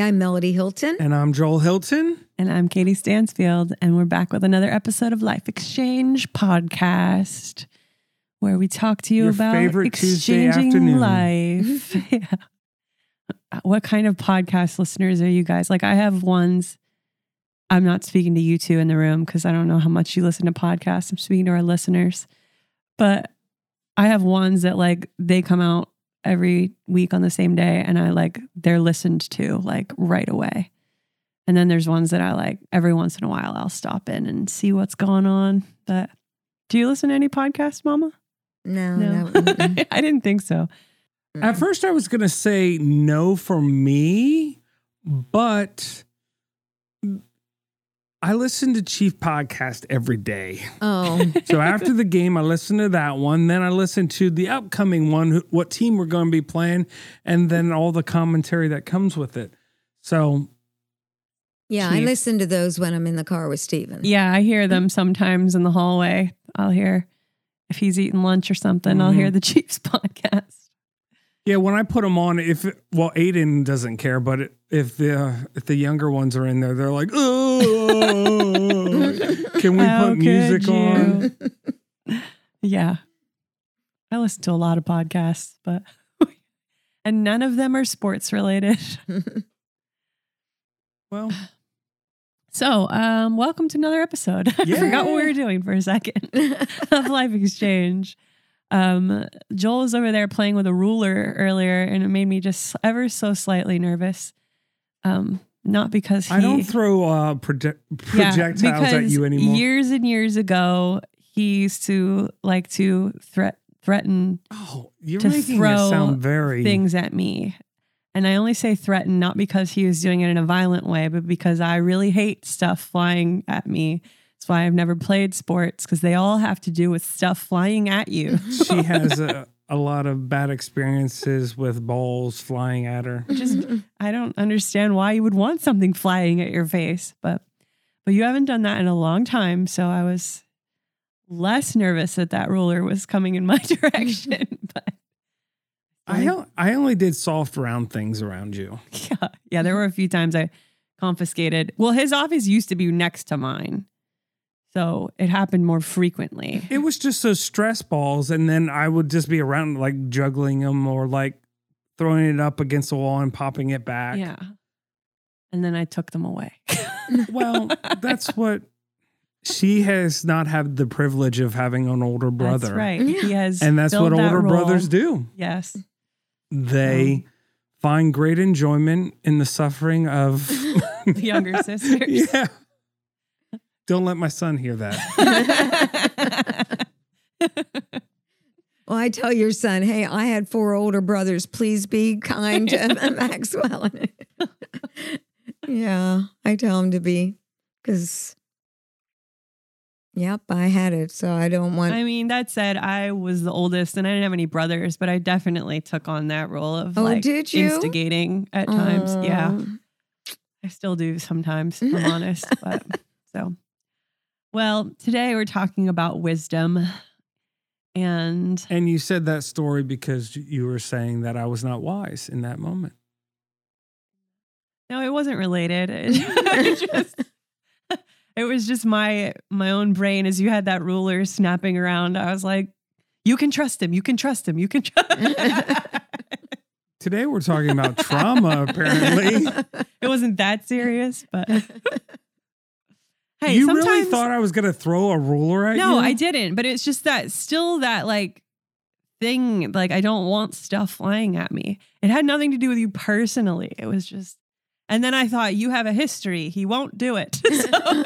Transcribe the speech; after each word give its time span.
Hi, 0.00 0.06
I'm 0.06 0.16
Melody 0.16 0.52
Hilton. 0.52 0.96
And 0.98 1.14
I'm 1.14 1.34
Joel 1.34 1.58
Hilton. 1.58 2.24
And 2.38 2.50
I'm 2.50 2.70
Katie 2.70 2.94
Stansfield. 2.94 3.74
And 3.82 3.98
we're 3.98 4.06
back 4.06 4.32
with 4.32 4.42
another 4.42 4.70
episode 4.70 5.12
of 5.12 5.20
Life 5.20 5.46
Exchange 5.46 6.32
Podcast, 6.32 7.66
where 8.38 8.56
we 8.56 8.66
talk 8.66 9.02
to 9.02 9.14
you 9.14 9.24
Your 9.24 9.32
about 9.32 9.52
favorite 9.52 9.92
Tuesday 9.92 10.46
exchanging 10.46 10.68
afternoon. 10.68 11.00
life. 11.00 11.96
yeah. 12.10 12.26
What 13.62 13.82
kind 13.82 14.06
of 14.06 14.16
podcast 14.16 14.78
listeners 14.78 15.20
are 15.20 15.28
you 15.28 15.44
guys? 15.44 15.68
Like, 15.68 15.84
I 15.84 15.94
have 15.94 16.22
ones. 16.22 16.78
I'm 17.68 17.84
not 17.84 18.02
speaking 18.02 18.34
to 18.36 18.40
you 18.40 18.56
two 18.56 18.78
in 18.78 18.88
the 18.88 18.96
room 18.96 19.24
because 19.24 19.44
I 19.44 19.52
don't 19.52 19.68
know 19.68 19.80
how 19.80 19.90
much 19.90 20.16
you 20.16 20.22
listen 20.22 20.46
to 20.46 20.52
podcasts. 20.52 21.12
I'm 21.12 21.18
speaking 21.18 21.44
to 21.44 21.50
our 21.52 21.62
listeners. 21.62 22.26
But 22.96 23.30
I 23.98 24.06
have 24.06 24.22
ones 24.22 24.62
that 24.62 24.78
like 24.78 25.10
they 25.18 25.42
come 25.42 25.60
out 25.60 25.89
every 26.24 26.72
week 26.86 27.14
on 27.14 27.22
the 27.22 27.30
same 27.30 27.54
day 27.54 27.82
and 27.86 27.98
I 27.98 28.10
like 28.10 28.40
they're 28.54 28.80
listened 28.80 29.28
to 29.32 29.58
like 29.58 29.92
right 29.96 30.28
away. 30.28 30.70
And 31.46 31.56
then 31.56 31.68
there's 31.68 31.88
ones 31.88 32.10
that 32.10 32.20
I 32.20 32.32
like 32.32 32.58
every 32.72 32.94
once 32.94 33.16
in 33.18 33.24
a 33.24 33.28
while 33.28 33.54
I'll 33.56 33.68
stop 33.68 34.08
in 34.08 34.26
and 34.26 34.48
see 34.48 34.72
what's 34.72 34.94
going 34.94 35.26
on. 35.26 35.64
But 35.86 36.10
do 36.68 36.78
you 36.78 36.88
listen 36.88 37.08
to 37.08 37.14
any 37.14 37.28
podcasts, 37.28 37.84
Mama? 37.84 38.12
No, 38.64 38.96
no. 38.96 39.26
mm-mm. 39.26 39.86
I 39.90 40.00
didn't 40.00 40.22
think 40.22 40.42
so. 40.42 40.68
At 41.40 41.56
first, 41.56 41.84
I 41.84 41.92
was 41.92 42.08
going 42.08 42.20
to 42.22 42.28
say 42.28 42.76
no 42.78 43.36
for 43.36 43.60
me, 43.60 44.58
but 45.04 46.04
I 48.22 48.34
listen 48.34 48.74
to 48.74 48.82
Chief 48.82 49.18
Podcast 49.18 49.86
every 49.88 50.18
day. 50.18 50.60
Oh, 50.82 51.24
So 51.46 51.60
after 51.60 51.94
the 51.94 52.04
game, 52.04 52.36
I 52.36 52.42
listen 52.42 52.76
to 52.78 52.90
that 52.90 53.16
one. 53.16 53.46
Then 53.46 53.62
I 53.62 53.70
listen 53.70 54.08
to 54.08 54.28
the 54.28 54.48
upcoming 54.48 55.10
one, 55.10 55.42
what 55.48 55.70
team 55.70 55.96
we're 55.96 56.04
going 56.04 56.26
to 56.26 56.30
be 56.30 56.42
playing, 56.42 56.86
and 57.24 57.48
then 57.48 57.72
all 57.72 57.92
the 57.92 58.02
commentary 58.02 58.68
that 58.68 58.84
comes 58.84 59.16
with 59.16 59.38
it. 59.38 59.54
So 60.02 60.48
yeah. 61.70 61.88
I 61.90 62.00
listen 62.00 62.38
to 62.40 62.46
those 62.46 62.78
when 62.78 62.92
I'm 62.92 63.06
in 63.06 63.16
the 63.16 63.24
car 63.24 63.48
with 63.48 63.60
Steven. 63.60 64.00
Yeah, 64.04 64.30
I 64.30 64.42
hear 64.42 64.68
them 64.68 64.90
sometimes 64.90 65.54
in 65.54 65.62
the 65.62 65.70
hallway. 65.70 66.34
I'll 66.56 66.70
hear 66.70 67.06
if 67.70 67.78
he's 67.78 67.98
eating 67.98 68.22
lunch 68.22 68.50
or 68.50 68.54
something, 68.54 69.00
I'll 69.00 69.12
hear 69.12 69.28
mm-hmm. 69.28 69.34
the 69.34 69.40
Chiefs 69.40 69.78
podcast. 69.78 70.59
Yeah, 71.46 71.56
when 71.56 71.74
I 71.74 71.82
put 71.82 72.02
them 72.02 72.18
on, 72.18 72.38
if 72.38 72.64
well, 72.92 73.10
Aiden 73.16 73.64
doesn't 73.64 73.96
care, 73.96 74.20
but 74.20 74.52
if 74.70 74.96
the 74.96 75.48
if 75.54 75.64
the 75.64 75.74
younger 75.74 76.10
ones 76.10 76.36
are 76.36 76.46
in 76.46 76.60
there, 76.60 76.74
they're 76.74 76.92
like, 76.92 77.10
oh, 77.12 77.60
can 79.60 79.76
we 79.76 79.84
How 79.86 80.08
put 80.08 80.18
music 80.18 80.64
could 80.64 80.74
on? 80.74 81.36
Yeah. 82.62 82.96
I 84.12 84.18
listen 84.18 84.42
to 84.42 84.50
a 84.50 84.52
lot 84.52 84.76
of 84.76 84.84
podcasts, 84.84 85.54
but 85.64 85.82
and 87.04 87.24
none 87.24 87.40
of 87.42 87.56
them 87.56 87.74
are 87.74 87.84
sports 87.86 88.32
related. 88.34 88.78
Well, 91.10 91.30
So, 92.52 92.88
um, 92.90 93.36
welcome 93.36 93.68
to 93.68 93.78
another 93.78 94.00
episode. 94.02 94.48
I 94.58 94.64
forgot 94.64 95.06
what 95.06 95.14
we 95.14 95.24
were 95.24 95.32
doing 95.32 95.62
for 95.62 95.72
a 95.72 95.80
second 95.80 96.28
of 96.92 97.06
Life 97.08 97.32
Exchange. 97.32 98.16
Um, 98.70 99.26
Joel 99.54 99.80
was 99.80 99.94
over 99.94 100.12
there 100.12 100.28
playing 100.28 100.54
with 100.54 100.66
a 100.66 100.74
ruler 100.74 101.34
earlier, 101.36 101.82
and 101.82 102.02
it 102.02 102.08
made 102.08 102.26
me 102.26 102.40
just 102.40 102.76
ever 102.84 103.08
so 103.08 103.34
slightly 103.34 103.78
nervous. 103.78 104.32
Um, 105.02 105.40
not 105.64 105.90
because 105.90 106.26
he, 106.26 106.34
I 106.34 106.40
don't 106.40 106.62
throw 106.62 107.04
uh, 107.04 107.34
proje- 107.34 107.78
Yeah, 108.14 108.30
projectiles 108.30 108.92
at 108.92 109.04
you 109.04 109.24
anymore. 109.24 109.56
Years 109.56 109.90
and 109.90 110.06
years 110.06 110.36
ago, 110.36 111.00
he 111.16 111.56
used 111.56 111.84
to 111.84 112.30
like 112.42 112.68
to 112.70 113.12
threat 113.22 113.58
threaten 113.82 114.38
oh, 114.50 114.92
you're 115.00 115.20
to 115.20 115.28
making 115.30 115.56
throw 115.56 115.86
it 115.86 115.90
sound 115.90 116.18
very 116.18 116.62
things 116.62 116.94
at 116.94 117.12
me. 117.12 117.56
And 118.14 118.26
I 118.26 118.36
only 118.36 118.54
say 118.54 118.74
threaten 118.74 119.18
not 119.18 119.36
because 119.36 119.72
he 119.72 119.86
was 119.86 120.02
doing 120.02 120.20
it 120.20 120.28
in 120.28 120.36
a 120.36 120.44
violent 120.44 120.84
way, 120.84 121.08
but 121.08 121.26
because 121.26 121.60
I 121.60 121.76
really 121.76 122.10
hate 122.10 122.44
stuff 122.44 122.80
flying 122.80 123.44
at 123.46 123.66
me. 123.66 124.02
That's 124.40 124.48
why 124.48 124.64
I've 124.64 124.72
never 124.74 124.96
played 124.96 125.34
sports 125.34 125.84
because 125.84 126.00
they 126.00 126.14
all 126.14 126.38
have 126.38 126.60
to 126.62 126.70
do 126.70 126.90
with 126.90 127.04
stuff 127.04 127.38
flying 127.38 127.90
at 127.90 128.08
you. 128.08 128.38
she 128.66 128.82
has 128.82 129.20
a, 129.20 129.46
a 129.68 129.76
lot 129.76 130.06
of 130.06 130.30
bad 130.30 130.48
experiences 130.48 131.58
with 131.58 131.86
balls 131.86 132.40
flying 132.40 132.86
at 132.86 133.04
her. 133.04 133.26
Just 133.28 133.66
I 134.00 134.10
don't 134.12 134.36
understand 134.38 134.94
why 134.96 135.12
you 135.12 135.22
would 135.22 135.34
want 135.34 135.60
something 135.60 135.92
flying 135.92 136.40
at 136.40 136.50
your 136.50 136.64
face, 136.66 137.14
but 137.20 137.42
but 138.06 138.14
you 138.14 138.22
haven't 138.22 138.46
done 138.46 138.62
that 138.62 138.80
in 138.80 138.86
a 138.86 138.94
long 138.94 139.26
time, 139.26 139.66
so 139.66 139.84
I 139.86 140.04
was 140.04 140.42
less 141.28 141.76
nervous 141.76 142.14
that 142.14 142.30
that 142.30 142.48
ruler 142.48 142.82
was 142.82 143.04
coming 143.04 143.34
in 143.34 143.44
my 143.44 143.58
direction. 143.58 144.58
but 144.72 144.88
I 146.06 146.26
o- 146.28 146.46
I 146.56 146.72
only 146.72 146.94
did 146.94 147.14
soft 147.14 147.58
round 147.58 147.92
things 147.92 148.22
around 148.22 148.56
you. 148.56 148.80
Yeah. 149.10 149.28
Yeah. 149.50 149.62
There 149.62 149.74
were 149.74 149.84
a 149.84 149.92
few 149.92 150.08
times 150.08 150.34
I 150.34 150.48
confiscated. 150.98 151.72
Well, 151.76 151.92
his 151.92 152.10
office 152.12 152.46
used 152.46 152.70
to 152.70 152.74
be 152.74 152.90
next 152.90 153.24
to 153.24 153.36
mine. 153.36 153.84
So 154.72 155.10
it 155.18 155.28
happened 155.28 155.66
more 155.66 155.80
frequently. 155.80 156.62
It 156.70 156.78
was 156.78 156.96
just 156.98 157.22
those 157.22 157.40
stress 157.40 157.82
balls, 157.82 158.30
and 158.30 158.48
then 158.48 158.68
I 158.68 158.88
would 158.88 159.10
just 159.10 159.28
be 159.28 159.40
around 159.40 159.78
like 159.78 160.08
juggling 160.10 160.60
them 160.60 160.86
or 160.86 161.08
like 161.08 161.34
throwing 161.98 162.26
it 162.26 162.40
up 162.40 162.60
against 162.60 162.90
the 162.90 162.96
wall 162.96 163.20
and 163.20 163.32
popping 163.34 163.70
it 163.70 163.84
back. 163.84 164.18
Yeah. 164.18 164.36
And 165.52 165.64
then 165.64 165.74
I 165.74 165.84
took 165.84 166.12
them 166.12 166.24
away. 166.24 166.52
Well, 167.32 167.68
that's 168.00 168.36
what 168.36 168.62
she 169.42 169.82
has 169.82 170.24
not 170.24 170.46
had 170.46 170.76
the 170.76 170.86
privilege 170.86 171.40
of 171.40 171.54
having 171.54 171.88
an 171.88 172.04
older 172.04 172.30
brother. 172.30 172.68
That's 172.68 172.72
right. 172.72 173.00
He 173.00 173.32
has. 173.32 173.62
And 173.62 173.76
that's 173.76 173.92
what 173.92 174.10
filled 174.10 174.20
that 174.20 174.26
older 174.26 174.40
role. 174.40 174.64
brothers 174.64 174.86
do. 174.86 175.26
Yes. 175.34 175.76
They 176.52 177.12
um, 177.12 177.24
find 177.80 178.14
great 178.14 178.38
enjoyment 178.38 179.14
in 179.24 179.38
the 179.38 179.44
suffering 179.44 180.06
of 180.06 180.46
The 181.06 181.20
younger 181.20 181.60
sisters. 181.64 182.28
yeah. 182.32 182.46
Don't 183.90 184.04
let 184.04 184.16
my 184.16 184.28
son 184.28 184.56
hear 184.56 184.76
that. 184.76 184.96
Well, 188.86 188.98
I 188.98 189.08
tell 189.08 189.32
your 189.32 189.50
son, 189.52 189.82
hey, 189.82 190.04
I 190.04 190.24
had 190.26 190.48
four 190.48 190.74
older 190.74 191.00
brothers. 191.00 191.46
Please 191.46 191.86
be 191.86 192.16
kind 192.18 192.68
to 192.70 193.10
Maxwell. 193.16 193.88
yeah, 195.68 196.22
I 196.44 196.54
tell 196.56 196.78
him 196.80 196.90
to 196.92 196.98
be 197.00 197.36
because, 197.82 198.34
yep, 200.14 200.40
I 200.48 200.66
had 200.66 200.92
it. 200.92 201.12
So 201.12 201.32
I 201.32 201.48
don't 201.48 201.76
want. 201.76 201.94
I 201.94 202.02
mean, 202.02 202.28
that 202.28 202.50
said, 202.50 202.76
I 202.76 203.12
was 203.12 203.42
the 203.44 203.52
oldest 203.52 203.96
and 203.96 204.06
I 204.08 204.10
didn't 204.10 204.24
have 204.24 204.32
any 204.32 204.46
brothers, 204.46 204.96
but 204.96 205.08
I 205.08 205.18
definitely 205.18 205.80
took 205.80 206.08
on 206.08 206.26
that 206.28 206.50
role 206.50 206.74
of 206.76 206.98
Oh, 206.98 207.02
like 207.02 207.22
did 207.22 207.52
you? 207.52 207.66
instigating 207.66 208.48
at 208.52 208.66
times. 208.66 209.14
Yeah. 209.24 209.50
Oh. 209.52 209.66
I 210.64 210.68
still 210.68 210.96
do 210.96 211.18
sometimes, 211.20 211.80
if 211.80 211.94
I'm 211.94 212.04
honest. 212.10 212.44
But 212.60 212.84
so, 213.32 213.54
well, 214.52 214.90
today 214.98 215.34
we're 215.34 215.44
talking 215.44 215.88
about 215.88 216.20
wisdom. 216.20 216.78
And 217.94 218.64
and 218.70 218.88
you 218.88 218.98
said 218.98 219.26
that 219.26 219.42
story 219.42 219.82
because 219.82 220.36
you 220.36 220.66
were 220.66 220.78
saying 220.78 221.22
that 221.22 221.36
I 221.36 221.46
was 221.46 221.64
not 221.64 221.82
wise 221.82 222.28
in 222.28 222.42
that 222.42 222.58
moment. 222.58 222.92
no, 224.88 225.00
it 225.02 225.10
wasn't 225.12 225.38
related. 225.38 225.90
It, 226.52 226.90
just, 226.92 227.14
it 228.36 228.44
was 228.44 228.66
just 228.66 228.84
my 228.84 229.32
my 229.50 229.70
own 229.70 229.92
brain 229.92 230.26
as 230.26 230.40
you 230.40 230.50
had 230.50 230.66
that 230.66 230.82
ruler 230.82 231.24
snapping 231.24 231.78
around. 231.78 232.18
I 232.18 232.32
was 232.32 232.44
like, 232.44 232.68
you 233.24 233.36
can 233.36 233.50
trust 233.50 233.82
him. 233.82 233.92
You 233.92 234.02
can 234.02 234.16
trust 234.16 234.46
him. 234.46 234.58
You 234.58 234.68
can 234.68 234.82
trust 234.82 235.10
Today 237.00 237.24
we're 237.24 237.40
talking 237.40 237.70
about 237.70 237.96
trauma, 237.98 238.64
apparently. 238.68 239.46
It 240.02 240.08
wasn't 240.08 240.38
that 240.38 240.66
serious, 240.66 241.26
but 241.30 241.46
hey, 243.40 243.54
you 243.54 243.66
sometimes 243.66 243.86
really 243.86 244.04
thought 244.04 244.30
I 244.30 244.38
was 244.38 244.52
going 244.52 244.64
to 244.64 244.72
throw 244.72 245.10
a 245.10 245.18
ruler 245.18 245.66
at 245.66 245.72
you? 245.72 245.78
No, 245.78 245.98
I 245.98 246.12
didn't. 246.12 246.54
But 246.54 246.66
it's 246.66 246.84
just 246.84 247.04
that 247.04 247.32
still 247.32 247.78
that 247.80 248.06
like 248.06 248.42
thing. 249.20 249.72
Like 249.72 249.90
I 249.92 250.00
don't 250.00 250.26
want 250.26 250.54
stuff 250.54 250.90
flying 250.90 251.36
at 251.36 251.52
me. 251.52 251.78
It 252.02 252.10
had 252.10 252.24
nothing 252.24 252.50
to 252.52 252.58
do 252.58 252.68
with 252.68 252.78
you 252.78 252.88
personally. 252.90 253.72
It 253.78 253.86
was 253.86 254.06
just. 254.06 254.36
And 254.88 255.04
then 255.04 255.14
I 255.14 255.28
thought 255.28 255.54
you 255.54 255.70
have 255.70 255.86
a 255.86 255.92
history. 255.92 256.48
He 256.48 256.66
won't 256.66 256.98
do 256.98 257.16
it. 257.16 257.40
So, 257.52 258.04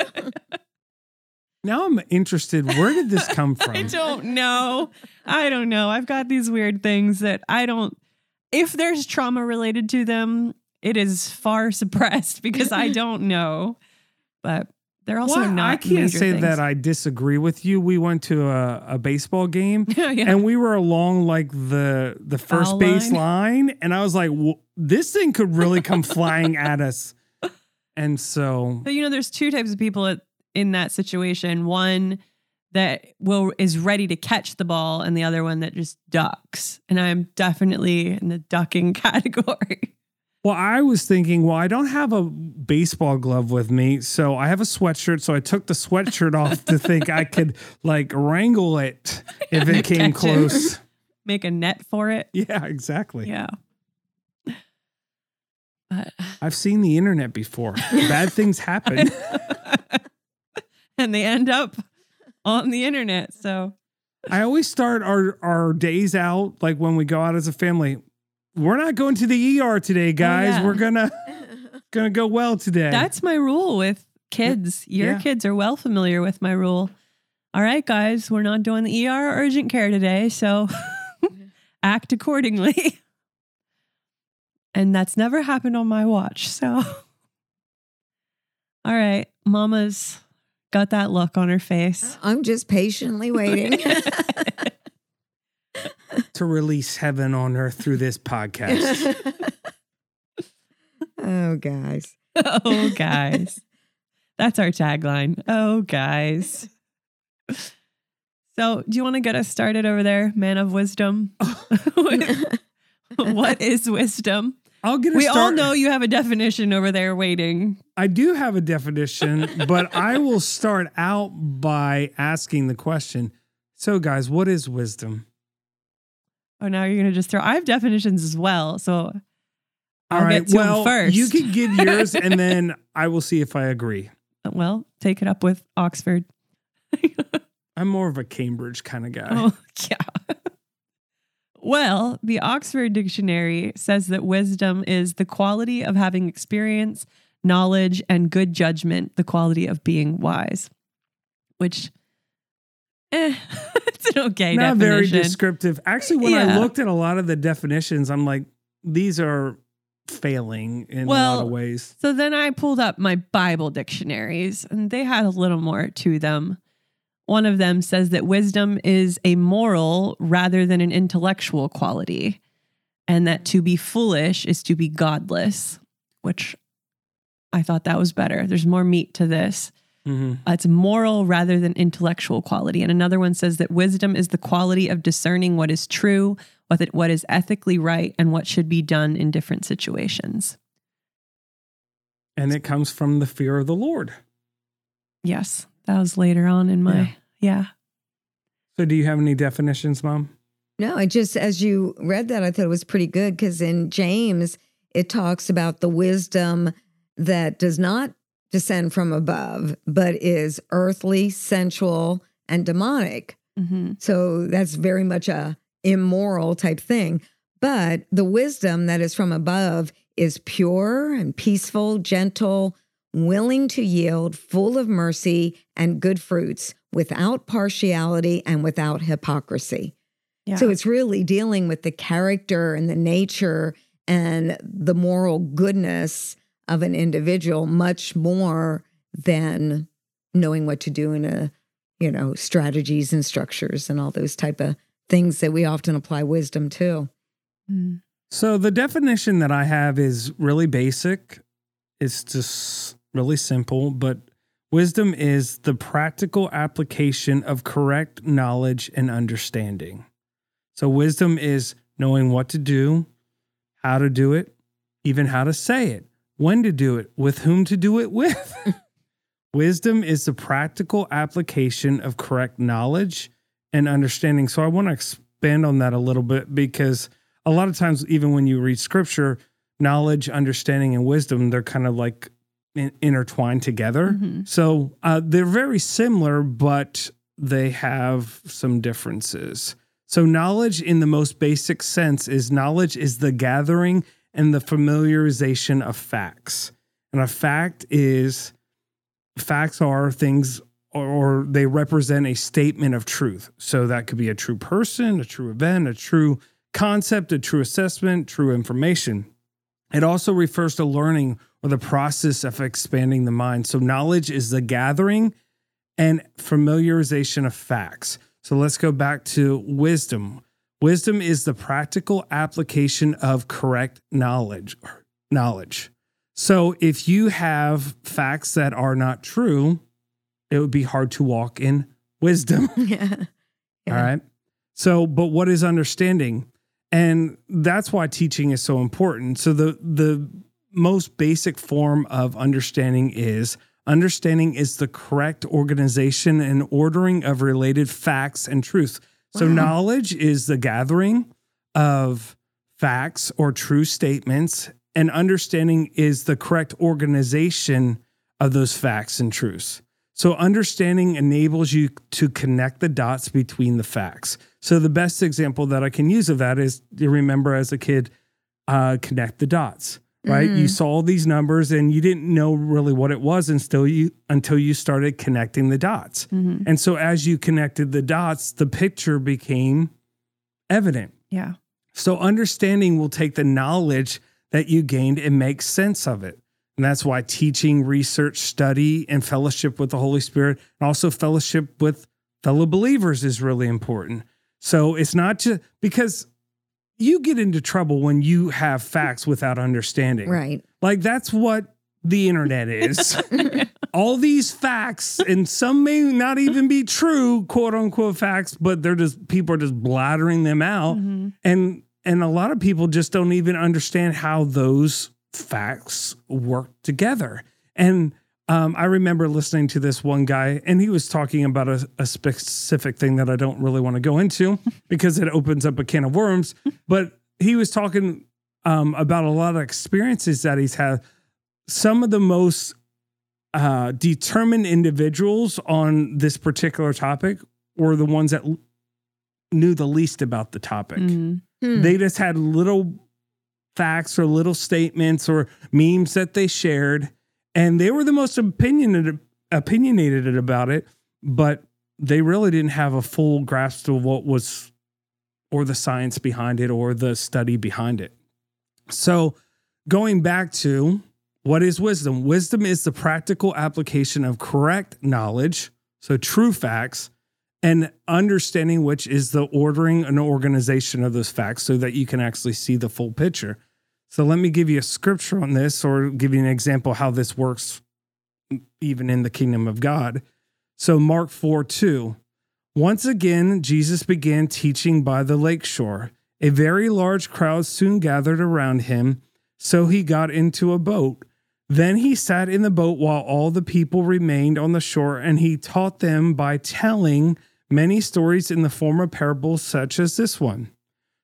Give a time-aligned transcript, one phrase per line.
[1.63, 2.67] Now I'm interested.
[2.67, 3.75] Where did this come from?
[3.75, 4.91] I don't know.
[5.25, 5.89] I don't know.
[5.89, 7.97] I've got these weird things that I don't.
[8.53, 13.79] If there's trauma related to them, it is far suppressed because I don't know.
[14.43, 14.69] But
[15.07, 15.71] they're also Well, not.
[15.73, 16.41] I can't say things.
[16.43, 17.81] that I disagree with you.
[17.81, 20.11] We went to a, a baseball game yeah.
[20.27, 23.67] and we were along like the the first Foul base line.
[23.69, 27.15] line, and I was like, "Wh- this thing could really come flying at us.
[27.97, 30.21] And so, But you know, there's two types of people at,
[30.53, 31.65] in that situation.
[31.65, 32.19] One
[32.73, 36.81] that will is ready to catch the ball, and the other one that just ducks.
[36.89, 39.95] And I'm definitely in the ducking category.
[40.45, 44.49] Well, I was thinking, well, I don't have a baseball glove with me, so I
[44.49, 45.23] have a sweatshirt.
[45.23, 49.87] So I took the sweatshirt off to think I could like wrangle it if it
[49.87, 50.15] came Catch it.
[50.15, 50.79] close.
[51.25, 52.29] Make a net for it.
[52.35, 53.27] Yeah, exactly.
[53.27, 53.47] Yeah.
[55.89, 56.13] But,
[56.43, 57.73] I've seen the internet before.
[57.93, 59.09] Bad things happen.
[60.99, 61.77] and they end up
[62.45, 63.33] on the internet.
[63.33, 63.75] So
[64.31, 67.97] I always start our our days out like when we go out as a family.
[68.57, 70.55] We're not going to the ER today, guys.
[70.55, 70.65] Oh, yeah.
[70.65, 71.11] We're gonna
[71.91, 72.91] gonna go well today.
[72.91, 74.85] that's my rule with kids.
[74.89, 75.19] Your Yeah.
[75.19, 76.91] kids are well familiar with my rule.
[77.53, 80.29] All right, guys, we're not doing the ER or urgent care today.
[80.29, 80.69] So
[81.83, 83.01] act accordingly.
[84.77, 86.49] And that's never happened on my watch.
[86.49, 86.67] So,
[88.85, 90.19] all right, mama's
[90.73, 92.19] got that look on her face.
[92.25, 93.79] I'm just patiently waiting.
[96.35, 99.15] To release heaven on earth through this podcast.
[101.23, 102.17] oh, guys.
[102.37, 103.61] oh, guys.
[104.39, 105.43] That's our tagline.
[105.47, 106.69] Oh, guys.
[108.57, 111.33] So, do you want to get us started over there, man of wisdom?
[113.17, 114.57] what is wisdom?
[114.85, 117.79] I'll get a We all know you have a definition over there waiting.
[117.97, 123.33] I do have a definition, but I will start out by asking the question.
[123.75, 125.27] So, guys, what is wisdom?
[126.65, 127.41] Oh, now you're going to just throw.
[127.43, 128.79] I have definitions as well.
[128.79, 129.13] So,
[130.11, 130.39] I'll All right.
[130.47, 131.15] get to 'em well, first.
[131.15, 134.11] you can give yours, and then I will see if I agree.
[134.51, 136.25] well, take it up with Oxford.
[137.77, 139.29] I'm more of a Cambridge kind of guy.
[139.31, 139.53] Oh,
[139.91, 140.35] yeah.
[141.61, 147.05] well, the Oxford Dictionary says that wisdom is the quality of having experience,
[147.43, 150.71] knowledge, and good judgment, the quality of being wise,
[151.59, 151.91] which,
[153.15, 153.35] eh,
[153.87, 155.81] it's an okay Not very descriptive.
[155.87, 158.45] Actually, when I looked at a lot of the definitions, I'm like,
[158.83, 159.59] these are
[160.09, 161.95] failing in a lot Well, of ways.
[162.01, 166.19] so then I pulled up my Bible dictionaries, and they had a little more to
[166.19, 166.59] them.
[167.27, 172.43] One of them says that wisdom is a moral rather than an intellectual quality,
[173.09, 175.79] and that to be foolish is to be godless,
[176.21, 176.55] which
[177.53, 178.47] I thought that was better.
[178.47, 179.73] There's more meat to this.
[180.07, 182.83] Hmm Uh, It's moral rather than intellectual quality.
[182.83, 186.37] And another one says that wisdom is the quality of discerning what is true,
[186.69, 190.59] what it- what is ethically right, and what should be done in different situations.
[192.37, 194.13] And it comes from the fear of the Lord.
[195.23, 197.67] Yes, that was later on in my yeah.
[198.77, 200.31] So, do you have any definitions, Mom?
[200.81, 203.89] No, I just, as you read that, I thought it was pretty good because in
[203.91, 204.59] James,
[204.93, 206.73] it talks about the wisdom
[207.17, 208.13] that does not
[208.51, 213.37] descend from above, but is earthly, sensual, and demonic.
[213.59, 217.21] hmm So that's very much a immoral type thing.
[217.61, 222.77] But the wisdom that is from above is pure and peaceful, gentle,
[223.15, 229.95] willing to yield, full of mercy and good fruits, without partiality and without hypocrisy.
[230.47, 230.57] Yeah.
[230.57, 233.75] So it's really dealing with the character and the nature
[234.07, 236.37] and the moral goodness
[236.69, 239.89] of an individual much more than
[240.33, 241.53] knowing what to do in a,
[242.01, 244.77] you know, strategies and structures and all those type of
[245.09, 247.09] things that we often apply wisdom to.
[247.71, 248.01] Mm.
[248.31, 251.39] So, the definition that I have is really basic.
[252.01, 254.19] It's just really simple, but
[254.73, 260.05] wisdom is the practical application of correct knowledge and understanding.
[260.75, 263.07] So, wisdom is knowing what to do,
[263.83, 264.55] how to do it,
[265.05, 268.55] even how to say it, when to do it, with whom to do it with.
[269.55, 273.31] wisdom is the practical application of correct knowledge
[273.73, 274.49] and understanding.
[274.49, 277.09] So, I want to expand on that a little bit because
[277.47, 279.39] a lot of times, even when you read scripture,
[279.79, 282.31] knowledge, understanding, and wisdom, they're kind of like
[282.75, 284.17] in- intertwined together.
[284.21, 284.47] Mhm.
[284.49, 289.77] So uh, they're very similar, but they have some differences.
[290.07, 295.83] So, knowledge in the most basic sense is knowledge is the gathering and the familiarization
[295.83, 296.73] of facts.
[297.13, 298.53] And a fact is,
[299.39, 300.61] facts are things
[300.95, 303.51] or, they represent a statement of truth.
[303.59, 306.39] So, that could be a true person, a true event, a true
[306.73, 309.27] concept, a true assessment, true information.
[309.93, 313.67] It also refers to learning or the process of expanding the mind.
[313.67, 315.35] So, knowledge is the gathering
[315.99, 318.19] and familiarization of facts.
[318.45, 320.44] So, let's go back to wisdom.
[320.85, 324.77] Wisdom is the practical application of correct knowledge.
[325.31, 325.91] Knowledge.
[326.37, 329.81] So, if you have facts that are not true,
[330.51, 331.87] it would be hard to walk in
[332.21, 332.69] wisdom.
[332.77, 333.17] yeah.
[333.89, 334.21] All right.
[334.75, 336.53] So, but what is understanding?
[336.93, 339.39] And that's why teaching is so important.
[339.39, 340.29] So the the
[340.71, 347.89] most basic form of understanding is understanding is the correct organization and ordering of related
[347.89, 349.01] facts and truth.
[349.35, 349.53] So Wow.
[349.55, 351.33] knowledge is the gathering
[351.75, 352.37] of
[352.79, 357.99] facts or true statements and understanding is the correct organization
[358.39, 359.83] of those facts and truths.
[360.17, 364.39] So understanding enables you to connect the dots between the facts.
[364.63, 367.79] So the best example that I can use of that is you remember as a
[367.79, 368.11] kid,
[368.69, 370.51] uh, connect the dots, right?
[370.51, 374.59] You saw these numbers and you didn't know really what it was until you until
[374.59, 376.27] you started connecting the dots.
[376.33, 376.65] Mhm.
[376.67, 379.91] And so as you connected the dots, the picture became
[380.71, 381.13] evident.
[381.31, 381.55] Yeah.
[381.93, 386.39] So understanding will take the knowledge that you gained and make sense of it.
[386.77, 391.81] And that's why teaching, research, study, and fellowship with the Holy Spirit, and also fellowship
[391.81, 392.07] with
[392.43, 394.25] fellow believers is really important.
[394.61, 396.27] So it's not just because
[396.99, 400.29] you get into trouble when you have facts without understanding.
[400.29, 400.65] Right.
[400.83, 403.21] Like that's what the internet is.
[403.95, 408.97] All these facts, and some may not even be true, quote unquote facts, but they're
[408.97, 411.33] just people are just blathering them out Mhm.
[411.45, 417.43] and and a lot of people just don't even understand how those facts work together
[417.77, 418.13] and
[418.49, 422.07] um, i remember listening to this one guy and he was talking about a, a
[422.07, 424.59] specific thing that i don't really want to go into
[424.89, 426.55] because it opens up a can of worms
[426.89, 428.25] but he was talking
[428.67, 431.03] um, about a lot of experiences that he's had
[431.69, 432.75] some of the most
[433.53, 437.39] uh, determined individuals on this particular topic
[437.77, 438.59] were the ones that l-
[439.53, 441.41] knew the least about the topic Mhm.
[441.63, 441.83] Hmm.
[441.83, 442.95] they just had little
[443.77, 447.11] facts or little statements or memes that they shared
[447.55, 449.19] and they were the most opinionated
[449.53, 450.87] opinionated about it
[451.23, 451.65] but
[451.99, 454.73] they really didn't have a full grasp of what was
[455.51, 458.17] or the science behind it or the study behind it
[458.91, 459.35] so
[459.89, 461.01] going back to
[461.43, 465.71] what is wisdom wisdom is the practical application of correct knowledge
[466.01, 467.11] so true facts
[467.65, 472.21] and understanding which is the ordering and organization of those facts so that you can
[472.21, 473.57] actually see the full picture.
[474.11, 477.11] So let me give you a scripture on this or give you an example how
[477.11, 477.83] this works
[478.81, 480.23] even in the kingdom of God.
[480.77, 482.17] So Mark 4 2.
[482.77, 486.11] Once again, Jesus began teaching by the lake shore.
[486.41, 489.23] A very large crowd soon gathered around him,
[489.59, 491.25] so he got into a boat.
[491.69, 495.39] Then he sat in the boat while all the people remained on the shore, and
[495.39, 497.39] he taught them by telling
[497.71, 500.71] many stories in the form of parables, such as this one.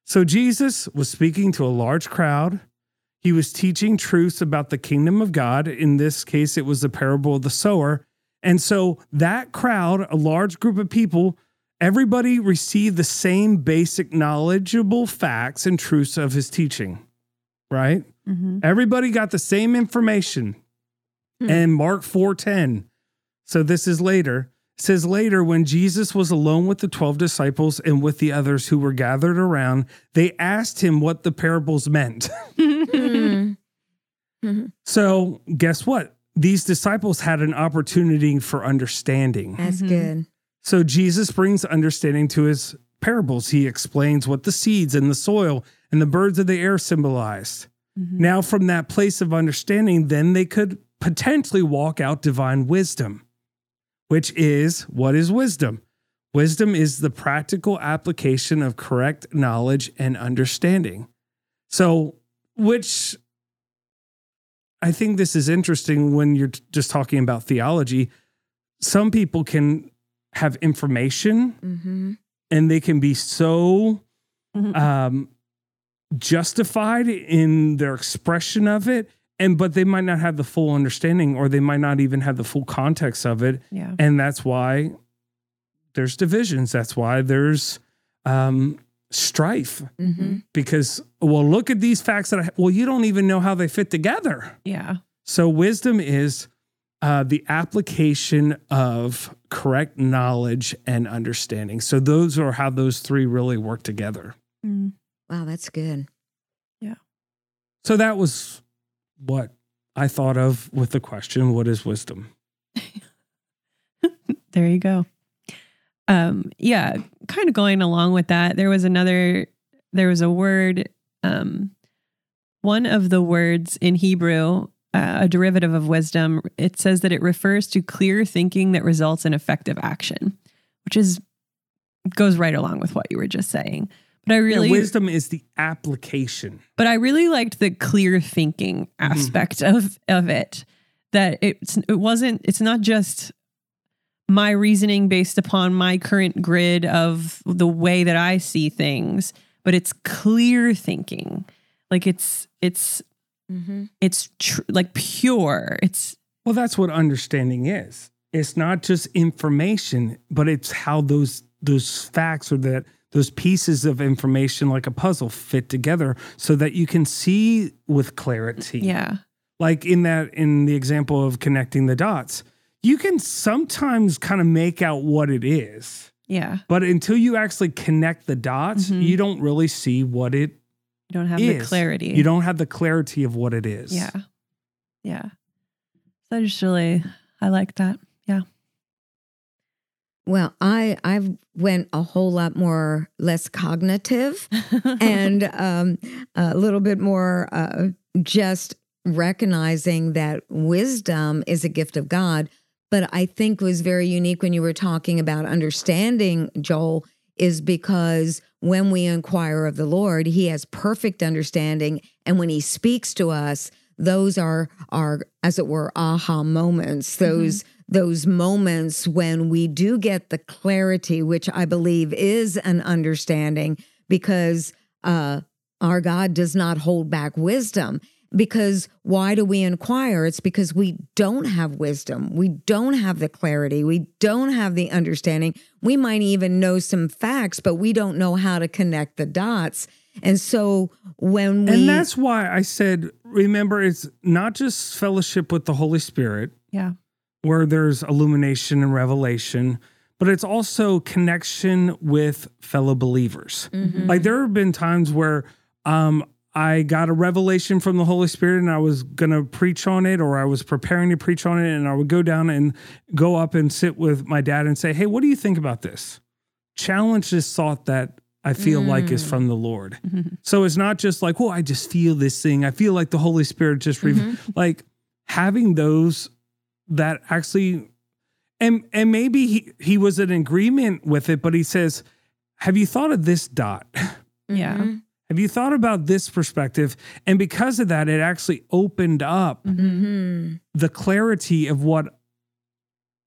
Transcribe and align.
So 0.05 0.25
Jesus 0.25 0.89
was 0.95 1.09
speaking 1.09 1.53
to 1.53 1.67
a 1.67 1.69
large 1.69 2.09
crowd. 2.09 2.61
He 3.21 3.33
was 3.33 3.53
teaching 3.53 3.97
truths 3.97 4.41
about 4.41 4.71
the 4.71 4.79
kingdom 4.79 5.21
of 5.21 5.33
God. 5.33 5.69
In 5.69 5.99
this 5.99 6.25
case, 6.25 6.57
it 6.57 6.65
was 6.65 6.81
the 6.81 6.89
parable 6.89 7.37
of 7.37 7.43
the 7.43 7.51
sower. 7.51 8.07
And 8.43 8.61
so 8.61 8.99
that 9.13 9.53
crowd, 9.53 10.07
a 10.11 10.17
large 10.17 10.59
group 10.59 10.79
of 10.79 10.89
people, 10.89 11.37
everybody 11.81 12.39
received 12.41 12.97
the 12.97 13.05
same 13.05 13.59
basic 13.59 14.13
knowledgeable 14.15 15.07
facts 15.07 15.67
and 15.67 15.79
truths 15.79 16.17
of 16.17 16.33
his 16.33 16.49
teaching, 16.49 16.99
right? 17.71 18.05
Mhm. 18.27 18.65
Everybody 18.65 19.11
got 19.11 19.31
the 19.31 19.39
same 19.39 19.77
information. 19.77 20.57
Hmm. 21.41 21.51
And 21.51 21.75
Mark 21.75 22.03
4:10. 22.03 22.85
So 23.45 23.63
this 23.63 23.87
is 23.87 24.01
later. 24.01 24.51
It 24.81 24.85
says 24.85 25.05
later 25.05 25.45
when 25.45 25.67
Jesus 25.67 26.15
was 26.15 26.31
alone 26.31 26.67
with 26.67 26.79
the 26.79 26.89
12 26.89 27.19
disciples 27.19 27.81
and 27.81 28.01
with 28.01 28.19
the 28.19 28.33
others 28.33 28.69
who 28.69 28.79
were 28.79 28.95
gathered 28.95 29.37
around, 29.39 29.85
they 30.15 30.33
asked 30.39 30.81
him 30.83 31.01
what 31.03 31.23
the 31.23 31.33
parables 31.33 31.87
meant. 31.91 32.31
So, 34.87 35.43
guess 35.59 35.85
what? 35.87 36.17
These 36.35 36.65
disciples 36.65 37.21
had 37.21 37.41
an 37.43 37.53
opportunity 37.53 38.39
for 38.39 38.65
understanding. 38.65 39.57
That's 39.57 39.83
Mhm. 39.83 39.89
good. 39.89 40.27
So 40.63 40.83
Jesus 40.83 41.31
brings 41.31 41.67
understanding 41.67 42.27
to 42.29 42.45
his 42.45 42.75
parables. 43.03 43.51
He 43.51 43.67
explains 43.67 44.27
what 44.27 44.45
the 44.45 44.53
seeds 44.53 44.95
and 44.95 45.11
the 45.11 45.15
soil 45.15 45.63
and 45.93 46.01
the 46.01 46.07
birds 46.07 46.39
of 46.39 46.47
the 46.47 46.59
air 46.59 46.79
symbolized. 46.79 47.67
Mhm. 47.99 48.13
Now, 48.19 48.41
from 48.41 48.67
that 48.69 48.89
place 48.89 49.21
of 49.21 49.35
understanding, 49.35 50.09
then 50.09 50.33
they 50.33 50.47
could 50.47 50.79
potentially 51.01 51.63
walk 51.63 52.01
out 52.01 52.23
divine 52.23 52.67
wisdom, 52.67 53.27
which 54.11 54.33
is 54.33 54.83
what 54.89 55.15
is 55.15 55.31
wisdom? 55.31 55.81
Wisdom 56.35 56.75
is 56.75 56.99
the 56.99 57.11
practical 57.11 57.79
application 57.79 58.61
of 58.61 58.75
correct 58.75 59.33
knowledge 59.33 59.93
and 60.01 60.17
understanding. 60.17 61.07
So, 61.69 62.17
which 62.57 63.17
I 64.83 64.91
think 64.91 65.17
this 65.17 65.37
is 65.37 65.49
interesting 65.49 66.17
when 66.17 66.35
you're 66.35 66.51
just 66.73 66.91
talking 66.91 67.21
about 67.21 67.45
theology. 67.45 68.11
Some 68.81 69.13
people 69.13 69.45
can 69.45 69.91
have 70.35 70.57
information 70.57 71.51
hmm 71.61 72.13
and 72.53 72.69
they 72.69 72.81
can 72.81 72.99
be 72.99 73.15
so 73.15 74.03
Mhm. 74.57 74.77
um, 74.77 75.29
justified 76.19 77.07
in 77.07 77.77
their 77.77 77.95
expression 77.95 78.67
of 78.67 78.89
it 78.89 79.09
and 79.41 79.59
but 79.59 79.75
they 79.75 79.83
might 79.85 80.05
not 80.05 80.21
have 80.21 80.37
the 80.37 80.45
full 80.45 80.73
understanding 80.73 81.37
or 81.37 81.49
they 81.49 81.59
might 81.61 81.81
not 81.81 81.99
even 81.99 82.21
have 82.21 82.37
the 82.37 82.45
full 82.45 82.65
context 82.65 83.25
of 83.27 83.43
it 83.43 83.61
yeah. 83.73 83.95
and 83.99 84.21
that's 84.21 84.45
why 84.45 84.93
there's 85.95 86.17
divisions 86.17 86.71
that's 86.71 86.97
why 86.97 87.21
there's 87.23 87.81
um, 88.25 88.79
strife 89.11 89.83
hmm 89.99 90.37
because 90.55 91.03
well 91.21 91.45
look 91.45 91.71
at 91.71 91.81
these 91.81 92.01
facts 92.01 92.31
that 92.31 92.39
I, 92.41 92.49
well 92.57 92.71
you 92.71 92.87
don't 92.87 93.05
even 93.05 93.27
know 93.27 93.41
how 93.41 93.55
they 93.57 93.67
fit 93.67 93.91
together 93.91 94.57
Yeah. 94.65 94.97
so 95.25 95.49
wisdom 95.49 95.99
is 95.99 96.47
uh, 97.03 97.25
the 97.25 97.43
application 97.49 98.57
of 98.71 99.35
correct 99.49 99.99
knowledge 99.99 100.77
and 100.87 101.09
understanding 101.09 101.81
so 101.81 101.99
those 101.99 102.39
are 102.39 102.53
how 102.53 102.71
those 102.71 103.01
three 103.01 103.27
really 103.27 103.57
work 103.57 103.83
together 103.83 104.35
Mm. 104.65 104.93
Wow, 105.31 105.47
that's 105.47 105.71
good. 105.71 106.07
Yeah. 106.83 106.97
So 107.85 107.97
that 107.97 108.19
was 108.19 108.61
what 109.25 109.53
I 109.97 110.09
thought 110.09 110.37
of 110.37 110.73
with 110.73 110.91
the 110.91 111.01
question 111.01 111.53
what 111.53 111.69
is 111.69 111.85
wisdom? 111.85 112.35
There 114.53 114.67
you 114.67 114.79
go. 114.79 115.07
Um, 116.09 116.51
yeah, 116.59 116.97
kind 117.29 117.49
of 117.49 117.55
going 117.55 117.83
along 117.83 118.13
with 118.13 118.29
that, 118.29 118.57
there 118.57 118.69
was 118.69 118.85
another, 118.85 119.47
there 119.93 120.09
was 120.09 120.23
a 120.23 120.31
word, 120.31 120.89
um, 121.23 121.71
one 122.63 122.85
of 122.85 123.11
the 123.11 123.23
words 123.23 123.77
in 123.77 123.95
Hebrew, 123.95 124.67
uh, 124.93 125.19
a 125.21 125.29
derivative 125.29 125.73
of 125.73 125.87
wisdom, 125.87 126.43
it 126.59 126.79
says 126.79 127.01
that 127.03 127.13
it 127.13 127.23
refers 127.23 127.69
to 127.69 127.81
clear 127.81 128.25
thinking 128.25 128.73
that 128.73 128.83
results 128.83 129.25
in 129.25 129.35
effective 129.35 129.79
action, 129.83 130.37
which 130.85 130.97
is 130.97 131.21
goes 132.17 132.37
right 132.37 132.55
along 132.55 132.81
with 132.81 132.95
what 132.95 133.07
you 133.11 133.19
were 133.19 133.29
just 133.29 133.51
saying. 133.51 133.89
But 134.31 134.35
But 134.35 134.45
I 134.45 134.49
Yeah, 134.49 134.57
really 134.57 134.71
wisdom 134.71 135.09
is 135.09 135.29
the 135.29 135.43
application. 135.57 136.61
but 136.77 136.87
I 136.87 136.95
really 136.95 137.29
liked 137.29 137.59
the 137.59 137.71
clear 137.71 138.21
thinking 138.21 138.87
Mm-hmm. 139.01 139.13
aspect 139.13 139.63
of 139.63 139.99
of 140.09 140.29
it. 140.29 140.65
That 141.13 141.39
it's 141.43 141.77
it 141.89 141.99
wasn't 141.99 142.41
it's 142.45 142.61
not 142.61 142.81
just 142.81 143.33
my 144.29 144.51
reasoning 144.51 145.09
based 145.09 145.39
upon 145.39 145.75
my 145.75 145.99
current 145.99 146.41
grid 146.41 146.85
of 146.87 147.43
the 147.45 147.67
way 147.67 148.05
that 148.05 148.17
I 148.17 148.39
see 148.39 148.71
things, 148.71 149.33
but 149.65 149.75
it's 149.75 149.93
clear 150.05 150.75
thinking. 150.75 151.45
Like 151.91 152.07
it's 152.07 152.47
it's 152.63 153.03
Mm-hmm. 153.51 153.87
it's 154.01 154.29
tr- 154.39 154.63
like 154.69 154.95
pure. 154.95 155.77
It's 155.83 156.15
Well, 156.47 156.55
that's 156.55 156.79
what 156.79 156.89
understanding 156.91 157.67
is. 157.67 158.11
It's 158.33 158.57
not 158.57 158.85
just 158.85 159.09
information, 159.13 160.19
but 160.31 160.49
it's 160.49 160.71
how 160.71 161.01
those 161.01 161.43
those 161.61 162.05
facts 162.05 162.53
or 162.53 162.59
that 162.59 162.85
those 163.13 163.31
pieces 163.31 163.85
of 163.85 164.01
information 164.01 164.69
like 164.71 164.87
a 164.87 164.91
puzzle 164.91 165.29
fit 165.29 165.69
together 165.69 166.17
so 166.37 166.55
that 166.57 166.73
you 166.75 166.87
can 166.87 167.05
see 167.05 167.73
with 167.89 168.17
clarity. 168.17 168.81
yeah. 168.81 169.17
Like 169.59 169.85
in 169.85 170.05
that 170.05 170.33
in 170.35 170.65
the 170.67 170.75
example 170.75 171.27
of 171.27 171.39
connecting 171.39 171.87
the 171.87 171.97
dots, 171.97 172.45
you 172.83 172.97
can 172.97 173.19
sometimes 173.19 174.17
kind 174.17 174.41
of 174.41 174.47
make 174.47 174.81
out 174.81 175.03
what 175.03 175.29
it 175.29 175.45
is. 175.45 176.13
Yeah. 176.29 176.59
But 176.69 176.83
until 176.83 177.17
you 177.17 177.37
actually 177.37 177.69
connect 177.71 178.27
the 178.27 178.37
dots, 178.37 178.89
Mhm. 178.91 179.03
you 179.03 179.17
don't 179.19 179.41
really 179.41 179.69
see 179.69 180.03
what 180.05 180.35
it 180.35 180.53
You 181.11 181.15
don't 181.15 181.27
have 181.27 181.41
is. 181.41 181.59
the 181.65 181.69
clarity. 181.69 182.07
You 182.17 182.23
don't 182.23 182.43
have 182.43 182.57
the 182.57 182.65
clarity 182.67 183.25
of 183.25 183.35
what 183.35 183.53
it 183.53 183.67
is. 183.67 183.93
Yeah. 183.95 184.11
Yeah. 185.03 185.25
So 186.31 186.39
I 186.39 186.43
just 186.43 186.63
really 186.63 187.03
I 187.43 187.49
like 187.49 187.75
that. 187.75 187.99
Well, 190.31 190.55
I 190.61 190.97
I've 191.03 191.37
went 191.57 191.89
a 191.93 192.03
whole 192.03 192.31
lot 192.31 192.55
more 192.55 193.11
less 193.19 193.49
cognitive 193.49 194.49
and 195.01 195.43
um, 195.53 195.99
a 196.37 196.57
little 196.57 196.79
bit 196.79 197.01
more 197.01 197.49
uh, 197.51 197.89
just 198.23 198.77
recognizing 199.05 200.13
that 200.13 200.45
wisdom 200.49 201.43
is 201.49 201.65
a 201.65 201.69
gift 201.69 201.97
of 201.97 202.09
God. 202.09 202.49
But 202.93 203.11
I 203.13 203.27
think 203.27 203.61
was 203.61 203.81
very 203.81 204.07
unique 204.07 204.41
when 204.41 204.53
you 204.53 204.63
were 204.63 204.73
talking 204.73 205.19
about 205.19 205.47
understanding, 205.47 206.49
Joel, 206.61 207.05
is 207.37 207.61
because 207.61 208.41
when 208.61 208.93
we 208.93 209.07
inquire 209.07 209.67
of 209.67 209.75
the 209.75 209.85
Lord, 209.85 210.27
He 210.27 210.47
has 210.47 210.65
perfect 210.65 211.25
understanding, 211.25 212.03
and 212.25 212.39
when 212.39 212.51
He 212.51 212.61
speaks 212.61 213.15
to 213.15 213.31
us, 213.31 213.73
those 213.99 214.39
are 214.39 214.69
are 214.91 215.23
as 215.43 215.59
it 215.59 215.67
were 215.67 215.91
aha 215.97 216.45
moments. 216.45 217.17
Those 217.17 217.65
those 217.91 218.27
moments 218.27 219.07
when 219.07 219.49
we 219.49 219.67
do 219.67 219.99
get 219.99 220.31
the 220.31 220.39
clarity, 220.39 221.23
which 221.23 221.51
I 221.53 221.65
believe 221.65 222.13
is 222.15 222.57
an 222.57 222.81
understanding, 222.81 223.77
because 224.09 224.73
uh, 225.05 225.41
our 225.81 226.01
God 226.01 226.33
does 226.33 226.55
not 226.55 226.79
hold 226.79 227.11
back 227.11 227.37
wisdom. 227.37 228.01
Because 228.35 228.89
why 229.03 229.35
do 229.35 229.45
we 229.45 229.63
inquire? 229.63 230.25
It's 230.25 230.39
because 230.39 230.73
we 230.73 230.99
don't 231.17 231.47
have 231.47 231.75
wisdom. 231.75 232.37
We 232.37 232.49
don't 232.49 232.95
have 232.95 233.19
the 233.19 233.29
clarity. 233.29 233.83
We 233.83 234.07
don't 234.21 234.53
have 234.53 234.77
the 234.77 234.89
understanding. 234.93 235.55
We 235.83 235.97
might 235.97 236.23
even 236.23 236.61
know 236.61 236.79
some 236.79 237.09
facts, 237.09 237.59
but 237.59 237.75
we 237.75 237.93
don't 237.93 238.17
know 238.17 238.37
how 238.37 238.61
to 238.61 238.69
connect 238.69 239.17
the 239.17 239.27
dots. 239.27 239.89
And 240.23 240.41
so 240.41 240.93
when 241.17 241.67
we 241.67 241.73
And 241.73 241.89
that's 241.89 242.17
why 242.17 242.49
I 242.49 242.63
said, 242.63 243.11
remember, 243.25 243.83
it's 243.83 244.09
not 244.23 244.55
just 244.55 244.97
fellowship 244.97 245.51
with 245.51 245.65
the 245.65 245.75
Holy 245.75 245.99
Spirit, 245.99 246.53
yeah. 246.71 246.93
Where 247.43 247.67
there's 247.67 248.03
illumination 248.03 248.83
and 248.83 248.93
revelation, 248.93 249.79
but 250.19 250.29
it's 250.29 250.45
also 250.45 251.01
connection 251.01 251.97
with 252.01 252.49
fellow 252.61 252.95
believers. 252.95 253.71
Mhm. 253.73 254.07
Like 254.09 254.23
there 254.23 254.43
have 254.43 254.53
been 254.53 254.73
times 254.73 255.13
where 255.13 255.45
um, 255.87 256.25
I 256.55 256.83
got 256.83 257.09
a 257.09 257.13
revelation 257.15 257.81
from 257.81 257.97
the 257.97 258.05
Holy 258.05 258.29
Spirit 258.29 258.59
and 258.59 258.71
I 258.71 258.77
was 258.79 259.03
going 259.03 259.31
to 259.31 259.45
preach 259.45 259.87
on 259.87 260.05
it 260.05 260.21
or 260.21 260.37
I 260.39 260.45
was 260.45 260.63
preparing 260.63 261.09
to 261.11 261.17
preach 261.17 261.47
on 261.47 261.59
it 261.65 261.75
and 261.75 261.89
I 261.89 261.95
would 261.95 262.09
go 262.09 262.23
down 262.23 262.51
and 262.51 262.75
go 263.15 263.37
up 263.37 263.55
and 263.55 263.73
sit 263.73 263.97
with 263.97 264.27
my 264.27 264.41
dad 264.43 264.67
and 264.67 264.77
say, 264.77 264.93
Hey, 264.93 265.07
what 265.07 265.23
do 265.23 265.29
you 265.29 265.37
think 265.37 265.57
about 265.57 265.81
this? 265.83 266.21
Challenge 266.77 267.31
this 267.31 267.55
thought 267.55 267.87
that 267.87 268.21
I 268.45 268.53
feel 268.55 268.81
like 268.83 269.11
is 269.11 269.23
Mm. 269.25 269.29
from 269.29 269.47
the 269.49 269.55
Lord. 269.57 269.99
Mhm. 270.07 270.39
So 270.43 270.65
it's 270.65 270.77
not 270.77 270.99
just 270.99 271.23
like, 271.23 271.39
well, 271.41 271.51
I 271.51 271.61
just 271.63 271.91
feel 271.91 272.15
this 272.15 272.43
thing. 272.43 272.65
I 272.65 272.71
feel 272.71 272.93
like 272.95 273.11
the 273.11 273.19
Holy 273.19 273.45
Spirit 273.45 273.81
just 273.81 274.03
re- 274.03 274.15
Mhm. 274.15 274.39
like 274.57 274.83
having 275.27 275.75
those 275.75 276.29
that 276.91 277.21
actually 277.31 277.89
and 278.61 278.85
and 278.93 279.11
maybe 279.11 279.47
he, 279.47 279.73
he 279.79 279.97
was 279.97 280.19
in 280.19 280.31
agreement 280.31 281.07
with 281.07 281.29
it, 281.31 281.41
but 281.41 281.55
he 281.55 281.63
says, 281.63 282.03
Have 282.57 282.77
you 282.77 282.87
thought 282.87 283.11
of 283.13 283.25
this 283.25 283.49
dot? 283.49 283.87
Yeah. 284.49 284.77
Mhm. 284.79 285.03
Have 285.31 285.39
you 285.39 285.47
thought 285.47 285.73
about 285.73 286.07
this 286.07 286.29
perspective? 286.29 286.97
And 287.25 287.39
because 287.39 287.79
of 287.79 287.87
that, 287.89 288.09
it 288.09 288.21
actually 288.21 288.65
opened 288.73 289.23
up 289.23 289.65
Mhm. 289.65 290.59
the 290.75 290.89
clarity 290.89 291.69
of 291.69 291.85
what 291.85 292.19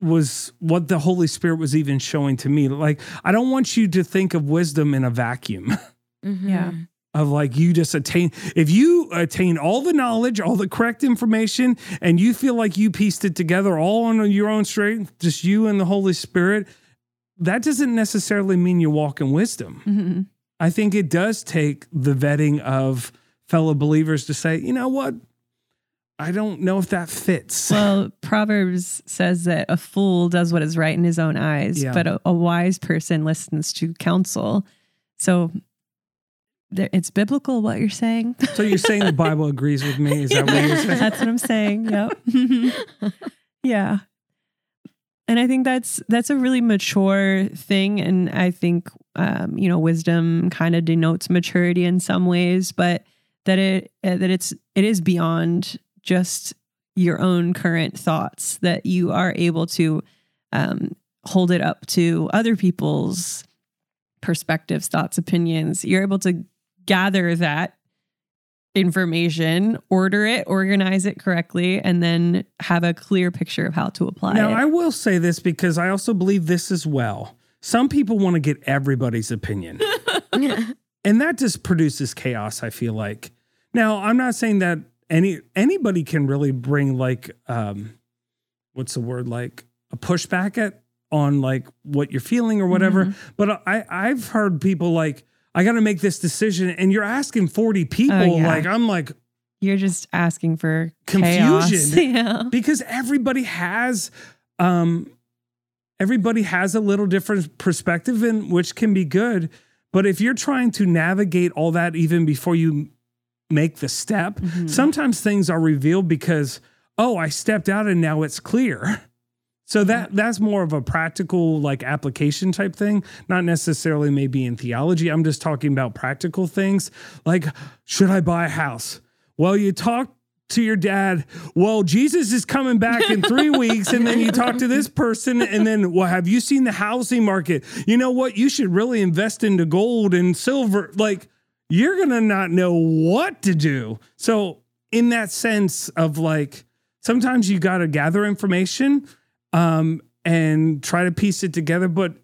was 0.02 0.52
what 0.60 0.90
the 0.90 1.00
Holy 1.00 1.28
Spirit 1.28 1.60
was 1.60 1.76
even 1.76 1.98
showing 2.00 2.36
to 2.38 2.50
me. 2.50 2.68
Like, 2.68 3.00
I 3.24 3.32
don't 3.32 3.52
want 3.52 3.78
you 3.78 3.88
to 3.88 4.04
think 4.04 4.34
of 4.34 4.50
wisdom 4.50 4.94
in 4.94 5.04
a 5.04 5.10
vacuum. 5.10 5.72
Mhm. 6.26 6.50
Yeah. 6.50 6.72
Of 7.14 7.30
like 7.30 7.56
you 7.56 7.74
just 7.74 7.94
attain 7.94 8.32
if 8.56 8.70
you 8.70 9.10
attain 9.14 9.58
all 9.58 9.82
the 9.82 9.94
knowledge 9.94 10.40
all 10.40 10.56
the 10.56 10.68
correct 10.68 11.04
information 11.04 11.78
and 12.02 12.20
you 12.20 12.34
feel 12.34 12.56
like 12.56 12.76
you 12.78 12.90
pieced 12.90 13.24
it 13.24 13.36
together 13.36 13.78
all 13.78 14.06
on 14.06 14.32
your 14.32 14.50
own 14.50 14.66
strength 14.66 15.18
just 15.20 15.44
you 15.44 15.68
and 15.68 15.80
the 15.80 15.86
holy 15.86 16.14
spirit 16.14 16.68
that 17.38 17.62
doesn't 17.64 17.94
necessarily 17.94 18.56
mean 18.58 18.80
you 18.80 18.90
walk 18.90 19.22
in 19.22 19.32
wisdom 19.32 19.82
Mhm. 19.86 20.26
i 20.60 20.70
think 20.70 20.96
it 20.96 21.10
does 21.10 21.44
take 21.44 21.86
the 21.94 22.14
vetting 22.14 22.60
of 22.62 23.12
fellow 23.48 23.74
believers 23.76 24.26
to 24.26 24.34
say 24.34 24.58
you 24.58 24.74
know 24.74 24.88
what 24.88 25.14
i 26.18 26.32
don't 26.32 26.62
know 26.62 26.80
if 26.80 26.90
that 26.90 27.10
fits 27.10 27.70
Well, 27.72 28.10
Proverbs 28.22 29.04
says 29.06 29.44
that 29.44 29.66
a 29.70 29.78
fool 29.78 30.30
does 30.30 30.52
what 30.54 30.62
is 30.64 30.78
right 30.78 30.98
in 30.98 31.04
his 31.04 31.20
own 31.20 31.38
eyes, 31.38 31.84
Yeah. 31.84 31.94
but 31.94 32.08
a, 32.08 32.22
a 32.26 32.34
wise 32.34 32.78
person 32.80 33.24
listens 33.26 33.72
to 33.74 33.94
counsel. 33.96 34.66
So 35.20 35.52
it's 36.80 37.10
biblical 37.10 37.62
what 37.62 37.80
you're 37.80 37.90
saying. 37.90 38.36
so 38.54 38.64
you're 38.64 38.78
saying 38.78 39.04
the 39.04 39.14
bible 39.14 39.46
agrees 39.48 39.84
with 39.84 40.00
me 40.00 40.24
is 40.24 40.30
that 40.32 40.46
what 40.46 40.54
you're 40.54 40.78
saying 40.78 41.00
That's 41.00 41.20
what 41.20 41.28
I'm 41.28 41.38
saying. 41.38 41.86
Yep. 41.90 42.20
yeah. 43.64 44.00
And 45.28 45.40
I 45.40 45.48
think 45.48 45.64
that's 45.64 46.02
that's 46.10 46.30
a 46.30 46.36
really 46.36 46.60
mature 46.62 47.46
thing, 47.46 48.02
and 48.02 48.30
I 48.30 48.52
think 48.52 48.90
um, 49.16 49.58
you 49.58 49.70
know 49.70 49.80
wisdom 49.80 50.50
kind 50.50 50.76
of 50.76 50.84
denotes 50.84 51.30
maturity 51.30 51.86
in 51.86 52.00
some 52.02 52.26
ways, 52.26 52.74
but 52.74 53.04
that 53.46 53.58
it 53.58 53.92
uh, 54.04 54.18
that 54.18 54.30
it's 54.30 54.54
it 54.76 54.84
is 54.84 55.00
beyond 55.00 55.80
just 56.02 56.54
your 56.96 57.22
own 57.22 57.54
current 57.54 57.98
thoughts. 57.98 58.58
That 58.58 58.86
you 58.86 59.14
are 59.14 59.34
able 59.38 59.66
to 59.68 60.04
um, 60.52 60.92
hold 61.26 61.52
it 61.52 61.62
up 61.62 61.86
to 61.88 62.30
other 62.34 62.58
people's 62.58 63.46
perspectives, 64.22 64.90
thoughts, 64.90 65.18
opinions. 65.18 65.86
You're 65.86 66.04
able 66.04 66.20
to 66.20 66.44
gather 66.86 67.36
that 67.36 67.78
information, 68.76 69.78
order 69.90 70.26
it, 70.26 70.46
organize 70.48 71.06
it 71.06 71.20
correctly, 71.20 71.80
and 71.80 72.02
then 72.02 72.44
have 72.60 72.84
a 72.84 72.94
clear 72.94 73.32
picture 73.32 73.66
of 73.66 73.74
how 73.74 73.90
to 73.90 74.08
apply 74.08 74.34
Now, 74.34 74.50
it. 74.50 74.54
I 74.54 74.66
will 74.66 74.92
say 74.92 75.18
this 75.18 75.40
because 75.40 75.78
I 75.78 75.90
also 75.90 76.14
believe 76.14 76.48
this 76.48 76.72
as 76.72 76.88
well. 76.88 77.38
Some 77.62 77.88
people 77.88 78.20
want 78.20 78.34
to 78.34 78.40
get 78.40 78.62
everybody's 78.64 79.32
opinion, 79.32 79.80
and 80.34 81.22
that 81.22 81.38
just 81.38 81.64
produces 81.64 82.14
chaos. 82.14 82.64
I 82.64 82.70
feel 82.70 82.94
like. 82.94 83.32
Now, 83.74 83.98
I'm 83.98 84.18
not 84.18 84.36
saying 84.36 84.60
that 84.60 84.80
any 85.10 85.40
anybody 85.56 86.04
can 86.04 86.28
really 86.28 86.52
bring 86.52 86.98
like 86.98 87.32
um, 87.48 87.98
what's 88.74 88.96
the 88.96 89.00
word 89.00 89.30
like 89.30 89.64
a 89.92 89.98
pushback 89.98 90.58
at 90.58 90.84
on 91.12 91.40
like 91.40 91.68
what 91.84 92.12
you're 92.12 92.20
feeling 92.20 92.60
or 92.60 92.68
whatever. 92.68 93.06
Mm-hmm. 93.06 93.30
But 93.38 93.62
I 93.66 93.86
I've 93.90 94.28
heard 94.30 94.60
people 94.60 94.92
like 94.92 95.26
I 95.56 95.64
got 95.64 95.74
to 95.74 95.82
make 95.82 96.02
this 96.02 96.18
decision, 96.20 96.70
and 96.72 96.92
you're 96.92 97.04
asking 97.04 97.48
40 97.50 97.86
people. 97.86 98.16
Oh, 98.16 98.38
yeah. 98.38 98.48
Like 98.48 98.66
I'm 98.66 98.88
like 98.88 99.12
You're 99.62 99.78
just 99.78 100.08
asking 100.12 100.58
for 100.58 100.92
Confusion. 101.06 102.14
yeah. 102.16 102.44
because 102.50 102.82
everybody 102.88 103.44
has 103.44 104.10
um 104.60 105.10
everybody 106.00 106.42
has 106.44 106.76
a 106.76 106.80
little 106.80 107.06
different 107.06 107.58
perspective 107.58 108.24
in 108.24 108.50
which 108.50 108.76
can 108.76 108.94
be 108.94 109.06
good 109.06 109.50
but 109.92 110.06
if 110.06 110.20
you're 110.20 110.34
trying 110.34 110.72
to 110.72 110.86
navigate 110.86 111.52
all 111.54 111.72
that 111.72 111.96
even 111.96 112.26
before 112.26 112.56
you 112.56 112.90
make 113.50 113.78
the 113.78 113.88
step 113.90 114.40
Mhm. 114.40 114.70
sometimes 114.70 115.22
things 115.22 115.50
are 115.50 115.60
revealed 115.60 116.08
because 116.08 116.60
oh 116.98 117.16
i 117.18 117.30
stepped 117.30 117.70
out 117.70 117.88
and 117.88 118.02
now 118.02 118.22
it's 118.24 118.40
clear 118.40 119.02
so 119.66 119.84
that 119.84 120.14
that's 120.16 120.40
more 120.40 120.64
of 120.64 120.74
a 120.74 120.82
practical 120.82 121.60
like 121.60 121.84
application 121.84 122.52
type 122.52 122.76
thing 122.76 123.04
not 123.28 123.44
necessarily 123.44 124.10
maybe 124.10 124.46
in 124.46 124.56
theology 124.56 125.10
i'm 125.10 125.24
just 125.24 125.42
talking 125.42 125.72
about 125.72 125.96
practical 125.96 126.48
things 126.48 126.92
like 127.26 127.46
should 127.84 128.10
i 128.10 128.20
buy 128.20 128.46
a 128.46 128.50
house 128.50 129.02
well 129.38 129.56
you 129.56 129.72
talk 129.72 130.16
to 130.54 130.62
your 130.62 130.76
dad, 130.76 131.26
well, 131.56 131.84
Jesus 131.84 132.32
is 132.32 132.46
coming 132.46 132.78
back 132.78 133.10
in 133.10 133.22
three 133.22 133.50
weeks. 133.58 133.92
And 133.92 134.06
then 134.06 134.20
you 134.20 134.32
talk 134.32 134.58
to 134.58 134.68
this 134.68 134.88
person, 134.88 135.42
and 135.42 135.66
then, 135.66 135.92
well, 135.92 136.08
have 136.08 136.28
you 136.28 136.40
seen 136.40 136.64
the 136.64 136.72
housing 136.72 137.24
market? 137.24 137.64
You 137.86 137.98
know 137.98 138.12
what? 138.12 138.38
You 138.38 138.50
should 138.50 138.74
really 138.74 139.02
invest 139.02 139.44
into 139.44 139.66
gold 139.66 140.14
and 140.14 140.36
silver. 140.36 140.92
Like, 140.96 141.28
you're 141.70 141.96
going 141.96 142.10
to 142.10 142.22
not 142.22 142.52
know 142.52 142.74
what 142.74 143.42
to 143.44 143.56
do. 143.56 144.00
So, 144.16 144.60
in 144.92 145.10
that 145.10 145.32
sense 145.32 145.90
of 145.90 146.18
like, 146.18 146.66
sometimes 147.02 147.50
you 147.50 147.60
got 147.60 147.80
to 147.80 147.88
gather 147.88 148.26
information 148.26 149.08
um, 149.54 150.02
and 150.26 150.84
try 150.84 151.04
to 151.06 151.12
piece 151.12 151.44
it 151.44 151.54
together. 151.54 151.88
But 151.88 152.16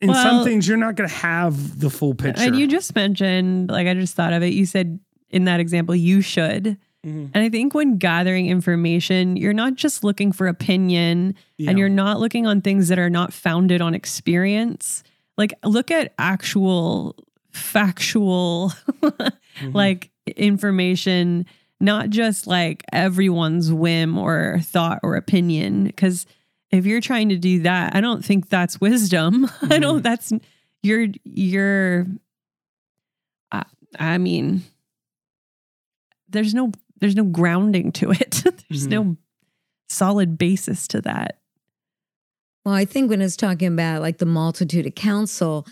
in 0.00 0.08
Well- 0.10 0.22
some 0.22 0.44
things, 0.44 0.66
you're 0.66 0.76
not 0.76 0.96
going 0.96 1.08
to 1.08 1.14
have 1.16 1.78
the 1.78 1.90
full 1.90 2.14
picture. 2.14 2.42
And 2.42 2.56
you 2.56 2.66
just 2.66 2.94
mentioned, 2.94 3.70
like 3.70 3.86
I 3.86 3.94
just 3.94 4.14
thought 4.14 4.32
of 4.32 4.42
it. 4.42 4.52
You 4.54 4.66
said 4.66 4.98
in 5.30 5.44
that 5.44 5.60
example, 5.60 5.94
you 5.94 6.20
should. 6.22 6.76
Mhm. 7.06 7.30
And 7.32 7.36
I 7.44 7.48
think 7.48 7.74
when 7.74 7.96
gathering 7.98 8.46
information, 8.48 9.36
you're 9.36 9.52
not 9.52 9.74
just 9.74 10.02
looking 10.04 10.32
for 10.32 10.46
opinion 10.48 11.34
Yeah. 11.58 11.70
and 11.70 11.78
you're 11.78 11.88
not 11.88 12.18
looking 12.20 12.46
on 12.46 12.60
things 12.60 12.88
that 12.88 12.98
are 12.98 13.08
not 13.10 13.32
founded 13.32 13.80
on 13.80 13.94
experience. 13.94 15.02
Like 15.38 15.54
look 15.64 15.90
at 15.90 16.12
actual 16.18 17.16
factual 17.52 18.72
Mhm. 19.02 19.74
like 19.74 20.10
information, 20.36 21.46
not 21.80 22.10
just 22.10 22.46
like 22.46 22.82
everyone's 22.92 23.72
whim 23.72 24.18
or 24.18 24.58
thought 24.62 25.00
or 25.02 25.16
opinion. 25.16 25.84
Because 25.84 26.26
if 26.70 26.86
you're 26.86 27.00
trying 27.00 27.28
to 27.30 27.36
do 27.38 27.60
that, 27.62 27.94
I 27.96 28.00
don't 28.00 28.24
think 28.24 28.48
that's 28.48 28.80
wisdom. 28.80 29.50
I 29.62 29.78
don't. 29.78 30.02
That's 30.02 30.32
you're 30.82 31.08
you're. 31.24 32.06
I, 33.52 33.64
I 33.98 34.18
mean, 34.18 34.62
there's 36.28 36.54
no 36.54 36.72
there's 37.00 37.16
no 37.16 37.24
grounding 37.24 37.92
to 37.92 38.10
it. 38.12 38.42
there's 38.68 38.86
Mhm. 38.86 38.90
no 38.90 39.16
solid 39.88 40.38
basis 40.38 40.86
to 40.88 41.00
that. 41.02 41.38
Well, 42.64 42.74
I 42.74 42.84
think 42.84 43.10
when 43.10 43.22
it's 43.22 43.36
talking 43.36 43.68
about 43.68 44.02
like 44.02 44.18
the 44.18 44.26
multitude 44.26 44.86
of 44.86 44.94
counsel, 44.94 45.66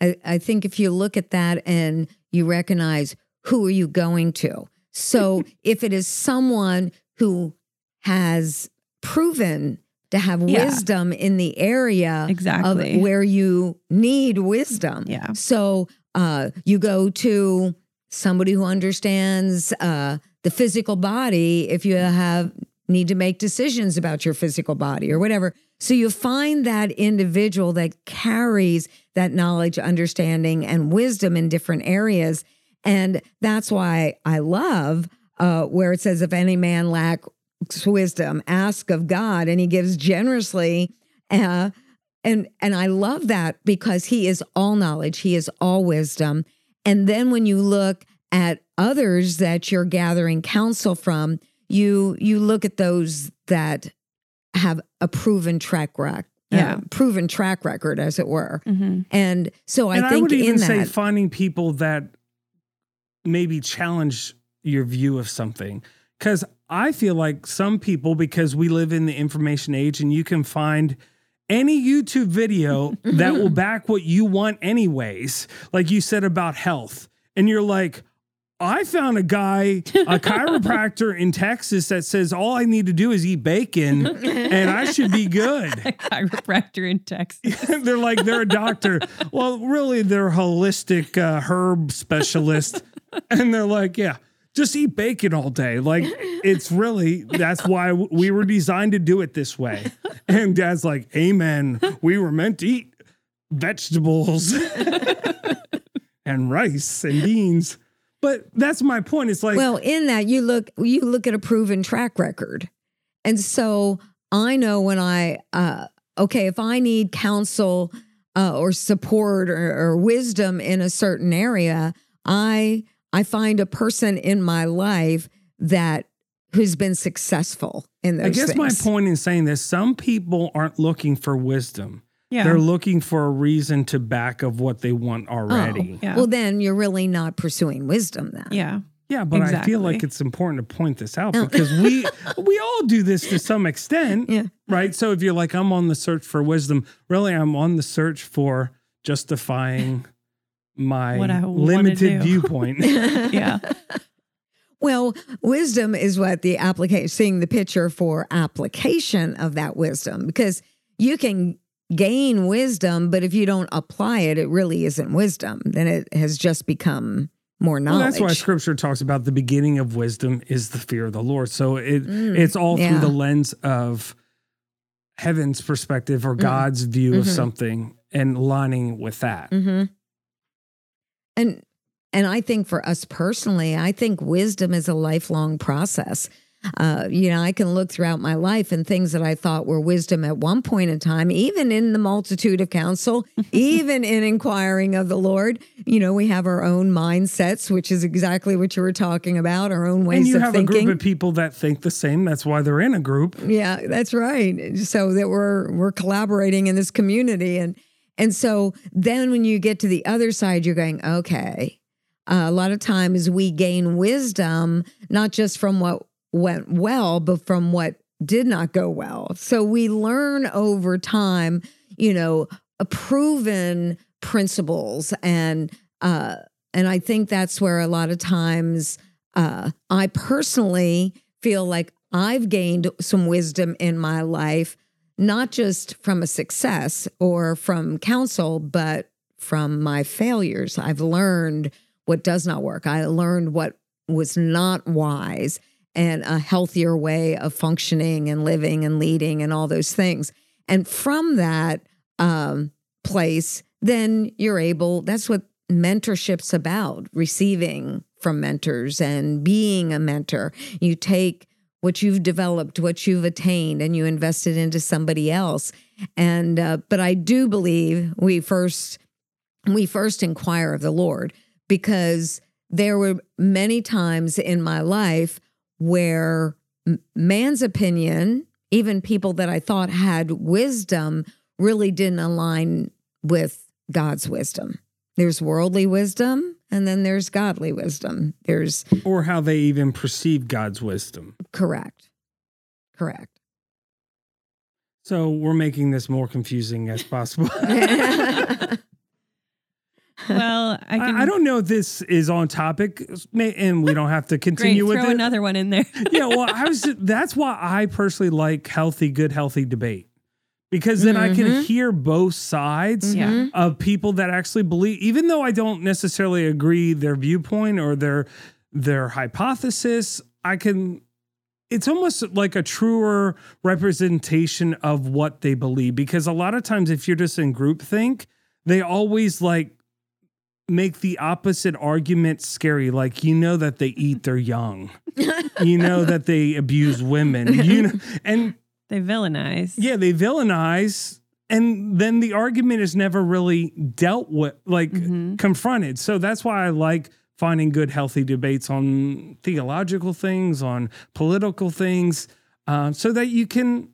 I, 0.00 0.16
I 0.24 0.38
think 0.38 0.64
if 0.64 0.78
you 0.78 0.90
look 0.90 1.16
at 1.16 1.30
that 1.30 1.62
and 1.66 2.08
you 2.30 2.46
recognize 2.46 3.16
who 3.44 3.66
are 3.66 3.70
you 3.70 3.88
going 3.88 4.32
to. 4.34 4.66
So 4.92 5.42
if 5.64 5.82
it 5.82 5.92
is 5.92 6.06
someone 6.06 6.92
who 7.16 7.54
has 8.02 8.70
proven 9.02 9.78
to 10.10 10.18
have 10.18 10.48
Yeah. 10.48 10.64
wisdom 10.66 11.12
in 11.12 11.36
the 11.36 11.56
area 11.58 12.26
Exactly. 12.28 12.96
of 12.96 13.02
where 13.02 13.22
you 13.22 13.78
need 13.90 14.38
wisdom. 14.38 15.04
Yeah. 15.06 15.32
So 15.34 15.88
uh, 16.14 16.50
you 16.64 16.78
go 16.78 17.10
to 17.10 17.74
somebody 18.10 18.52
who 18.52 18.64
understands 18.64 19.72
uh, 19.80 20.18
the 20.42 20.50
physical 20.50 20.96
body 20.96 21.68
if 21.68 21.84
you 21.84 21.96
have 21.96 22.52
need 22.88 23.08
to 23.08 23.14
make 23.14 23.38
decisions 23.38 23.98
about 23.98 24.24
your 24.24 24.32
physical 24.32 24.74
body 24.74 25.12
or 25.12 25.18
whatever. 25.18 25.52
So 25.78 25.92
you 25.92 26.08
find 26.08 26.64
that 26.64 26.90
individual 26.92 27.74
that 27.74 28.06
carries 28.06 28.88
that 29.14 29.30
knowledge, 29.32 29.78
understanding, 29.78 30.64
and 30.64 30.90
wisdom 30.90 31.36
in 31.36 31.50
different 31.50 31.82
areas. 31.84 32.44
And 32.84 33.20
that's 33.42 33.70
why 33.70 34.14
I 34.24 34.38
love 34.38 35.08
uh, 35.38 35.64
where 35.64 35.92
it 35.92 36.00
says, 36.00 36.22
if 36.22 36.32
any 36.32 36.56
man 36.56 36.90
lacks 36.90 37.28
wisdom, 37.86 38.42
ask 38.46 38.90
of 38.90 39.06
God, 39.06 39.48
and 39.48 39.60
he 39.60 39.66
gives 39.66 39.96
generously. 39.96 40.94
Uh, 41.30 41.70
and 42.24 42.48
and 42.60 42.74
I 42.74 42.86
love 42.86 43.28
that 43.28 43.56
because 43.64 44.06
he 44.06 44.26
is 44.26 44.42
all 44.56 44.76
knowledge, 44.76 45.20
he 45.20 45.34
is 45.34 45.50
all 45.60 45.84
wisdom. 45.84 46.44
And 46.84 47.06
then 47.06 47.30
when 47.30 47.46
you 47.46 47.58
look 47.60 48.04
at 48.32 48.60
others 48.76 49.38
that 49.38 49.70
you're 49.72 49.84
gathering 49.84 50.42
counsel 50.42 50.94
from, 50.94 51.38
you 51.68 52.16
you 52.20 52.38
look 52.38 52.64
at 52.64 52.76
those 52.76 53.30
that 53.46 53.92
have 54.54 54.80
a 55.00 55.08
proven 55.08 55.58
track 55.58 55.98
record, 55.98 56.24
Yeah. 56.50 56.80
proven 56.90 57.28
track 57.28 57.64
record, 57.64 58.00
as 58.00 58.18
it 58.18 58.26
were. 58.26 58.62
Mhm. 58.66 59.04
And 59.10 59.50
so 59.66 59.90
I 59.90 59.96
and 59.98 60.06
I 60.06 60.10
think 60.10 60.22
would 60.22 60.32
in 60.32 60.40
even 60.44 60.58
say 60.58 60.78
that, 60.78 60.88
finding 60.88 61.30
people 61.30 61.72
that 61.74 62.14
maybe 63.24 63.60
challenge 63.60 64.34
your 64.62 64.84
view 64.84 65.18
of 65.18 65.28
something. 65.28 65.82
Because 66.18 66.44
I 66.68 66.92
feel 66.92 67.14
like 67.14 67.46
some 67.46 67.78
people, 67.78 68.14
because 68.14 68.54
we 68.54 68.68
live 68.68 68.92
in 68.92 69.06
the 69.06 69.14
information 69.14 69.74
age 69.74 70.00
and 70.00 70.12
you 70.12 70.24
can 70.24 70.44
find 70.44 70.96
any 71.48 71.82
YouTube 71.82 72.26
video 72.26 72.94
that 73.04 73.34
will 73.34 73.48
back 73.48 73.88
what 73.88 74.02
you 74.02 74.24
want, 74.24 74.58
anyways, 74.60 75.48
like 75.72 75.90
you 75.90 76.00
said 76.00 76.24
about 76.24 76.56
health. 76.56 77.08
And 77.36 77.48
you're 77.48 77.62
like, 77.62 78.02
I 78.60 78.82
found 78.82 79.16
a 79.16 79.22
guy, 79.22 79.62
a 79.62 79.80
chiropractor 80.18 81.16
in 81.16 81.30
Texas 81.30 81.88
that 81.88 82.04
says 82.04 82.32
all 82.32 82.56
I 82.56 82.64
need 82.64 82.86
to 82.86 82.92
do 82.92 83.12
is 83.12 83.24
eat 83.24 83.44
bacon 83.44 84.06
and 84.24 84.68
I 84.68 84.90
should 84.90 85.12
be 85.12 85.26
good. 85.26 85.70
Chiropractor 85.72 86.90
in 86.90 86.98
Texas. 86.98 87.60
they're 87.82 87.96
like 87.96 88.24
they're 88.24 88.40
a 88.40 88.48
doctor. 88.48 89.00
Well, 89.32 89.60
really, 89.60 90.02
they're 90.02 90.28
a 90.28 90.32
holistic 90.32 91.16
uh, 91.16 91.40
herb 91.40 91.92
specialist, 91.92 92.82
and 93.30 93.54
they're 93.54 93.64
like, 93.64 93.96
yeah, 93.96 94.16
just 94.58 94.76
eat 94.76 94.94
bacon 94.94 95.32
all 95.32 95.48
day. 95.48 95.80
Like 95.80 96.04
it's 96.06 96.70
really 96.70 97.22
that's 97.22 97.66
why 97.66 97.92
we 97.92 98.30
were 98.30 98.44
designed 98.44 98.92
to 98.92 98.98
do 98.98 99.22
it 99.22 99.34
this 99.34 99.58
way. 99.58 99.86
And 100.30 100.54
Dad's 100.54 100.84
like, 100.84 101.08
Amen. 101.16 101.80
We 102.02 102.18
were 102.18 102.30
meant 102.30 102.58
to 102.58 102.66
eat 102.66 102.92
vegetables 103.50 104.52
and 106.26 106.50
rice 106.50 107.02
and 107.02 107.22
beans. 107.22 107.78
But 108.20 108.48
that's 108.52 108.82
my 108.82 109.00
point. 109.00 109.30
It's 109.30 109.42
like, 109.42 109.56
well, 109.56 109.78
in 109.78 110.06
that 110.08 110.26
you 110.26 110.42
look 110.42 110.70
you 110.76 111.00
look 111.00 111.26
at 111.26 111.32
a 111.32 111.38
proven 111.38 111.82
track 111.82 112.18
record. 112.18 112.68
And 113.24 113.40
so 113.40 114.00
I 114.30 114.56
know 114.56 114.82
when 114.82 114.98
I 114.98 115.38
uh 115.54 115.86
okay, 116.18 116.46
if 116.46 116.58
I 116.58 116.78
need 116.78 117.10
counsel 117.10 117.90
uh, 118.36 118.58
or 118.58 118.72
support 118.72 119.48
or, 119.48 119.72
or 119.76 119.96
wisdom 119.96 120.60
in 120.60 120.82
a 120.82 120.90
certain 120.90 121.32
area, 121.32 121.94
I 122.24 122.84
I 123.12 123.22
find 123.22 123.60
a 123.60 123.66
person 123.66 124.18
in 124.18 124.42
my 124.42 124.64
life 124.64 125.28
that 125.58 126.06
who's 126.54 126.76
been 126.76 126.94
successful 126.94 127.86
in 128.02 128.18
those 128.18 128.26
I 128.26 128.30
guess 128.30 128.54
my 128.54 128.70
point 128.70 129.06
in 129.08 129.16
saying 129.16 129.44
this: 129.44 129.60
some 129.60 129.94
people 129.94 130.50
aren't 130.54 130.78
looking 130.78 131.16
for 131.16 131.36
wisdom. 131.36 132.02
Yeah. 132.30 132.44
They're 132.44 132.58
looking 132.58 133.00
for 133.00 133.24
a 133.24 133.30
reason 133.30 133.86
to 133.86 133.98
back 133.98 134.42
of 134.42 134.60
what 134.60 134.80
they 134.80 134.92
want 134.92 135.28
oh, 135.30 135.34
already. 135.34 135.94
Oh, 135.94 135.98
Yeah. 136.02 136.16
Well, 136.16 136.26
then 136.26 136.60
you're 136.60 136.74
really 136.74 137.08
not 137.08 137.36
pursuing 137.36 137.86
wisdom 137.86 138.30
then. 138.32 138.48
yeah. 138.50 138.80
Yeah, 139.10 139.24
but 139.24 139.40
I 139.40 139.62
feel 139.62 139.80
like 139.80 140.02
it's 140.02 140.20
important 140.20 140.68
to 140.68 140.76
point 140.76 140.98
this 140.98 141.16
out 141.16 141.34
Oh. 141.34 141.46
because 141.46 141.72
we 141.72 142.04
we 142.36 142.58
all 142.58 142.82
do 142.82 143.02
this 143.02 143.26
to 143.30 143.38
some 143.38 143.64
extent. 143.64 144.28
Yeah. 144.28 144.44
Right. 144.68 144.94
So 144.94 145.12
if 145.12 145.22
you're 145.22 145.32
like, 145.32 145.54
I'm 145.54 145.72
on 145.72 145.88
the 145.88 145.94
search 145.94 146.26
for 146.26 146.42
wisdom, 146.42 146.86
really 147.08 147.32
I'm 147.32 147.56
on 147.56 147.76
the 147.76 147.82
search 147.82 148.22
for 148.22 148.70
justifying 149.04 150.04
my 150.78 151.18
What 151.18 151.30
I 151.30 151.40
wanna 151.40 151.52
limited 151.52 152.22
viewpoint. 152.22 152.78
Yeah. 153.32 153.58
Well, 154.80 155.12
wisdom 155.42 155.96
is 155.96 156.20
what 156.20 156.42
the 156.42 156.56
application, 156.58 157.08
seeing 157.08 157.40
the 157.40 157.48
picture 157.48 157.90
for 157.90 158.28
application 158.30 159.34
of 159.34 159.56
that 159.56 159.76
wisdom, 159.76 160.24
because 160.26 160.62
you 160.98 161.18
can 161.18 161.58
gain 161.92 162.46
wisdom, 162.46 163.10
but 163.10 163.24
if 163.24 163.34
you 163.34 163.44
don't 163.44 163.68
apply 163.72 164.20
it, 164.20 164.38
it 164.38 164.48
really 164.48 164.84
isn't 164.84 165.12
wisdom. 165.12 165.62
Then 165.64 165.88
it 165.88 166.06
has 166.14 166.38
just 166.38 166.64
become 166.64 167.28
more 167.58 167.78
Well, 167.80 167.94
knowledge. 167.98 168.04
that's 168.12 168.20
why 168.20 168.32
scripture 168.34 168.76
talks 168.76 169.00
about 169.00 169.24
the 169.24 169.32
beginning 169.32 169.80
of 169.80 169.96
wisdom 169.96 170.42
is 170.46 170.70
the 170.70 170.78
fear 170.78 171.06
of 171.06 171.12
the 171.12 171.24
Lord. 171.24 171.50
So 171.50 171.76
it 171.76 172.06
Mm, 172.06 172.38
it's 172.38 172.54
all 172.54 172.78
yeah. 172.78 172.90
through 172.90 173.00
the 173.00 173.12
lens 173.12 173.54
of 173.64 174.14
heaven's 175.16 175.60
perspective 175.60 176.24
or 176.24 176.36
God's 176.36 176.82
view 176.84 177.18
of 177.18 177.24
Mhm. 177.26 177.34
something 177.34 177.96
and 178.12 178.38
lining 178.38 179.00
with 179.00 179.18
that. 179.20 179.52
hmm 179.52 179.84
And 181.38 181.62
and 182.12 182.26
I 182.26 182.40
think 182.40 182.66
for 182.66 182.86
us 182.88 183.04
personally, 183.04 183.76
I 183.76 183.92
think 183.92 184.20
wisdom 184.22 184.72
is 184.72 184.88
a 184.88 184.94
lifelong 184.94 185.58
process. 185.58 186.28
Uh, 186.76 187.06
you 187.08 187.30
know, 187.30 187.40
I 187.40 187.52
can 187.52 187.72
look 187.74 187.88
throughout 187.92 188.18
my 188.18 188.34
life 188.34 188.72
and 188.72 188.84
things 188.84 189.12
that 189.12 189.22
I 189.22 189.36
thought 189.36 189.64
were 189.66 189.78
wisdom 189.78 190.24
at 190.24 190.38
one 190.38 190.60
point 190.62 190.90
in 190.90 190.98
time, 190.98 191.30
even 191.30 191.70
in 191.70 191.92
the 191.92 192.00
multitude 192.00 192.60
of 192.60 192.70
counsel, 192.70 193.24
even 193.52 194.02
in 194.02 194.24
inquiring 194.24 194.96
of 194.96 195.08
the 195.08 195.16
Lord. 195.16 195.60
You 195.86 196.00
know, 196.00 196.12
we 196.12 196.26
have 196.28 196.46
our 196.46 196.64
own 196.64 196.90
mindsets, 196.90 197.70
which 197.70 197.92
is 197.92 198.02
exactly 198.02 198.56
what 198.56 198.74
you 198.74 198.82
were 198.82 198.92
talking 198.92 199.38
about, 199.38 199.70
our 199.70 199.86
own 199.86 200.04
ways 200.04 200.18
And 200.18 200.26
you 200.26 200.36
of 200.36 200.42
have 200.42 200.52
thinking. 200.54 200.76
a 200.78 200.82
group 200.86 200.94
of 200.96 201.00
people 201.00 201.30
that 201.32 201.54
think 201.54 201.82
the 201.82 201.92
same. 201.92 202.24
That's 202.24 202.44
why 202.44 202.62
they're 202.62 202.80
in 202.80 202.94
a 202.94 203.00
group. 203.00 203.36
Yeah, 203.46 203.80
that's 203.86 204.12
right. 204.12 204.76
So 204.78 205.12
that 205.12 205.28
we're 205.28 205.70
we're 205.70 205.92
collaborating 205.92 206.66
in 206.66 206.74
this 206.74 206.90
community 206.90 207.58
and 207.58 207.76
and 208.18 208.34
so 208.34 208.74
then 208.92 209.30
when 209.30 209.44
you 209.44 209.58
get 209.58 209.78
to 209.80 209.88
the 209.88 210.04
other 210.04 210.32
side 210.32 210.66
you're 210.66 210.74
going, 210.74 211.04
okay. 211.04 211.80
Uh, 212.26 212.44
a 212.46 212.50
lot 212.50 212.72
of 212.72 212.78
times 212.78 213.30
we 213.30 213.50
gain 213.50 213.96
wisdom 213.96 214.84
not 215.08 215.30
just 215.30 215.56
from 215.56 215.80
what 215.80 216.04
went 216.30 216.70
well 216.70 217.20
but 217.20 217.46
from 217.46 217.72
what 217.72 217.94
did 218.22 218.46
not 218.46 218.72
go 218.72 218.90
well. 218.90 219.34
So 219.34 219.62
we 219.62 219.88
learn 219.88 220.46
over 220.48 220.98
time, 220.98 221.62
you 221.96 222.12
know, 222.12 222.48
proven 222.90 223.96
principles 224.20 225.14
and 225.22 225.72
uh 226.00 226.36
and 226.74 226.88
I 226.88 226.98
think 226.98 227.28
that's 227.28 227.60
where 227.60 227.80
a 227.80 227.86
lot 227.86 228.10
of 228.10 228.18
times 228.18 228.98
uh 229.34 229.70
I 229.88 230.08
personally 230.08 231.14
feel 231.42 231.64
like 231.64 231.92
I've 232.12 232.48
gained 232.48 232.90
some 233.00 233.26
wisdom 233.26 233.76
in 233.78 233.98
my 233.98 234.22
life, 234.22 234.76
not 235.18 235.50
just 235.50 235.96
from 235.96 236.22
a 236.22 236.26
success 236.26 237.08
or 237.18 237.56
from 237.56 237.98
counsel, 237.98 238.60
but 238.60 239.10
from 239.36 239.82
my 239.82 240.02
failures. 240.02 240.78
I've 240.78 241.00
learned 241.00 241.72
what 242.04 242.22
does 242.22 242.46
not 242.46 242.62
work. 242.62 242.86
I 242.86 243.04
learned 243.06 243.52
what 243.52 243.78
was 244.06 244.36
not 244.36 244.86
wise 244.86 245.60
and 245.94 246.22
a 246.22 246.38
healthier 246.38 246.96
way 246.96 247.36
of 247.36 247.52
functioning 247.52 248.30
and 248.30 248.44
living 248.44 248.84
and 248.84 248.98
leading 248.98 249.42
and 249.42 249.52
all 249.52 249.66
those 249.66 249.92
things. 249.92 250.32
And 250.68 250.86
from 250.86 251.36
that 251.36 251.80
um, 252.18 252.70
place, 253.02 253.62
then 253.82 254.30
you're 254.38 254.58
able, 254.58 255.02
that's 255.02 255.28
what 255.28 255.42
mentorship's 255.70 256.54
about 256.54 257.08
receiving 257.12 258.04
from 258.20 258.40
mentors 258.40 259.00
and 259.00 259.42
being 259.42 259.92
a 259.92 259.98
mentor. 259.98 260.52
You 260.80 260.94
take 260.94 261.47
what 261.80 262.02
you've 262.02 262.22
developed, 262.22 262.80
what 262.80 263.06
you've 263.06 263.24
attained, 263.24 263.80
and 263.80 263.94
you 263.94 264.04
invest 264.04 264.46
it 264.46 264.56
into 264.56 264.80
somebody 264.80 265.30
else. 265.30 265.72
And, 266.16 266.58
uh, 266.58 266.78
but 266.88 267.00
I 267.00 267.14
do 267.14 267.48
believe 267.48 268.14
we 268.16 268.40
first, 268.40 268.98
we 269.66 269.86
first 269.86 270.22
inquire 270.22 270.74
of 270.74 270.80
the 270.80 270.90
Lord 270.90 271.32
because 271.68 272.40
there 272.70 272.98
were 272.98 273.20
many 273.38 273.80
times 273.80 274.38
in 274.38 274.60
my 274.60 274.80
life 274.80 275.40
where 275.78 276.56
man's 277.14 277.62
opinion, 277.62 278.46
even 278.70 279.00
people 279.00 279.32
that 279.34 279.48
I 279.48 279.60
thought 279.60 279.90
had 279.90 280.30
wisdom, 280.32 281.24
really 281.58 281.90
didn't 281.90 282.18
align 282.18 282.90
with 283.22 283.64
God's 283.90 284.28
wisdom. 284.28 284.78
There's 285.18 285.42
worldly 285.42 285.84
wisdom 285.84 286.54
and 286.70 286.86
then 286.86 287.02
there's 287.02 287.28
godly 287.28 287.72
wisdom. 287.72 288.34
There's 288.44 288.84
or 289.04 289.24
how 289.24 289.40
they 289.40 289.56
even 289.56 289.92
perceive 289.92 290.46
God's 290.46 290.80
wisdom. 290.80 291.34
Correct. 291.52 292.08
Correct. 292.96 293.40
So 295.02 295.28
we're 295.28 295.54
making 295.54 295.90
this 295.90 296.08
more 296.08 296.28
confusing 296.28 296.88
as 296.88 297.02
possible. 297.02 297.50
well, 297.58 298.78
I, 300.28 300.98
can, 300.98 301.16
I, 301.16 301.22
I, 301.22 301.24
don't 301.26 301.42
know 301.42 301.58
if 301.58 301.66
this 301.66 302.00
is 302.02 302.30
on 302.30 302.46
topic, 302.46 303.04
and 303.34 303.82
we 303.82 303.94
don't 303.94 304.10
have 304.10 304.28
to 304.28 304.38
continue 304.38 304.84
Great, 304.84 304.96
with 304.98 305.02
throw 305.02 305.10
it. 305.10 305.14
another 305.14 305.42
one 305.42 305.56
in 305.56 305.70
there. 305.70 305.86
yeah, 306.12 306.26
well, 306.26 306.46
I 306.48 306.68
was. 306.68 306.82
That's 306.96 307.34
why 307.34 307.58
I 307.60 307.86
personally 307.86 308.30
like 308.30 308.68
healthy, 308.68 309.10
good, 309.10 309.32
healthy 309.32 309.64
debate 309.64 310.08
because 310.70 311.02
then 311.02 311.14
mm-hmm. 311.14 311.32
I 311.32 311.34
can 311.34 311.46
mm-hmm. 311.46 311.60
hear 311.62 311.92
both 311.92 312.34
sides 312.34 313.14
mm-hmm. 313.14 313.48
of 313.54 313.78
people 313.78 314.12
that 314.14 314.30
actually 314.30 314.64
believe, 314.64 315.00
even 315.00 315.28
though 315.28 315.42
I 315.42 315.50
don't 315.50 315.82
necessarily 315.82 316.46
agree 316.46 316.92
their 316.92 317.16
viewpoint 317.16 317.78
or 317.78 317.96
their 317.96 318.26
their 318.72 319.08
hypothesis. 319.08 320.20
I 320.44 320.56
can. 320.56 321.02
It's 321.70 321.86
almost 321.86 322.34
like 322.34 322.56
a 322.56 322.62
truer 322.62 323.36
representation 323.62 324.72
of 324.74 325.06
what 325.08 325.42
they 325.42 325.52
believe 325.52 325.94
because 325.94 326.26
a 326.26 326.32
lot 326.32 326.54
of 326.54 326.62
times, 326.62 326.90
if 326.90 327.06
you're 327.06 327.16
just 327.16 327.38
in 327.38 327.52
group 327.52 327.82
think, 327.82 328.26
they 328.64 328.80
always 328.80 329.42
like 329.42 329.72
make 330.66 331.00
the 331.00 331.18
opposite 331.18 331.76
argument 331.76 332.40
scary. 332.40 332.90
Like 332.90 333.22
you 333.22 333.34
know 333.34 333.56
that 333.58 333.78
they 333.78 333.88
eat 333.88 334.22
their 334.22 334.36
young, 334.36 334.90
you 335.62 335.78
know 335.78 336.04
that 336.04 336.26
they 336.26 336.54
abuse 336.54 337.02
women, 337.02 337.52
you 337.52 337.82
know, 337.82 337.92
and 338.24 338.54
they 338.88 339.00
villainize. 339.00 339.74
Yeah, 339.76 339.96
they 339.96 340.12
villainize, 340.12 341.20
and 341.50 341.98
then 341.98 342.20
the 342.20 342.32
argument 342.32 342.80
is 342.80 342.96
never 342.96 343.22
really 343.22 343.70
dealt 343.70 344.30
with, 344.30 344.54
like 344.64 344.90
mm-hmm. 344.90 345.36
confronted. 345.36 345.98
So 345.98 346.18
that's 346.18 346.44
why 346.44 346.66
I 346.66 346.70
like 346.70 347.10
finding 347.36 347.70
good, 347.70 347.90
healthy 347.90 348.24
debates 348.24 348.68
on 348.68 349.36
theological 349.42 350.12
things, 350.12 350.62
on 350.62 350.90
political 351.14 351.70
things, 351.70 352.28
uh, 352.66 352.92
so 352.92 353.12
that 353.12 353.26
you 353.26 353.46
can 353.46 353.90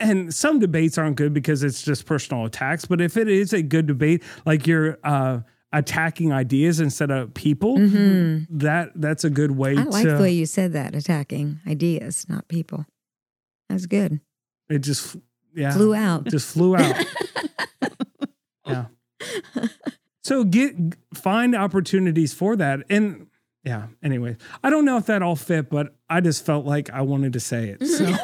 and 0.00 0.34
some 0.34 0.58
debates 0.58 0.96
aren't 0.98 1.16
good 1.16 1.34
because 1.34 1.62
it's 1.62 1.82
just 1.82 2.06
personal 2.06 2.46
attacks. 2.46 2.86
But 2.86 3.00
if 3.00 3.16
it 3.16 3.28
is 3.28 3.52
a 3.52 3.62
good 3.62 3.86
debate, 3.86 4.22
like 4.46 4.66
you're 4.66 4.98
uh, 5.04 5.40
attacking 5.72 6.32
ideas 6.32 6.80
instead 6.80 7.10
of 7.10 7.34
people, 7.34 7.76
mm-hmm. 7.76 8.58
that 8.58 8.92
that's 8.94 9.24
a 9.24 9.30
good 9.30 9.52
way. 9.52 9.76
I 9.76 9.82
like 9.82 10.04
to, 10.04 10.16
the 10.16 10.22
way 10.22 10.32
you 10.32 10.46
said 10.46 10.72
that, 10.72 10.94
attacking 10.94 11.60
ideas, 11.66 12.26
not 12.28 12.48
people. 12.48 12.86
That's 13.70 13.86
good. 13.86 14.20
It 14.68 14.80
just 14.80 15.16
yeah 15.54 15.72
flew 15.72 15.94
out. 15.94 16.24
Just 16.24 16.52
flew 16.52 16.76
out. 16.76 17.06
yeah. 18.66 18.86
So 20.24 20.42
get 20.42 20.74
find 21.14 21.54
opportunities 21.54 22.34
for 22.34 22.56
that, 22.56 22.80
and 22.90 23.28
yeah. 23.64 23.86
Anyway, 24.02 24.36
I 24.64 24.70
don't 24.70 24.84
know 24.84 24.96
if 24.96 25.06
that 25.06 25.22
all 25.22 25.36
fit, 25.36 25.70
but 25.70 25.94
I 26.08 26.20
just 26.20 26.44
felt 26.44 26.66
like 26.66 26.90
I 26.90 27.02
wanted 27.02 27.34
to 27.34 27.40
say 27.40 27.68
it. 27.68 27.86
So. 27.86 28.04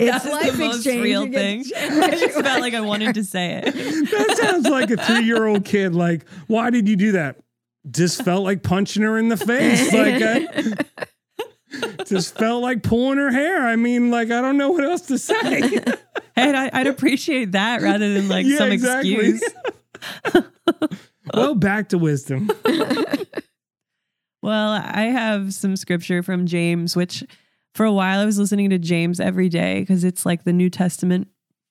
it's 0.00 0.24
life 0.24 0.56
the 0.56 0.68
exchange. 0.68 1.02
real 1.02 1.30
thing. 1.30 1.64
I 1.76 2.10
just 2.12 2.40
felt 2.40 2.60
like 2.62 2.72
I 2.72 2.80
wanted 2.80 3.14
to 3.14 3.24
say 3.24 3.60
it. 3.62 3.64
that 3.74 4.38
sounds 4.40 4.68
like 4.68 4.90
a 4.90 4.96
three-year-old 4.96 5.66
kid. 5.66 5.94
Like, 5.94 6.26
why 6.46 6.70
did 6.70 6.88
you 6.88 6.96
do 6.96 7.12
that? 7.12 7.36
Just 7.90 8.22
felt 8.24 8.44
like 8.44 8.62
punching 8.62 9.02
her 9.02 9.18
in 9.18 9.28
the 9.28 9.36
face. 9.36 9.92
Like, 9.92 10.22
I 10.22 11.06
just 12.06 12.36
felt 12.36 12.62
like 12.62 12.82
pulling 12.82 13.18
her 13.18 13.30
hair. 13.30 13.66
I 13.66 13.76
mean, 13.76 14.10
like, 14.10 14.30
I 14.30 14.40
don't 14.40 14.56
know 14.56 14.70
what 14.70 14.84
else 14.84 15.02
to 15.02 15.18
say. 15.18 15.62
and 16.36 16.56
I, 16.56 16.70
would 16.78 16.86
appreciate 16.86 17.52
that 17.52 17.82
rather 17.82 18.12
than 18.12 18.28
like 18.28 18.46
yeah, 18.46 18.58
some 18.58 18.72
exactly. 18.72 19.14
excuse. 19.14 19.54
well, 21.34 21.54
back 21.54 21.90
to 21.90 21.98
wisdom. 21.98 22.50
Well, 24.42 24.72
I 24.72 25.04
have 25.04 25.54
some 25.54 25.76
scripture 25.76 26.22
from 26.22 26.46
James, 26.46 26.96
which 26.96 27.24
for 27.74 27.86
a 27.86 27.92
while 27.92 28.20
I 28.20 28.24
was 28.24 28.38
listening 28.38 28.70
to 28.70 28.78
James 28.78 29.20
every 29.20 29.48
day 29.48 29.80
because 29.80 30.02
it's 30.02 30.26
like 30.26 30.42
the 30.42 30.52
New 30.52 30.68
Testament 30.68 31.28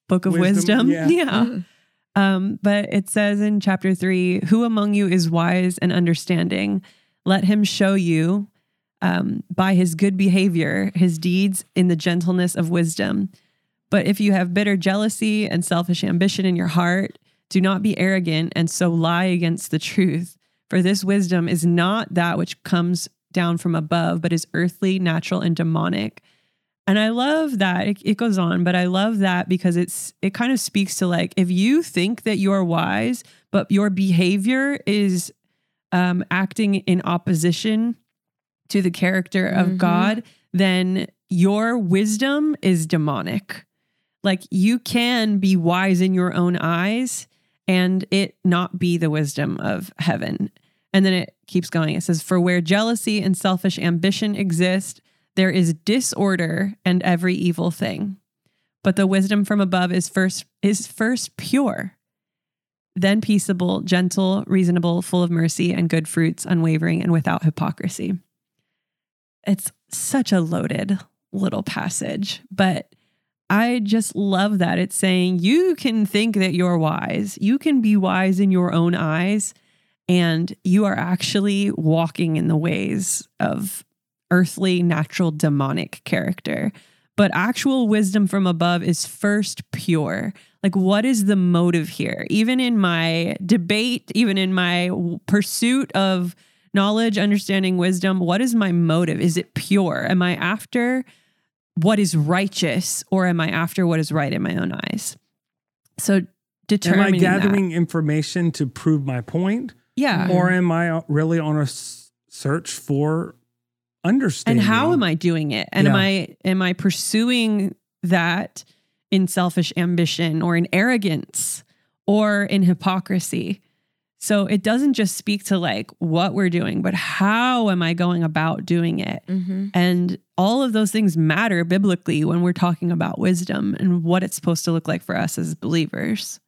book 0.07 0.25
of 0.25 0.33
wisdom. 0.33 0.87
wisdom. 0.87 0.89
Yeah. 0.89 1.07
yeah. 1.07 1.45
Mm. 1.45 1.65
Um, 2.15 2.59
but 2.61 2.93
it 2.93 3.09
says 3.09 3.41
in 3.41 3.59
chapter 3.59 3.93
three, 3.93 4.43
who 4.45 4.63
among 4.63 4.93
you 4.93 5.07
is 5.07 5.29
wise 5.29 5.77
and 5.79 5.91
understanding? 5.91 6.81
Let 7.25 7.43
him 7.43 7.63
show 7.63 7.93
you 7.93 8.47
um, 9.01 9.43
by 9.53 9.73
his 9.73 9.95
good 9.95 10.17
behavior, 10.17 10.91
his 10.95 11.17
deeds 11.17 11.65
in 11.75 11.87
the 11.87 11.95
gentleness 11.95 12.55
of 12.55 12.69
wisdom. 12.69 13.29
But 13.89 14.05
if 14.05 14.19
you 14.19 14.31
have 14.31 14.53
bitter 14.53 14.77
jealousy 14.77 15.47
and 15.47 15.65
selfish 15.65 16.03
ambition 16.03 16.45
in 16.45 16.55
your 16.55 16.67
heart, 16.67 17.17
do 17.49 17.59
not 17.59 17.81
be 17.81 17.97
arrogant 17.99 18.53
and 18.55 18.69
so 18.69 18.89
lie 18.89 19.25
against 19.25 19.71
the 19.71 19.79
truth. 19.79 20.37
For 20.69 20.81
this 20.81 21.03
wisdom 21.03 21.49
is 21.49 21.65
not 21.65 22.13
that 22.13 22.37
which 22.37 22.63
comes 22.63 23.09
down 23.33 23.57
from 23.57 23.75
above, 23.75 24.21
but 24.21 24.31
is 24.31 24.47
earthly, 24.53 24.99
natural, 24.99 25.41
and 25.41 25.55
demonic. 25.55 26.21
And 26.87 26.97
I 26.97 27.09
love 27.09 27.59
that. 27.59 27.87
It, 27.87 28.01
it, 28.03 28.17
goes 28.17 28.37
on, 28.37 28.63
but 28.63 28.75
I 28.75 28.85
love 28.85 29.19
that 29.19 29.47
because 29.47 29.77
it's 29.77 30.13
it 30.21 30.33
kind 30.33 30.51
of 30.51 30.59
speaks 30.59 30.95
to 30.95 31.07
like 31.07 31.33
if 31.37 31.51
you 31.51 31.83
think 31.83 32.23
that 32.23 32.37
you're 32.37 32.63
wise, 32.63 33.23
but 33.51 33.69
your 33.69 33.89
behavior 33.89 34.79
is 34.85 35.31
um, 35.91 36.23
acting 36.31 36.75
in 36.75 37.01
opposition 37.03 37.97
to 38.71 38.81
the 38.81 38.91
character 38.91 39.47
of 39.47 39.67
mm-hmm. 39.67 39.77
God, 39.77 40.23
then 40.53 41.07
your 41.29 41.77
wisdom 41.77 42.55
is 42.61 42.85
demonic. 42.85 43.65
Like 44.23 44.43
you 44.51 44.79
can 44.79 45.37
be 45.37 45.55
wise 45.55 46.01
in 46.01 46.13
your 46.13 46.33
own 46.33 46.57
eyes 46.57 47.27
and 47.67 48.05
it 48.11 48.35
not 48.43 48.77
be 48.77 48.97
the 48.97 49.09
wisdom 49.09 49.57
of 49.59 49.93
heaven. 49.97 50.51
And 50.93 51.05
then 51.05 51.13
it 51.13 51.35
keeps 51.47 51.69
going. 51.69 51.95
It 51.95 52.03
says, 52.03 52.21
For 52.21 52.39
where 52.39 52.61
jealousy 52.61 53.21
and 53.21 53.37
selfish 53.37 53.79
ambition 53.79 54.35
exist, 54.35 55.01
there 55.35 55.49
is 55.49 55.73
disorder 55.73 56.73
and 56.83 57.01
every 57.03 57.35
evil 57.35 57.71
thing. 57.71 58.17
But 58.83 58.95
the 58.95 59.07
wisdom 59.07 59.45
from 59.45 59.61
above 59.61 59.91
is 59.91 60.09
first 60.09 60.45
is 60.61 60.87
first 60.87 61.37
pure, 61.37 61.95
then 62.95 63.21
peaceable, 63.21 63.81
gentle, 63.81 64.43
reasonable, 64.47 65.01
full 65.01 65.23
of 65.23 65.31
mercy 65.31 65.71
and 65.71 65.89
good 65.89 66.07
fruits, 66.07 66.45
unwavering 66.45 67.01
and 67.01 67.11
without 67.11 67.43
hypocrisy. 67.43 68.17
It's 69.45 69.71
such 69.89 70.31
a 70.31 70.41
loaded 70.41 70.99
little 71.31 71.63
passage, 71.63 72.41
but 72.51 72.93
I 73.49 73.79
just 73.83 74.15
love 74.15 74.59
that. 74.59 74.79
It's 74.79 74.95
saying 74.95 75.39
you 75.39 75.75
can 75.75 76.05
think 76.05 76.35
that 76.35 76.53
you're 76.53 76.77
wise. 76.77 77.37
You 77.41 77.57
can 77.57 77.81
be 77.81 77.97
wise 77.97 78.39
in 78.39 78.51
your 78.51 78.73
own 78.73 78.95
eyes, 78.95 79.53
and 80.07 80.55
you 80.63 80.85
are 80.85 80.97
actually 80.97 81.71
walking 81.71 82.37
in 82.37 82.47
the 82.47 82.55
ways 82.55 83.27
of 83.39 83.83
earthly, 84.29 84.81
natural, 84.81 85.31
demonic 85.31 86.01
character. 86.05 86.71
But 87.17 87.31
actual 87.33 87.87
wisdom 87.87 88.25
from 88.25 88.47
above 88.47 88.83
is 88.83 89.05
first 89.05 89.69
pure. 89.71 90.33
Like, 90.63 90.75
what 90.75 91.05
is 91.05 91.25
the 91.25 91.35
motive 91.35 91.89
here? 91.89 92.25
Even 92.29 92.59
in 92.59 92.77
my 92.77 93.35
debate, 93.45 94.11
even 94.15 94.37
in 94.37 94.53
my 94.53 94.89
pursuit 95.27 95.91
of 95.91 96.35
knowledge, 96.73 97.17
understanding, 97.17 97.77
wisdom, 97.77 98.19
what 98.19 98.41
is 98.41 98.55
my 98.55 98.71
motive? 98.71 99.19
Is 99.19 99.37
it 99.37 99.53
pure? 99.53 100.05
Am 100.09 100.21
I 100.21 100.35
after 100.35 101.03
what 101.75 101.99
is 101.99 102.15
righteous 102.15 103.03
or 103.11 103.27
am 103.27 103.39
I 103.39 103.49
after 103.49 103.85
what 103.87 103.99
is 103.99 104.11
right 104.11 104.31
in 104.31 104.41
my 104.41 104.55
own 104.55 104.71
eyes? 104.71 105.17
So, 105.97 106.21
determining. 106.67 107.23
Am 107.23 107.33
I 107.33 107.39
gathering 107.39 107.69
that. 107.69 107.75
information 107.75 108.51
to 108.53 108.65
prove 108.65 109.05
my 109.05 109.21
point? 109.21 109.73
Yeah. 109.95 110.29
Or 110.31 110.49
am 110.49 110.71
I 110.71 111.03
really 111.07 111.39
on 111.39 111.57
a 111.57 111.67
search 112.29 112.71
for 112.71 113.35
understanding. 114.03 114.61
and 114.61 114.67
how 114.67 114.93
am 114.93 115.03
i 115.03 115.13
doing 115.13 115.51
it 115.51 115.69
and 115.71 115.87
am 115.87 115.95
i 115.95 116.27
am 116.43 116.61
i 116.61 116.73
pursuing 116.73 117.75
that 118.03 118.63
in 119.11 119.27
selfish 119.27 119.71
ambition 119.77 120.41
or 120.41 120.55
in 120.55 120.67
arrogance 120.73 121.63
or 122.07 122.43
in 122.43 122.63
hypocrisy 122.63 123.61
so 124.21 124.45
it 124.45 124.63
doesn't 124.63 124.93
just 124.93 125.17
speak 125.17 125.43
to 125.45 125.57
like 125.57 125.91
what 125.99 126.33
we're 126.33 126.49
doing 126.49 126.81
but 126.81 126.93
how 126.93 127.69
am 127.69 127.81
i 127.81 127.93
going 127.93 128.23
about 128.23 128.65
doing 128.65 128.99
it? 128.99 129.23
Mm-hmm. 129.27 129.67
and 129.73 130.17
all 130.37 130.63
of 130.63 130.73
those 130.73 130.91
things 130.91 131.15
matter 131.15 131.63
biblically 131.63 132.25
when 132.25 132.41
we're 132.41 132.51
talking 132.53 132.91
about 132.91 133.19
wisdom 133.19 133.75
and 133.79 134.03
what 134.03 134.23
it's 134.23 134.35
supposed 134.35 134.65
to 134.65 134.71
look 134.71 134.87
like 134.87 135.03
for 135.03 135.15
us 135.15 135.37
as 135.37 135.53
believers. 135.53 136.39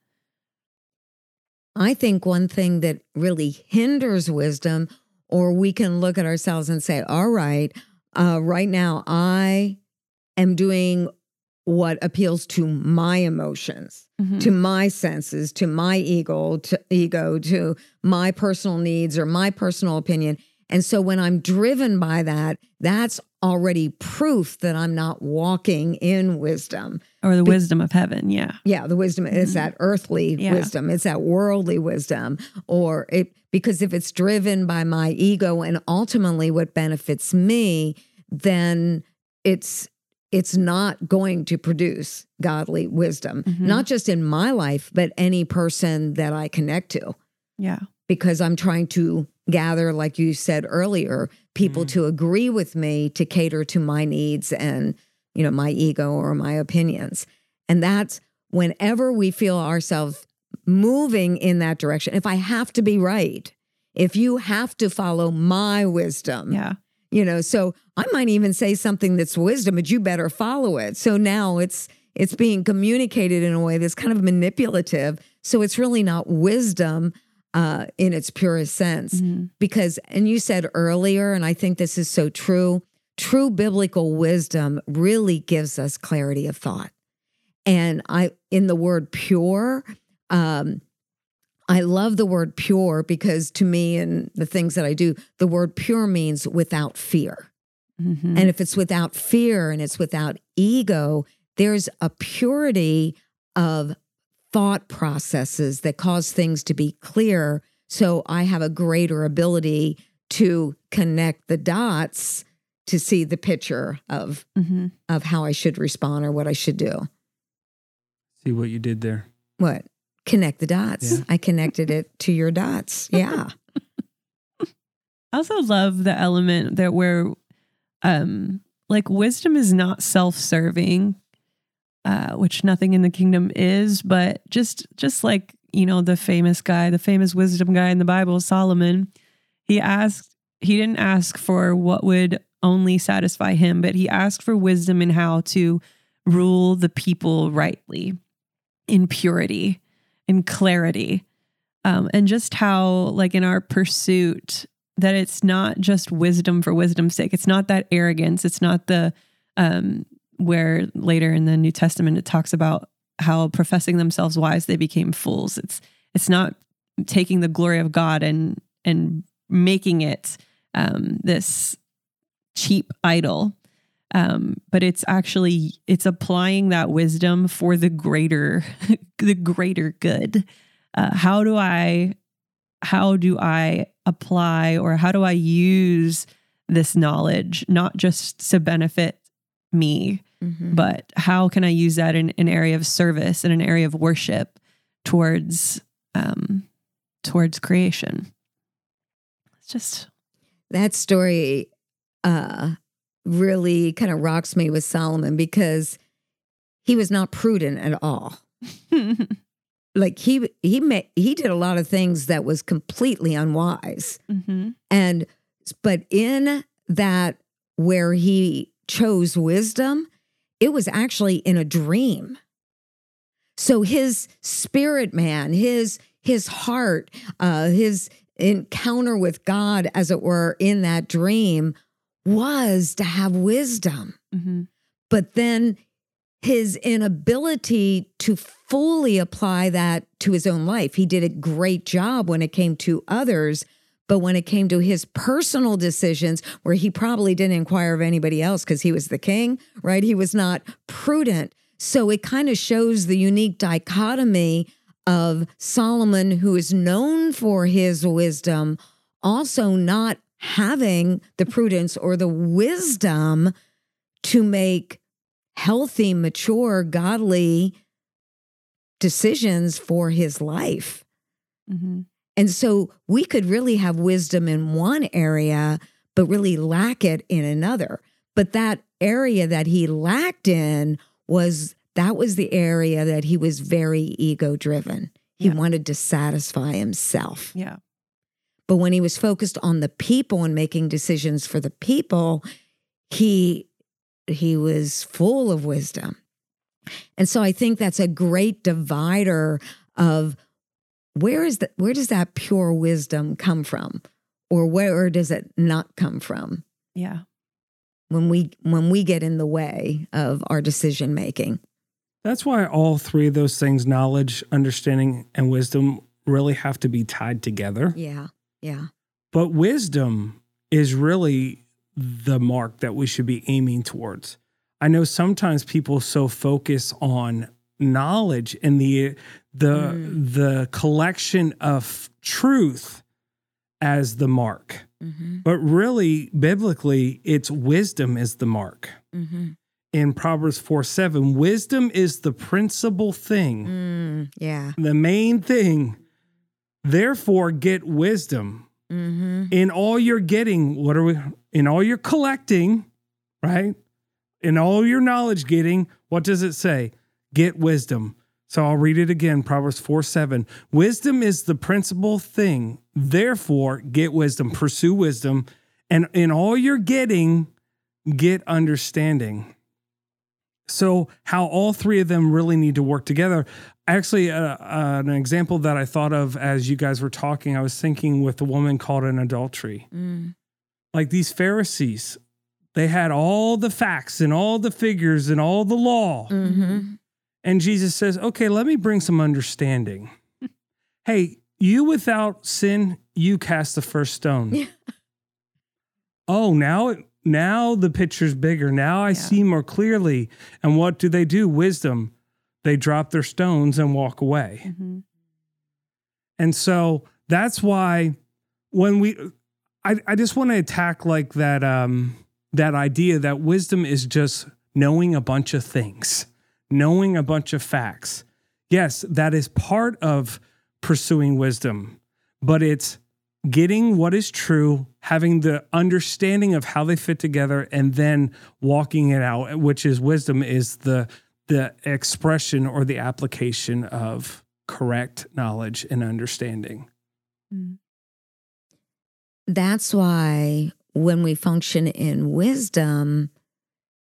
I 1.75 1.93
think 1.93 2.25
one 2.25 2.47
thing 2.47 2.79
that 2.79 3.01
really 3.13 3.51
hinders 3.67 4.31
wisdom, 4.31 4.89
or 5.29 5.53
we 5.53 5.73
can 5.73 5.99
look 5.99 6.17
at 6.17 6.25
ourselves 6.25 6.69
and 6.69 6.81
say, 6.81 7.01
all 7.01 7.29
right, 7.29 7.71
uh, 8.15 8.39
right 8.41 8.69
now 8.69 9.03
I 9.05 9.77
am 10.36 10.55
doing 10.55 11.07
what 11.65 11.97
appeals 12.01 12.47
to 12.47 12.67
my 12.67 13.17
emotions, 13.17 14.02
Mhm. 14.21 14.39
to 14.41 14.52
my 14.52 14.88
senses, 14.88 15.52
to 15.54 15.67
my 15.67 15.97
ego, 15.97 16.58
to 16.58 16.80
ego, 16.89 17.39
to 17.39 17.76
my 18.04 18.32
personal 18.32 18.78
needs 18.78 19.17
or 19.17 19.26
my 19.26 19.49
personal 19.49 19.97
opinion. 19.97 20.38
And 20.69 20.84
so 20.86 21.02
when 21.02 21.19
I'm 21.19 21.39
driven 21.39 21.99
by 21.99 22.23
that, 22.23 22.58
that's 22.80 23.19
already 23.43 23.89
proof 23.89 24.58
that 24.60 24.76
I'm 24.76 24.95
not 24.95 25.21
walking 25.21 25.95
in 25.95 26.39
wisdom. 26.39 27.02
or 27.23 27.36
the 27.36 27.43
wisdom 27.43 27.80
of 27.82 27.91
heaven 27.91 28.30
yeah 28.30 28.52
Yeah, 28.65 28.86
the 28.88 28.95
wisdom 28.95 29.26
is 29.28 29.52
Mhm. 29.52 29.54
that 29.54 29.76
earthly 29.80 30.36
Yeah. 30.39 30.54
wisdom. 30.54 30.89
It's 30.89 31.04
that 31.04 31.21
worldly 31.21 31.80
wisdom. 31.80 32.38
Or 32.67 33.06
it 33.10 33.34
because 33.52 33.82
if 33.82 33.93
it's 33.93 34.12
driven 34.12 34.65
by 34.65 34.84
my 34.84 35.12
ego 35.12 35.62
and 35.62 35.80
ultimately 35.88 36.49
what 36.52 36.73
benefits 36.73 37.34
me, 37.34 37.95
then 38.32 39.04
it's 39.43 39.88
it's 40.34 40.58
not 40.58 41.08
going 41.08 41.46
to 41.46 41.58
produce 41.58 42.26
godly 42.41 42.88
wisdom. 42.88 43.43
Mhm. 43.43 43.60
Not 43.62 43.86
just 43.86 44.10
in 44.10 44.24
my 44.24 44.52
life, 44.52 44.89
but 44.93 45.12
any 45.17 45.46
person 45.46 46.15
that 46.15 46.34
I 46.34 46.48
connect 46.48 46.89
to. 46.93 47.13
yeah 47.58 47.80
Because 48.10 48.41
I'm 48.41 48.56
trying 48.56 48.88
to 48.88 49.28
gather, 49.50 49.93
like 49.93 50.17
you 50.19 50.34
said 50.34 50.65
earlier, 50.67 51.30
people 51.54 51.84
Mhm. 51.86 51.89
to 51.89 52.06
agree 52.06 52.50
with 52.50 52.76
me 52.76 53.10
to 53.12 53.26
cater 53.26 53.63
to 53.65 53.80
my 53.80 54.04
needs 54.06 54.52
and, 54.52 54.96
you 55.36 55.43
know, 55.43 55.52
my 55.52 55.69
ego 55.69 56.12
or 56.12 56.34
my 56.36 56.54
opinions. 56.54 57.26
And 57.69 57.82
that's 57.84 58.19
whenever 58.50 59.13
we 59.13 59.32
feel 59.32 59.58
ourselves 59.58 60.26
moving 60.65 61.38
in 61.38 61.60
that 61.60 61.78
direction. 61.78 62.13
If 62.15 62.26
I 62.26 62.36
have 62.36 62.74
to 62.74 62.82
be 62.82 62.98
right, 62.98 63.52
if 63.96 64.15
you 64.15 64.38
have 64.38 64.76
to 64.78 64.89
follow 64.89 65.30
my 65.32 65.86
wisdom, 65.86 66.52
yeah 66.54 66.74
you 67.13 67.23
know, 67.26 67.41
so 67.41 67.73
I 67.97 68.04
might 68.12 68.30
even 68.30 68.54
say 68.54 68.73
something 68.76 69.15
that's 69.17 69.38
wisdom, 69.38 69.76
but 69.76 69.89
you 69.89 69.99
better 69.99 70.30
follow 70.30 70.78
it. 70.78 70.97
So 70.97 71.17
now 71.17 71.60
it's 71.60 71.88
it's 72.15 72.36
being 72.36 72.63
communicated 72.63 73.41
in 73.43 73.54
a 73.54 73.60
way 73.60 73.78
that's 73.80 73.95
kind 73.95 74.12
of 74.12 74.21
manipulative. 74.23 75.19
So 75.41 75.62
it's 75.62 75.78
really 75.80 76.04
not 76.04 76.28
wisdom 76.28 77.13
uh, 77.56 77.86
in 77.97 78.13
its 78.13 78.30
purest 78.30 78.73
sense 78.76 79.21
Mhm. 79.21 79.49
because 79.60 79.99
and 80.08 80.28
you 80.28 80.39
said 80.39 80.65
earlier 80.73 81.34
and 81.34 81.45
i 81.45 81.54
think 81.54 81.78
this 81.78 81.99
is 81.99 82.10
so 82.10 82.28
true 82.28 82.82
true 83.15 83.52
biblical 83.52 84.15
wisdom 84.15 84.82
really 84.88 85.38
gives 85.38 85.78
us 85.78 85.95
clarity 85.95 86.47
of 86.47 86.58
thought 86.58 86.89
and 87.63 88.02
i 88.10 88.32
in 88.49 88.65
the 88.65 88.76
word 88.76 89.12
pure 89.12 89.84
um 90.32 90.82
i 91.69 91.82
love 91.82 92.17
the 92.17 92.26
word 92.26 92.56
pure 92.56 93.04
because 93.04 93.52
to 93.52 93.63
me 93.65 93.97
and 93.97 94.30
the 94.36 94.45
things 94.45 94.76
that 94.76 94.86
i 94.86 94.93
do 94.93 95.15
the 95.39 95.47
word 95.47 95.76
pure 95.76 96.08
means 96.08 96.47
without 96.47 96.97
fear 96.97 97.49
Mhm. 98.02 98.38
and 98.39 98.49
if 98.49 98.60
it's 98.60 98.76
without 98.76 99.15
fear 99.15 99.69
and 99.69 99.80
it's 99.80 99.99
without 99.99 100.38
ego, 100.56 101.26
there's 101.58 101.88
a 102.02 102.10
purity 102.10 103.15
of 103.56 103.95
thought 104.52 104.88
processes 104.88 105.82
that 105.82 105.95
cause 105.95 106.32
things 106.32 106.63
to 106.63 106.73
be 106.73 106.93
clear. 107.02 107.62
So 107.89 108.23
I 108.26 108.43
have 108.43 108.63
a 108.63 108.67
greater 108.69 109.23
ability 109.23 109.99
to 110.32 110.76
connect 110.89 111.47
the 111.47 111.56
dots 111.58 112.43
to 112.88 112.99
see 112.99 113.23
the 113.26 113.38
picture 113.38 113.99
of 114.10 114.43
Mhm. 114.58 114.91
of 115.08 115.23
how 115.26 115.43
I 115.45 115.52
should 115.52 115.78
respond 115.78 116.26
or 116.26 116.32
what 116.32 116.47
I 116.47 116.54
should 116.54 116.78
do. 116.78 117.08
See 118.43 118.52
what 118.52 118.69
you 118.71 118.80
did 118.80 119.02
there. 119.02 119.28
What? 119.60 119.86
Connect 120.25 120.59
the 120.59 120.67
dots. 120.67 121.19
Yeah. 121.19 121.25
I 121.29 121.38
connected 121.38 121.91
it 121.91 122.17
to 122.19 122.31
your 122.31 122.51
dots. 122.51 123.09
Yeah. 123.13 123.49
I 124.62 125.38
also 125.38 125.62
love 125.62 126.03
the 126.03 126.17
element 126.17 126.75
that 126.75 126.93
where 126.93 127.25
um 128.03 128.62
like 128.88 129.09
wisdom 129.09 129.55
is 129.55 129.73
not 129.73 130.03
self-serving 130.03 131.15
uh 132.05 132.33
which 132.36 132.63
nothing 132.63 132.93
in 132.93 133.01
the 133.01 133.09
kingdom 133.09 133.51
is 133.55 134.03
but 134.03 134.47
just 134.49 134.86
just 134.95 135.23
like 135.23 135.55
you 135.71 135.88
know 135.88 136.01
the 136.01 136.15
famous 136.15 136.62
guy 136.62 136.91
the 136.91 136.99
famous 136.99 137.33
wisdom 137.33 137.73
guy 137.73 137.89
in 137.89 137.97
the 137.97 138.05
bible 138.05 138.39
solomon 138.39 139.12
he 139.65 139.79
asked 139.79 140.36
he 140.62 140.77
didn't 140.77 140.99
ask 140.99 141.36
for 141.38 141.75
what 141.75 142.03
would 142.03 142.39
only 142.62 142.99
satisfy 142.99 143.55
him 143.55 143.81
but 143.81 143.95
he 143.95 144.07
asked 144.07 144.43
for 144.43 144.55
wisdom 144.55 145.01
in 145.01 145.09
how 145.09 145.41
to 145.41 145.81
rule 146.27 146.75
the 146.75 146.89
people 146.89 147.51
rightly 147.51 148.13
in 148.88 149.07
purity 149.07 149.79
in 150.27 150.43
clarity 150.43 151.25
um, 151.86 152.09
and 152.13 152.27
just 152.27 152.53
how 152.53 152.88
like 152.88 153.36
in 153.36 153.43
our 153.43 153.62
pursuit 153.62 154.65
that 154.97 155.15
it's 155.15 155.43
not 155.43 155.79
just 155.79 156.12
wisdom 156.12 156.62
for 156.62 156.73
wisdom's 156.73 157.15
sake. 157.15 157.33
It's 157.33 157.47
not 157.47 157.67
that 157.67 157.88
arrogance. 157.91 158.45
It's 158.45 158.62
not 158.62 158.88
the 158.88 159.13
um 159.57 160.05
where 160.38 160.88
later 160.95 161.31
in 161.33 161.45
the 161.45 161.57
New 161.57 161.71
Testament 161.71 162.17
it 162.17 162.25
talks 162.25 162.53
about 162.53 162.89
how 163.19 163.47
professing 163.49 163.97
themselves 163.97 164.38
wise 164.38 164.65
they 164.65 164.77
became 164.77 165.12
fools. 165.12 165.57
It's 165.57 165.81
it's 166.13 166.29
not 166.29 166.55
taking 167.05 167.39
the 167.39 167.47
glory 167.47 167.79
of 167.79 167.91
God 167.91 168.23
and 168.23 168.62
and 168.86 169.23
making 169.49 170.01
it 170.01 170.38
um 170.73 171.17
this 171.23 171.75
cheap 172.55 172.91
idol. 173.03 173.53
Um, 174.13 174.58
but 174.71 174.84
it's 174.84 175.04
actually 175.08 175.73
it's 175.88 176.06
applying 176.06 176.69
that 176.69 176.89
wisdom 176.89 177.47
for 177.47 177.76
the 177.78 177.89
greater 177.89 178.63
the 179.17 179.34
greater 179.36 179.95
good. 179.99 180.45
Uh, 180.93 181.15
how 181.15 181.43
do 181.43 181.58
I 181.58 182.13
how 182.84 183.15
do 183.17 183.39
I 183.39 183.88
apply 184.06 184.78
or 184.78 184.97
how 184.97 185.12
do 185.12 185.23
I 185.23 185.32
use 185.32 186.28
this 186.69 186.95
knowledge, 186.95 187.65
not 187.67 187.95
just 187.97 188.49
to 188.52 188.60
benefit 188.60 189.19
me, 189.71 190.21
Mhm. 190.43 190.76
but 190.76 191.12
how 191.15 191.47
can 191.49 191.63
I 191.63 191.69
use 191.69 191.95
that 191.95 192.15
in 192.15 192.32
an 192.38 192.49
area 192.49 192.76
of 192.76 192.86
service, 192.86 193.45
in 193.45 193.52
an 193.52 193.62
area 193.62 193.86
of 193.86 193.93
worship 193.95 194.60
towards 195.06 195.82
um, 196.13 196.67
towards 197.23 197.60
creation? 197.60 198.32
It's 199.58 199.67
just 199.67 200.10
that 200.69 200.93
story 200.93 201.67
uh 202.23 202.76
really 203.25 203.93
kind 203.93 204.12
of 204.12 204.21
rocks 204.21 204.55
me 204.55 204.69
with 204.69 204.83
Solomon 204.83 205.36
because 205.36 205.97
he 206.83 206.95
was 206.95 207.09
not 207.09 207.31
prudent 207.31 207.79
at 207.79 207.97
all. 208.01 208.38
Like 209.95 210.17
he 210.17 210.49
he 210.63 210.79
made, 210.79 211.09
he 211.15 211.36
did 211.36 211.47
a 211.51 211.55
lot 211.55 211.77
of 211.77 211.88
things 211.88 212.25
that 212.25 212.43
was 212.43 212.63
completely 212.63 213.36
unwise. 213.36 214.17
Mhm. 214.29 214.73
And 214.89 215.25
but 215.83 216.01
in 216.09 216.63
that 216.88 217.38
where 217.75 218.13
he 218.13 218.71
chose 218.88 219.38
wisdom, 219.38 220.07
it 220.59 220.73
was 220.73 220.88
actually 220.88 221.38
in 221.38 221.57
a 221.57 221.63
dream. 221.63 222.38
So 223.55 223.83
his 223.83 224.27
spirit 224.41 225.13
man, 225.13 225.53
his 225.53 225.99
his 226.21 226.47
heart, 226.47 227.12
uh, 227.39 227.67
his 227.67 228.09
encounter 228.38 229.15
with 229.15 229.45
God, 229.45 229.89
as 229.93 230.09
it 230.09 230.23
were, 230.23 230.55
in 230.57 230.81
that 230.81 231.07
dream, 231.07 231.75
was 232.25 232.95
to 232.95 233.03
have 233.03 233.36
wisdom. 233.36 234.15
Mhm. 234.33 234.67
But 235.09 235.33
then 235.33 235.77
his 236.41 236.75
inability 236.77 238.09
to 238.19 238.36
fully 238.36 239.17
apply 239.17 239.69
that 239.69 240.06
to 240.19 240.33
his 240.33 240.45
own 240.45 240.65
life. 240.65 240.95
He 240.95 241.06
did 241.06 241.23
a 241.23 241.29
great 241.29 241.85
job 241.85 242.29
when 242.29 242.41
it 242.41 242.52
came 242.52 242.75
to 242.77 243.04
others, 243.08 243.65
but 244.10 244.19
when 244.19 244.35
it 244.35 244.45
came 244.45 244.67
to 244.67 244.79
his 244.79 245.06
personal 245.06 245.77
decisions, 245.77 246.41
where 246.63 246.75
he 246.75 246.89
probably 246.89 247.33
didn't 247.33 247.56
inquire 247.56 247.93
of 247.93 248.02
anybody 248.02 248.41
else 248.41 248.63
because 248.63 248.81
he 248.81 248.91
was 248.91 249.08
the 249.08 249.17
king, 249.17 249.58
right? 249.81 250.04
He 250.04 250.15
was 250.15 250.35
not 250.35 250.62
prudent. 250.87 251.54
So 251.79 252.10
it 252.10 252.21
kind 252.21 252.50
of 252.50 252.58
shows 252.58 253.06
the 253.06 253.17
unique 253.17 253.58
dichotomy 253.58 254.67
of 255.08 255.48
Solomon, 255.58 256.39
who 256.39 256.56
is 256.56 256.73
known 256.73 257.31
for 257.33 257.65
his 257.67 258.06
wisdom, 258.06 258.77
also 259.21 259.75
not 259.75 260.17
having 260.44 261.21
the 261.37 261.46
prudence 261.46 261.96
or 261.96 262.17
the 262.17 262.27
wisdom 262.27 263.54
to 264.23 264.44
make 264.44 265.00
healthy, 265.56 266.13
mature, 266.13 266.83
godly 266.83 267.73
decisions 269.00 269.77
for 269.77 270.10
his 270.10 270.41
life. 270.41 271.06
Mhm. 271.71 272.06
And 272.35 272.50
so 272.50 272.91
we 273.08 273.23
could 273.23 273.46
really 273.46 273.77
have 273.77 273.96
wisdom 273.98 274.48
in 274.50 274.73
one 274.73 275.08
area, 275.13 275.79
but 276.15 276.25
really 276.25 276.58
lack 276.58 277.06
it 277.06 277.25
in 277.29 277.46
another. 277.46 278.02
But 278.35 278.52
that 278.52 278.83
area 279.00 279.48
that 279.48 279.67
he 279.67 279.87
lacked 279.87 280.48
in 280.50 280.98
was 281.25 281.75
that 281.96 282.17
was 282.17 282.35
the 282.35 282.52
area 282.52 283.06
that 283.06 283.23
he 283.23 283.37
was 283.37 283.60
very 283.62 284.15
ego 284.17 284.56
driven. 284.58 285.12
He 285.37 285.46
Yeah. 285.48 285.54
wanted 285.54 285.85
to 285.85 285.96
satisfy 285.96 286.73
himself. 286.73 287.52
Yeah. 287.56 287.77
But 288.67 288.77
when 288.77 288.93
he 288.93 289.01
was 289.01 289.17
focused 289.17 289.57
on 289.61 289.79
the 289.81 289.89
people 289.89 290.43
and 290.43 290.55
making 290.55 290.87
decisions 290.89 291.45
for 291.45 291.59
the 291.59 291.69
people, 291.69 292.43
he 293.09 293.67
he 294.27 294.55
was 294.55 295.03
full 295.03 295.51
of 295.51 295.65
wisdom. 295.65 296.15
And 297.17 297.27
so 297.27 297.41
I 297.41 297.51
think 297.51 297.77
that's 297.77 297.99
a 297.99 298.07
great 298.07 298.63
divider 298.63 299.59
of 299.97 300.35
where 301.13 301.43
is 301.43 301.59
that 301.59 301.73
where 301.75 301.93
does 301.93 302.07
that 302.07 302.33
pure 302.35 302.73
wisdom 302.73 303.35
come 303.35 303.63
from? 303.63 304.01
Or 304.49 304.65
where 304.67 305.09
does 305.09 305.31
it 305.31 305.51
not 305.57 305.95
come 305.95 306.19
from 306.19 306.63
Yeah. 306.95 307.19
when 308.09 308.29
we 308.29 308.51
when 308.61 308.89
we 308.89 309.03
get 309.03 309.23
in 309.23 309.37
the 309.37 309.45
way 309.47 310.07
of 310.13 310.43
our 310.47 310.61
decision 310.61 311.13
making? 311.13 311.59
That's 312.23 312.45
why 312.45 312.65
all 312.65 312.97
three 312.97 313.27
of 313.27 313.33
those 313.33 313.59
things 313.59 313.85
knowledge, 313.85 314.43
understanding, 314.51 315.25
and 315.35 315.49
wisdom 315.49 315.99
really 316.25 316.53
have 316.53 316.79
to 316.81 316.87
be 316.87 317.03
tied 317.03 317.43
together. 317.43 317.93
Yeah. 317.97 318.27
Yeah. 318.63 318.87
But 319.31 319.49
wisdom 319.49 320.41
is 320.71 320.93
really 320.95 321.65
the 321.95 322.39
mark 322.39 322.79
that 322.79 322.95
we 322.95 323.05
should 323.05 323.25
be 323.27 323.43
aiming 323.47 323.83
towards. 323.83 324.37
I 324.81 324.87
know 324.87 325.03
sometimes 325.03 325.63
people 325.63 325.99
so 325.99 326.27
focus 326.27 326.93
on 327.01 327.49
knowledge 327.79 328.57
and 328.63 328.79
the 328.81 329.15
the 329.53 329.93
Mm. 329.93 330.33
the 330.33 330.67
collection 330.71 331.53
of 331.61 332.09
truth 332.21 333.03
as 333.81 334.15
the 334.17 334.27
mark. 334.27 334.85
Mm-hmm. 335.03 335.39
But 335.43 335.57
really 335.57 336.29
biblically 336.37 337.21
it's 337.23 337.51
wisdom 337.51 338.17
is 338.17 338.37
the 338.37 338.45
mark. 338.45 338.89
Mm-hmm. 339.15 339.49
In 339.91 340.13
Proverbs 340.13 340.57
4 340.57 340.83
7, 340.83 341.35
wisdom 341.35 341.91
is 341.93 342.21
the 342.21 342.31
principal 342.31 343.13
thing, 343.13 343.67
Mm, 343.67 344.31
yeah. 344.39 344.71
the 344.77 344.93
main 344.95 345.39
thing. 345.41 345.97
Therefore, 346.84 347.52
get 347.52 347.84
wisdom. 347.84 348.67
Mm-hmm. 348.92 349.46
in 349.50 349.71
all 349.71 349.98
you're 349.98 350.19
getting, 350.19 350.75
what 350.75 350.96
are 350.96 351.04
we 351.04 351.17
in 351.52 351.67
all 351.67 351.81
you're 351.81 351.98
collecting, 351.98 352.86
right? 353.42 353.73
In 354.42 354.58
all 354.58 354.86
your 354.86 355.02
knowledge 355.02 355.46
getting, 355.46 355.88
what 356.10 356.23
does 356.23 356.44
it 356.44 356.54
say? 356.54 356.92
Get 357.34 357.58
wisdom. 357.58 358.15
So 358.48 358.63
I'll 358.63 358.77
read 358.77 359.00
it 359.00 359.10
again 359.10 359.42
Proverbs 359.42 359.79
4 359.79 360.04
7. 360.04 360.46
Wisdom 360.71 361.23
is 361.23 361.44
the 361.44 361.56
principal 361.56 362.19
thing. 362.19 362.77
Therefore, 362.94 363.79
get 363.79 364.13
wisdom, 364.13 364.52
pursue 364.52 364.94
wisdom. 364.94 365.48
And 365.90 366.08
in 366.13 366.31
all 366.31 366.56
you're 366.56 366.77
getting, 366.77 367.48
get 368.15 368.44
understanding. 368.46 369.56
So, 370.67 371.09
how 371.25 371.45
all 371.45 371.73
three 371.73 371.99
of 371.99 372.07
them 372.07 372.31
really 372.31 372.55
need 372.55 372.75
to 372.75 372.83
work 372.83 373.05
together. 373.05 373.45
Actually, 373.85 374.31
uh, 374.31 374.39
uh, 374.39 375.01
an 375.05 375.09
example 375.09 375.59
that 375.59 375.75
I 375.75 375.85
thought 375.85 376.13
of 376.13 376.37
as 376.37 376.69
you 376.69 376.77
guys 376.77 377.01
were 377.01 377.09
talking, 377.09 377.57
I 377.57 377.61
was 377.61 377.79
thinking 377.79 378.23
with 378.23 378.37
the 378.37 378.45
woman 378.45 378.77
caught 378.77 379.03
in 379.03 379.19
adultery. 379.19 379.87
Mm. 379.93 380.35
Like 380.93 381.09
these 381.09 381.33
Pharisees, 381.33 382.17
they 382.75 382.87
had 382.87 383.11
all 383.11 383.57
the 383.57 383.69
facts 383.69 384.21
and 384.21 384.31
all 384.31 384.57
the 384.57 384.71
figures 384.71 385.29
and 385.29 385.41
all 385.41 385.65
the 385.65 385.75
law. 385.75 386.27
Mm-hmm. 386.29 386.93
And 387.43 387.61
Jesus 387.61 387.93
says, 387.93 388.17
okay, 388.17 388.47
let 388.47 388.65
me 388.65 388.77
bring 388.77 389.01
some 389.01 389.19
understanding. 389.19 390.09
hey, 391.05 391.39
you 391.59 391.83
without 391.83 392.45
sin, 392.45 392.97
you 393.15 393.37
cast 393.37 393.75
the 393.75 393.81
first 393.81 394.13
stone. 394.13 394.55
Yeah. 394.55 394.65
Oh, 396.27 396.53
now 396.53 396.87
it 396.89 397.05
now 397.26 397.76
the 397.76 397.90
picture's 397.90 398.34
bigger. 398.36 398.71
Now 398.71 399.04
I 399.04 399.10
Yeah. 399.10 399.13
see 399.15 399.44
more 399.44 399.63
clearly. 399.63 400.30
And 400.62 400.78
what 400.78 401.00
do 401.00 401.10
they 401.10 401.26
do? 401.26 401.48
Wisdom. 401.48 402.13
They 402.63 402.76
drop 402.78 403.12
their 403.12 403.24
stones 403.24 403.78
and 403.80 403.94
walk 403.94 404.21
away. 404.21 404.62
Mm-hmm. 404.65 405.00
And 406.40 406.56
so 406.56 407.04
that's 407.28 407.62
why 407.62 408.15
when 408.71 409.00
we 409.00 409.17
I, 409.86 409.98
I 410.08 410.15
just 410.15 410.36
want 410.36 410.50
to 410.52 410.58
attack 410.58 411.06
like 411.06 411.34
that 411.34 411.63
um 411.63 412.15
that 412.54 412.76
idea 412.76 413.19
that 413.19 413.40
wisdom 413.40 413.86
is 413.86 414.06
just 414.06 414.48
knowing 414.76 415.13
a 415.15 415.21
bunch 415.21 415.54
of 415.54 415.63
things, 415.63 416.26
knowing 416.71 417.17
a 417.17 417.24
bunch 417.24 417.54
of 417.54 417.62
facts. 417.62 418.24
Yes, 418.69 419.06
that 419.10 419.34
is 419.34 419.48
part 419.48 419.98
of 420.02 420.40
pursuing 420.82 421.38
wisdom, 421.38 422.00
but 422.42 422.63
it's 422.63 422.98
getting 423.50 423.98
what 423.98 424.13
is 424.13 424.32
true, 424.32 424.88
having 425.04 425.41
the 425.41 425.65
understanding 425.73 426.56
of 426.56 426.63
how 426.63 426.85
they 426.85 426.95
fit 426.95 427.19
together 427.19 427.67
and 427.73 427.95
then 427.95 428.33
walking 428.62 429.10
it 429.10 429.21
out, 429.21 429.60
which 429.60 429.85
is 429.85 429.99
wisdom 429.99 430.41
is 430.41 430.77
the 430.77 431.08
the 431.47 431.73
expression 431.83 432.65
or 432.65 432.85
the 432.85 432.97
application 432.97 433.83
of 433.83 434.45
correct 434.65 435.27
knowledge 435.35 435.85
and 435.91 436.01
understanding. 436.01 436.89
Mm. 437.54 437.79
That's 439.45 439.93
why 439.93 440.71
when 440.93 441.21
we 441.21 441.35
function 441.35 441.87
in 441.87 442.31
wisdom, 442.31 443.29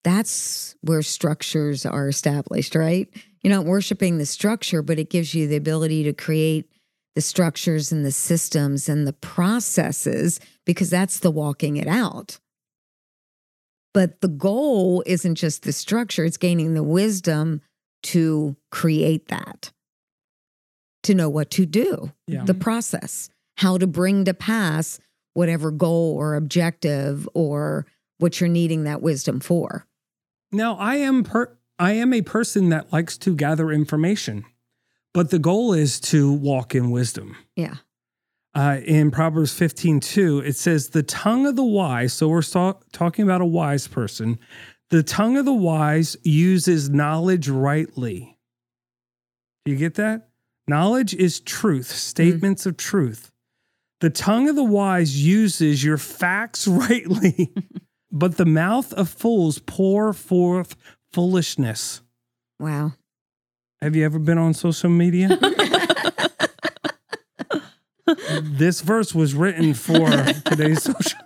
that's 0.05 0.77
where 0.79 1.01
structures 1.01 1.85
are 1.85 2.07
established, 2.07 2.73
right? 2.73 3.09
You're 3.41 3.53
not 3.53 3.65
worshiping 3.65 4.17
the 4.17 4.25
structure, 4.25 4.81
but 4.81 4.97
it 4.97 5.09
gives 5.09 5.35
you 5.35 5.45
the 5.49 5.57
ability 5.57 6.03
to 6.03 6.13
create 6.13 6.69
the 7.16 7.22
structures 7.22 7.91
and 7.91 8.05
the 8.05 8.11
systems 8.11 8.89
and 8.89 9.07
the 9.07 9.13
processes 9.13 10.39
because 10.66 10.89
that's 10.89 11.20
the 11.20 11.32
walking 11.32 11.78
it 11.78 11.88
out. 11.88 12.39
But 13.93 14.20
the 14.22 14.28
goal 14.28 15.01
isn't 15.05 15.36
just 15.36 15.63
the 15.63 15.72
structure, 15.72 16.26
it's 16.26 16.38
gaining 16.38 16.74
the 16.74 16.84
wisdom 16.84 17.61
to 18.03 18.55
create 18.70 19.30
that, 19.30 19.72
to 21.03 21.16
know 21.16 21.30
what 21.30 21.49
to 21.51 21.66
do 21.66 22.11
Yeah. 22.28 22.43
the 22.43 22.53
process, 22.53 23.30
how 23.57 23.78
to 23.78 23.88
bring 23.88 24.26
to 24.26 24.34
pass 24.34 24.99
whatever 25.34 25.72
goal 25.72 26.13
or 26.16 26.36
objective 26.36 27.28
or 27.34 27.86
what 28.20 28.39
you're 28.39 28.49
needing 28.49 28.84
that 28.84 29.01
wisdom 29.01 29.39
for. 29.39 29.86
Now, 30.51 30.76
I 30.76 30.97
am 30.97 31.24
per 31.24 31.57
I 31.78 31.93
am 31.93 32.13
a 32.13 32.22
person 32.22 32.70
that 32.70 32.93
likes 32.93 33.18
to 33.18 33.36
gather 33.36 33.70
information, 33.72 34.45
but 35.16 35.30
the 35.30 35.39
goal 35.39 35.72
is 35.72 36.01
to 36.01 36.30
walk 36.30 36.76
in 36.76 36.91
wisdom. 36.91 37.38
Yeah. 37.55 37.76
Uh, 38.53 38.80
in 38.84 39.11
Proverbs 39.11 39.57
15, 39.57 40.01
2, 40.01 40.39
it 40.39 40.57
says, 40.57 40.89
The 40.89 41.03
tongue 41.03 41.47
of 41.47 41.55
the 41.55 41.63
wise, 41.63 42.11
so 42.11 42.28
we're 42.28 42.41
so- 42.41 42.82
talking 42.91 43.24
about 43.24 43.39
a 43.39 43.45
wise 43.45 43.88
person, 43.88 44.38
the 44.89 45.03
tongue 45.03 45.38
of 45.38 45.45
the 45.45 45.53
wise 45.53 46.18
uses 46.24 46.89
knowledge 46.89 47.47
rightly. 47.47 48.38
Do 49.63 49.72
you 49.72 49.78
get 49.78 49.95
that? 49.95 50.28
Knowledge 50.68 51.13
is 51.13 51.39
truth, 51.39 51.88
statements 51.88 52.66
of 52.66 52.76
truth. 52.76 53.32
The 54.01 54.09
tongue 54.09 54.49
of 54.49 54.57
the 54.57 54.66
wise 54.66 55.26
uses 55.26 55.82
your 55.82 55.97
facts 55.97 56.68
rightly, 56.68 57.53
but 58.11 58.36
the 58.36 58.45
mouth 58.45 58.91
of 58.93 59.07
fools 59.07 59.59
pour 59.59 60.11
forth 60.11 60.76
foolishness. 61.13 62.01
Wow. 62.59 62.95
Have 63.82 63.95
you 63.95 64.05
ever 64.05 64.19
been 64.19 64.38
on 64.38 64.53
social 64.53 64.89
media? 64.89 65.30
this 68.41 68.82
verse 68.82 69.13
was 69.13 69.34
written 69.34 69.73
for 69.73 70.07
today's 70.45 70.84
social. 70.84 71.19